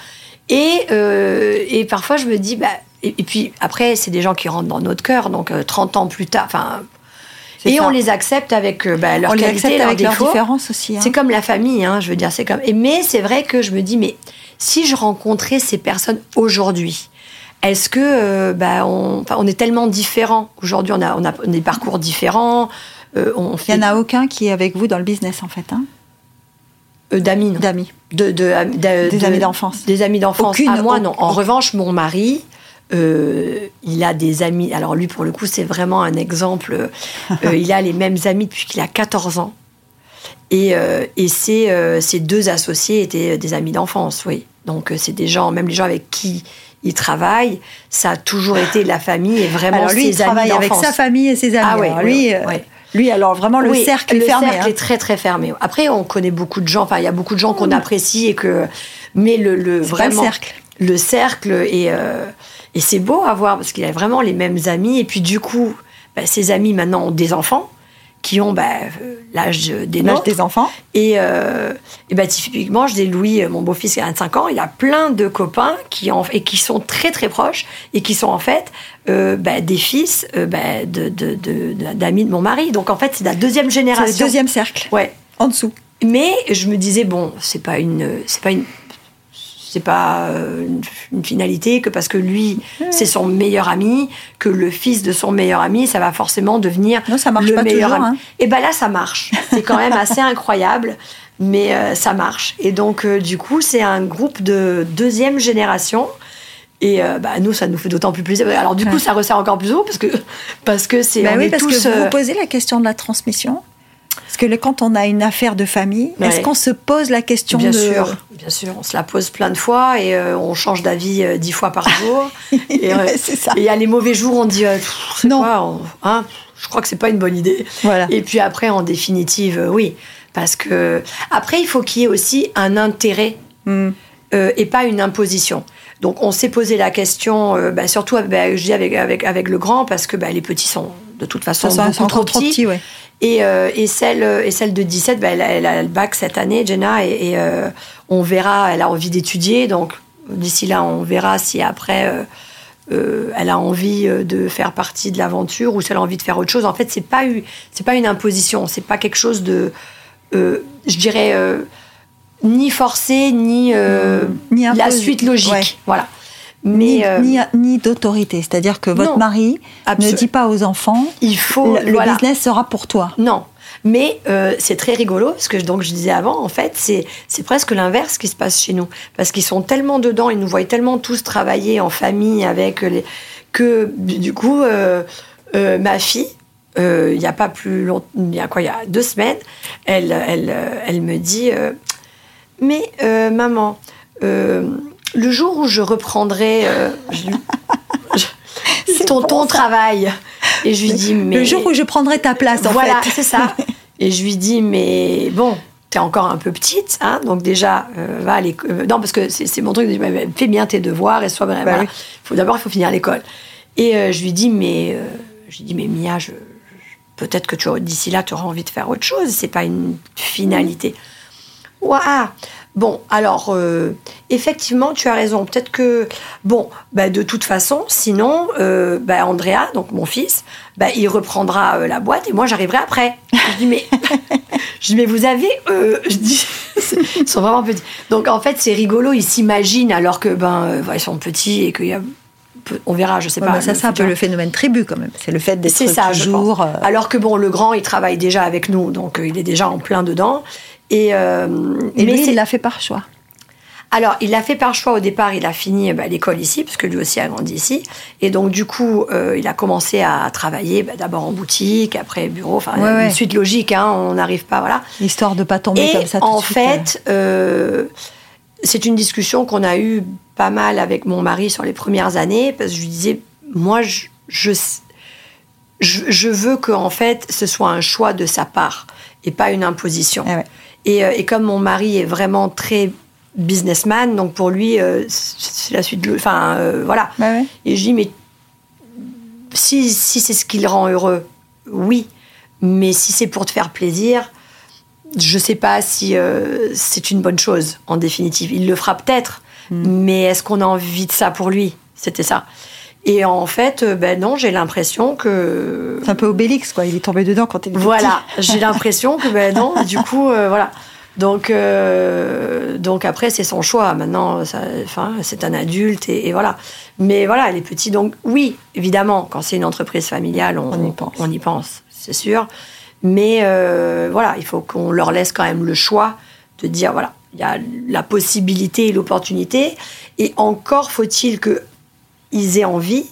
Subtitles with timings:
[0.49, 2.59] Et, euh, et parfois, je me dis,
[3.03, 5.97] et, et puis après, c'est des gens qui rentrent dans notre cœur, donc euh, 30
[5.97, 6.83] ans plus tard, enfin.
[7.71, 7.87] Et ça.
[7.87, 10.97] on les accepte avec bah, leurs On les qualités, accepte leurs avec leurs différences aussi.
[10.97, 11.01] hein.
[11.03, 12.61] C'est comme la famille, hein, je veux dire, c'est comme.
[12.65, 14.17] Et mais c'est vrai que je me dis, mais
[14.59, 17.09] si je rencontrais ces personnes aujourd'hui,
[17.63, 21.99] est-ce que euh, bah, on, est tellement différents aujourd'hui, on a, on a des parcours
[22.01, 22.69] différents,
[23.17, 25.49] euh, on Il n'y en a aucun qui est avec vous dans le business, en
[25.49, 25.85] fait, hein,
[27.13, 27.61] euh, d'amis, non.
[27.61, 27.93] d'amis.
[28.13, 29.85] de, de- de- Des de- amis d'enfance.
[29.85, 30.57] Des amis d'enfance.
[30.57, 31.15] Aucune- à moi, non.
[31.19, 32.43] En revanche, mon mari,
[32.93, 34.73] euh, il a des amis.
[34.73, 36.91] Alors lui, pour le coup, c'est vraiment un exemple.
[37.45, 39.55] Euh, il a les mêmes amis depuis qu'il a 14 ans.
[40.51, 44.45] Et, euh, et ses, ses deux associés étaient des amis d'enfance, oui.
[44.67, 46.45] Donc c'est des gens, même les gens avec qui
[46.85, 50.33] il travaille, ça a toujours été la famille et vraiment Alors lui, il ses amis
[50.35, 51.67] travaille avec sa famille et ses amis.
[51.67, 52.33] Ah Alors, ouais, lui,
[52.95, 54.49] lui, alors vraiment le Oui, cercle est le fermé.
[54.49, 54.71] cercle hein.
[54.71, 55.53] est très très fermé.
[55.61, 56.83] Après, on connaît beaucoup de gens.
[56.83, 58.67] Enfin, il y a beaucoup de gens qu'on apprécie et que,
[59.15, 60.55] mais le, le C'est pas le vraiment cercle.
[60.81, 62.27] Le cercle est euh,
[62.75, 64.99] Et c'est beau à voir parce qu'il a vraiment les mêmes amis.
[64.99, 65.75] Et puis du coup,
[66.17, 67.71] bah, ses amis maintenant ont des enfants
[68.23, 68.63] qui ont bah,
[69.03, 70.71] euh, l'âge des L'âge des enfants.
[70.95, 71.73] Et, euh,
[72.09, 75.11] et bah, typiquement, je dis Louis, mon beau-fils qui a 25 ans, il a plein
[75.11, 78.71] de copains qui en, et qui sont très très proches et qui sont en fait
[79.09, 82.71] euh, bah, des fils bah, de, de, de- d'amis de mon mari.
[82.71, 84.15] Donc en fait, c'est la deuxième C'est génération.
[84.17, 85.13] le deuxième cercle, Ouais.
[85.41, 85.73] en dessous.
[86.05, 88.65] Mais je me disais bon, c'est pas une, c'est pas une,
[89.73, 90.67] c'est pas euh,
[91.13, 92.59] une, finalité que parce que lui
[92.91, 97.03] c'est son meilleur ami, que le fils de son meilleur ami, ça va forcément devenir
[97.09, 98.17] Non, ça marche le pas meilleur toujours, ami.
[98.19, 98.21] hein.
[98.39, 99.31] Et ben là ça marche.
[99.51, 100.97] C'est quand même assez incroyable,
[101.39, 102.55] mais euh, ça marche.
[102.59, 106.07] Et donc euh, du coup c'est un groupe de deuxième génération.
[106.83, 108.49] Et euh, bah, nous, ça nous fait d'autant plus plaisir.
[108.49, 110.09] Alors du coup, ça resserre encore plus haut parce que
[110.65, 112.93] parce que c'est Bah oui, parce tous que vous vous posez la question de la
[112.93, 113.63] transmission.
[114.17, 116.29] Parce que quand on a une affaire de famille, Ouais.
[116.29, 117.77] est-ce qu'on se pose la question Bien de...
[117.77, 121.23] sûr, bien sûr, on se la pose plein de fois et euh, on change d'avis
[121.23, 122.31] euh, dix fois par jour.
[122.71, 123.17] et euh, et
[123.59, 124.65] il y a les mauvais jours, on dit,
[125.25, 125.39] Non.
[125.41, 126.25] quoi on- hein,
[126.61, 127.65] Je crois que c'est pas une bonne idée.
[127.83, 128.07] Voilà.
[128.11, 129.95] Et puis après, en définitive, oui,
[130.33, 133.91] parce que après, il faut qu'il y ait aussi un intérêt Hmm.
[134.33, 135.63] et pas une imposition.
[136.01, 139.49] Donc on s'est posé la question, euh, bah, surtout bah, je dis avec, avec, avec
[139.49, 140.89] le grand, parce que bah, les petits sont
[141.21, 142.49] de toute façon ça, beaucoup trop trop petits.
[142.51, 142.81] petit, ouais.
[143.23, 146.17] Et, euh, et, celle, et celle de 17, bah, elle, a, elle a le bac
[146.17, 147.69] cette année, Jenna, et, et, euh,
[148.09, 149.93] on verra, elle a envie d'étudier, donc
[150.29, 152.25] d'ici là, on verra si après, euh,
[152.91, 156.17] euh, elle a envie euh, de faire partie de l'aventure ou si elle a envie
[156.17, 156.65] de faire autre chose.
[156.65, 157.23] En fait, c'est pas,
[157.71, 159.73] c'est pas une imposition, c'est pas quelque chose de,
[160.35, 161.63] euh, je dirais, euh,
[162.43, 165.53] ni forcé, ni, euh, Ni la suite logique.
[165.53, 165.63] Ouais.
[165.87, 166.09] Voilà.
[166.65, 168.39] Mais Ni, euh, ni, ni d'autorité.
[168.39, 169.19] C'est-à-dire que votre non.
[169.19, 169.61] mari
[169.99, 171.77] ne dit pas aux enfants, il faut.
[171.77, 172.13] le, voilà.
[172.13, 173.13] business sera pour toi.
[173.19, 173.45] Non.
[173.85, 177.43] Mais euh, c'est très rigolo, parce que donc, je disais avant, en fait, c'est c'est
[177.43, 178.87] presque l'inverse qui se passe chez nous.
[179.17, 183.05] Parce qu'ils sont tellement dedans, ils nous voient tellement tous travailler en famille avec les.
[183.51, 185.03] que du coup, euh,
[185.55, 186.29] euh, ma fille,
[186.79, 189.03] euh, il n'y a pas plus longtemps, il y a quoi, il y a deux
[189.03, 189.37] semaines,
[189.85, 190.55] elle, elle,
[190.87, 191.73] elle me dit euh,
[192.61, 193.79] Mais euh, maman,
[194.23, 194.67] euh,
[195.15, 197.31] le jour où je reprendrai euh, je-
[198.17, 198.27] je-
[198.99, 199.47] C'est ton, bon, ton ça.
[199.49, 200.13] travail,
[200.65, 201.37] et je lui dis Mais.
[201.37, 203.11] Le jour où je prendrai ta place, en Voilà, fait.
[203.11, 203.55] c'est ça.
[203.99, 205.57] Et je lui dis, mais bon,
[205.89, 208.71] t'es encore un peu petite, hein, donc déjà, euh, va à l'école.
[208.73, 209.89] euh, non, parce que c'est mon truc,
[210.35, 211.63] fais bien tes devoirs et sois vraiment.
[211.63, 211.83] Voilà.
[211.83, 211.89] oui.
[212.25, 213.23] faut D'abord, il faut finir l'école.
[213.77, 214.99] Et euh, je lui dis, mais,
[215.49, 216.33] je lui dis, mais Mia, je, je-
[217.17, 219.97] peut-être que tu d'ici là, tu auras envie de faire autre chose, c'est pas une
[220.17, 220.97] finalité.
[221.81, 222.33] Ouah
[222.75, 223.95] Bon, alors, euh,
[224.31, 225.45] effectivement, tu as raison.
[225.45, 226.09] Peut-être que,
[226.45, 230.43] bon, bah, de toute façon, sinon, euh, bah, Andrea, donc mon fils,
[230.79, 233.17] bah, il reprendra euh, la boîte et moi, j'arriverai après.
[233.33, 233.85] Je dis, mais,
[234.81, 236.47] je dis, mais vous avez, je dis,
[237.21, 237.83] ils sont vraiment petits.
[238.09, 241.87] Donc, en fait, c'est rigolo, ils s'imaginent alors que, ben, ils sont petits et qu'il
[241.87, 242.01] y a,
[242.87, 243.61] on verra, je sais Ouais, pas.
[243.61, 245.11] ça, c'est un peu le phénomène tribu, quand même.
[245.23, 246.57] C'est le fait d'être C'est ça, je toujours...
[246.59, 246.69] pense.
[246.83, 249.79] Alors que bon, le grand, il travaille déjà avec nous, donc il est déjà en
[249.79, 250.43] plein dedans.
[250.93, 251.49] Et, euh,
[251.97, 253.03] Et mais lui, il l'a fait par choix.
[253.91, 255.35] alors, il l'a fait par choix au départ.
[255.35, 257.83] Il a fini bah, l'école ici, parce que lui aussi a grandi ici.
[258.21, 262.29] Et donc, du coup, euh, il a commencé à travailler bah, d'abord en boutique, après
[262.29, 262.57] bureau.
[262.57, 263.11] Enfin, Ouais, une ouais.
[263.11, 263.73] suite logique.
[263.73, 264.83] Hein, on n'arrive pas, voilà.
[265.01, 266.69] Histoire de pas tomber Et comme ça tout en de suite, euh.
[266.95, 267.85] fait, euh,
[268.63, 270.05] c'est une discussion qu'on a eue
[270.37, 273.21] pas mal avec mon mari sur les premières années, parce que je lui disais,
[273.55, 274.53] moi, je, je,
[275.81, 278.87] je, je veux que en fait, ce soit un choix de sa part
[279.25, 280.25] et pas une imposition.
[280.27, 280.45] Ah ouais.
[280.85, 282.93] Et, euh, et comme mon mari est vraiment très
[283.35, 286.15] businessman, donc pour lui, euh, c'est la suite de...
[286.15, 287.11] Enfin, euh, voilà.
[287.19, 287.47] Bah ouais.
[287.65, 288.11] Et je dis, mais
[289.55, 291.27] si, si c'est ce qui le rend heureux,
[291.71, 292.09] oui.
[292.61, 294.31] Mais si c'est pour te faire plaisir,
[295.17, 298.53] je sais pas si euh, c'est une bonne chose, en définitive.
[298.53, 301.75] Il le fera peut-être, mais est-ce qu'on a envie de ça pour lui?
[301.95, 302.45] C'était ça.
[303.05, 305.99] Et en fait, euh, ben non, j'ai l'impression que...
[306.05, 306.87] C'est un peu Obélix, quoi.
[306.87, 310.31] Il est tombé dedans quand il était Voilà, j'ai l'impression que ben non, du coup,
[310.31, 310.71] euh, voilà.
[311.17, 313.93] Donc, euh, donc après, c'est son choix.
[313.95, 316.57] Maintenant, ça, enfin, c'est un adulte et, et voilà.
[316.99, 320.93] Mais voilà, les petits, donc oui, évidemment, quand c'est une entreprise familiale, on, On y
[320.93, 321.13] pense.
[321.19, 322.47] on y pense, c'est sûr.
[323.03, 326.17] Mais euh, voilà, il faut qu'on leur laisse quand même le choix
[326.63, 329.77] de dire voilà, il y a la possibilité et l'opportunité.
[330.19, 331.63] Et encore faut-il que
[332.33, 333.07] ils aient envie,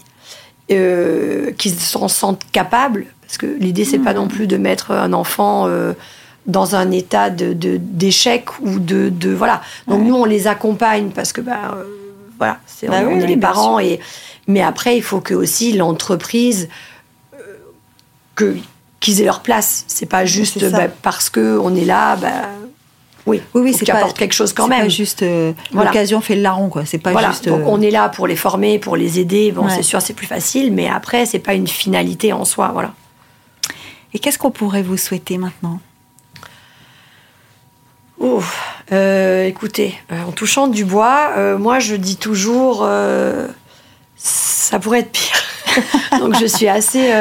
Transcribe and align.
euh, 0.70 1.50
qu'ils 1.52 1.74
s'en 1.78 2.08
sentent 2.08 2.42
capables, 2.52 3.06
parce 3.22 3.38
que 3.38 3.46
l'idée 3.46 3.84
c'est 3.84 3.98
pas 3.98 4.14
non 4.14 4.28
plus 4.28 4.46
de 4.46 4.56
mettre 4.56 4.90
un 4.92 5.12
enfant 5.12 5.66
euh, 5.66 5.92
dans 6.46 6.74
un 6.74 6.90
état 6.90 7.30
de 7.30 7.52
d'échec 7.78 8.58
ou 8.60 8.78
de, 8.78 9.08
de 9.08 9.30
voilà. 9.30 9.62
Donc 9.86 10.00
Ouais. 10.00 10.06
nous 10.06 10.14
on 10.14 10.24
les 10.24 10.46
accompagne 10.46 11.10
parce 11.10 11.32
que 11.32 11.40
bah 11.40 11.74
euh, 11.76 11.84
voilà, 12.38 12.58
c'est 12.66 12.88
Bah 12.88 13.00
on, 13.02 13.06
oui, 13.08 13.14
on 13.14 13.18
est 13.18 13.22
oui, 13.22 13.28
les 13.28 13.36
parents 13.36 13.78
et 13.78 14.00
mais 14.46 14.62
après 14.62 14.96
il 14.96 15.02
faut 15.02 15.20
que 15.20 15.34
aussi 15.34 15.72
l'entreprise 15.74 16.68
que 18.34 18.56
qu'ils 19.00 19.20
aient 19.20 19.24
leur 19.26 19.40
place. 19.40 19.84
C'est 19.88 20.06
pas 20.06 20.24
juste 20.24 20.70
bah, 20.70 20.88
parce 21.02 21.30
que 21.30 21.58
on 21.58 21.74
est 21.74 21.84
là, 21.86 22.16
bah, 22.16 22.48
Oui, 23.26 23.42
oui, 23.54 23.62
oui 23.62 23.74
c'est 23.74 23.84
qui 23.84 23.90
apporte 23.90 24.18
quelque 24.18 24.32
chose 24.32 24.52
quand 24.52 24.68
même. 24.68 24.82
Pas 24.82 24.88
juste 24.88 25.24
l'occasion 25.72 26.20
fait 26.20 26.36
le 26.36 26.42
larron, 26.42 26.68
quoi. 26.68 26.84
C'est 26.84 26.98
pas 26.98 27.12
voilà. 27.12 27.28
juste. 27.30 27.48
Donc 27.48 27.66
on 27.66 27.80
est 27.80 27.90
là 27.90 28.08
pour 28.08 28.26
les 28.26 28.36
former, 28.36 28.78
pour 28.78 28.96
les 28.96 29.18
aider. 29.18 29.52
Bon, 29.52 29.68
c'est 29.68 29.82
sûr, 29.82 30.00
c'est 30.00 30.14
plus 30.14 30.26
facile, 30.26 30.72
mais 30.72 30.88
après, 30.88 31.26
c'est 31.26 31.38
pas 31.38 31.54
une 31.54 31.68
finalité 31.68 32.32
en 32.32 32.44
soi, 32.44 32.70
voilà. 32.72 32.92
Et 34.12 34.18
qu'est-ce 34.18 34.38
qu'on 34.38 34.50
pourrait 34.50 34.82
vous 34.82 34.96
souhaiter 34.96 35.38
maintenant? 35.38 35.80
Euh, 38.92 39.46
écoutez, 39.46 39.94
euh, 40.12 40.22
en 40.28 40.32
touchant 40.32 40.66
du 40.66 40.84
bois, 40.84 41.32
euh, 41.36 41.56
moi 41.56 41.78
je 41.78 41.94
dis 41.94 42.16
toujours, 42.16 42.86
ça 44.16 44.78
pourrait 44.78 45.00
être 45.00 45.12
pire. 45.12 45.42
Donc 46.18 46.38
je 46.40 46.46
suis 46.46 46.68
assez, 46.68 47.12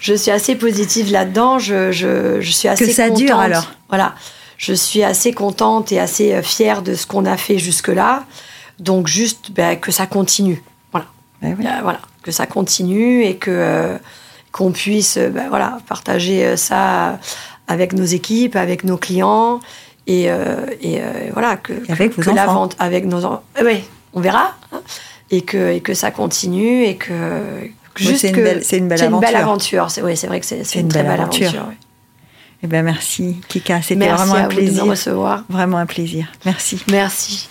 je 0.00 0.14
suis 0.14 0.30
assez 0.30 0.56
positive 0.56 1.12
là-dedans. 1.12 1.58
Je, 1.58 1.92
je, 1.92 2.40
je, 2.40 2.50
suis 2.50 2.68
assez 2.68 2.86
que 2.86 2.92
ça 2.92 3.04
contente. 3.04 3.18
dure 3.18 3.38
alors? 3.38 3.72
Voilà, 3.88 4.14
je 4.58 4.74
suis 4.74 5.02
assez 5.02 5.32
contente 5.32 5.90
et 5.92 5.98
assez 5.98 6.42
fière 6.42 6.82
de 6.82 6.94
ce 6.94 7.06
qu'on 7.06 7.24
a 7.24 7.38
fait 7.38 7.58
jusque-là. 7.58 8.24
Donc 8.78 9.06
juste 9.06 9.50
ben, 9.52 9.78
que 9.78 9.90
ça 9.90 10.06
continue. 10.06 10.62
Voilà, 10.92 11.06
ben 11.40 11.56
oui. 11.58 11.66
voilà, 11.82 12.00
que 12.22 12.30
ça 12.30 12.46
continue 12.46 13.24
et 13.24 13.36
que 13.36 13.96
qu'on 14.52 14.72
puisse 14.72 15.16
ben, 15.16 15.48
voilà 15.48 15.78
partager 15.88 16.56
ça 16.56 17.18
avec 17.68 17.92
nos 17.92 18.04
équipes, 18.04 18.56
avec 18.56 18.84
nos 18.84 18.96
clients 18.96 19.60
et, 20.08 20.30
euh, 20.30 20.66
et 20.80 21.00
euh, 21.00 21.30
voilà 21.34 21.56
que, 21.56 21.74
avec 21.90 22.16
que, 22.16 22.22
vos 22.22 22.32
la 22.32 22.46
vente 22.46 22.74
avec 22.78 23.04
nos 23.04 23.24
enfants. 23.24 23.42
oui, 23.62 23.84
on 24.14 24.20
verra 24.20 24.54
hein, 24.72 24.80
et 25.30 25.42
que 25.42 25.72
et 25.72 25.80
que 25.80 25.92
ça 25.94 26.10
continue 26.10 26.84
et 26.84 26.96
que 26.96 27.12
juste 27.94 28.22
c'est 28.22 28.30
une, 28.30 28.36
belle, 28.36 28.64
c'est 28.64 28.78
une 28.78 28.88
belle 28.88 29.02
aventure. 29.02 29.16
Une 29.16 29.20
belle 29.20 29.36
aventure. 29.36 29.90
C'est 29.90 30.02
oui, 30.02 30.16
c'est 30.16 30.26
vrai 30.26 30.40
que 30.40 30.46
c'est, 30.46 30.56
une, 30.74 30.80
une, 30.80 30.88
très 30.88 31.02
belle 31.02 31.20
aventure. 31.20 31.48
aventure 31.48 31.66
oui. 31.68 31.74
Eh 32.62 32.66
ben 32.66 32.82
merci 32.82 33.40
Kika, 33.48 33.82
c'était 33.82 34.08
vraiment 34.08 34.34
un 34.34 34.48
plaisir. 34.48 34.82
De 34.82 34.86
me 34.86 34.90
recevoir. 34.92 35.44
Vraiment 35.48 35.78
un 35.78 35.86
plaisir. 35.86 36.26
Merci. 36.44 36.82
Merci. 36.90 37.48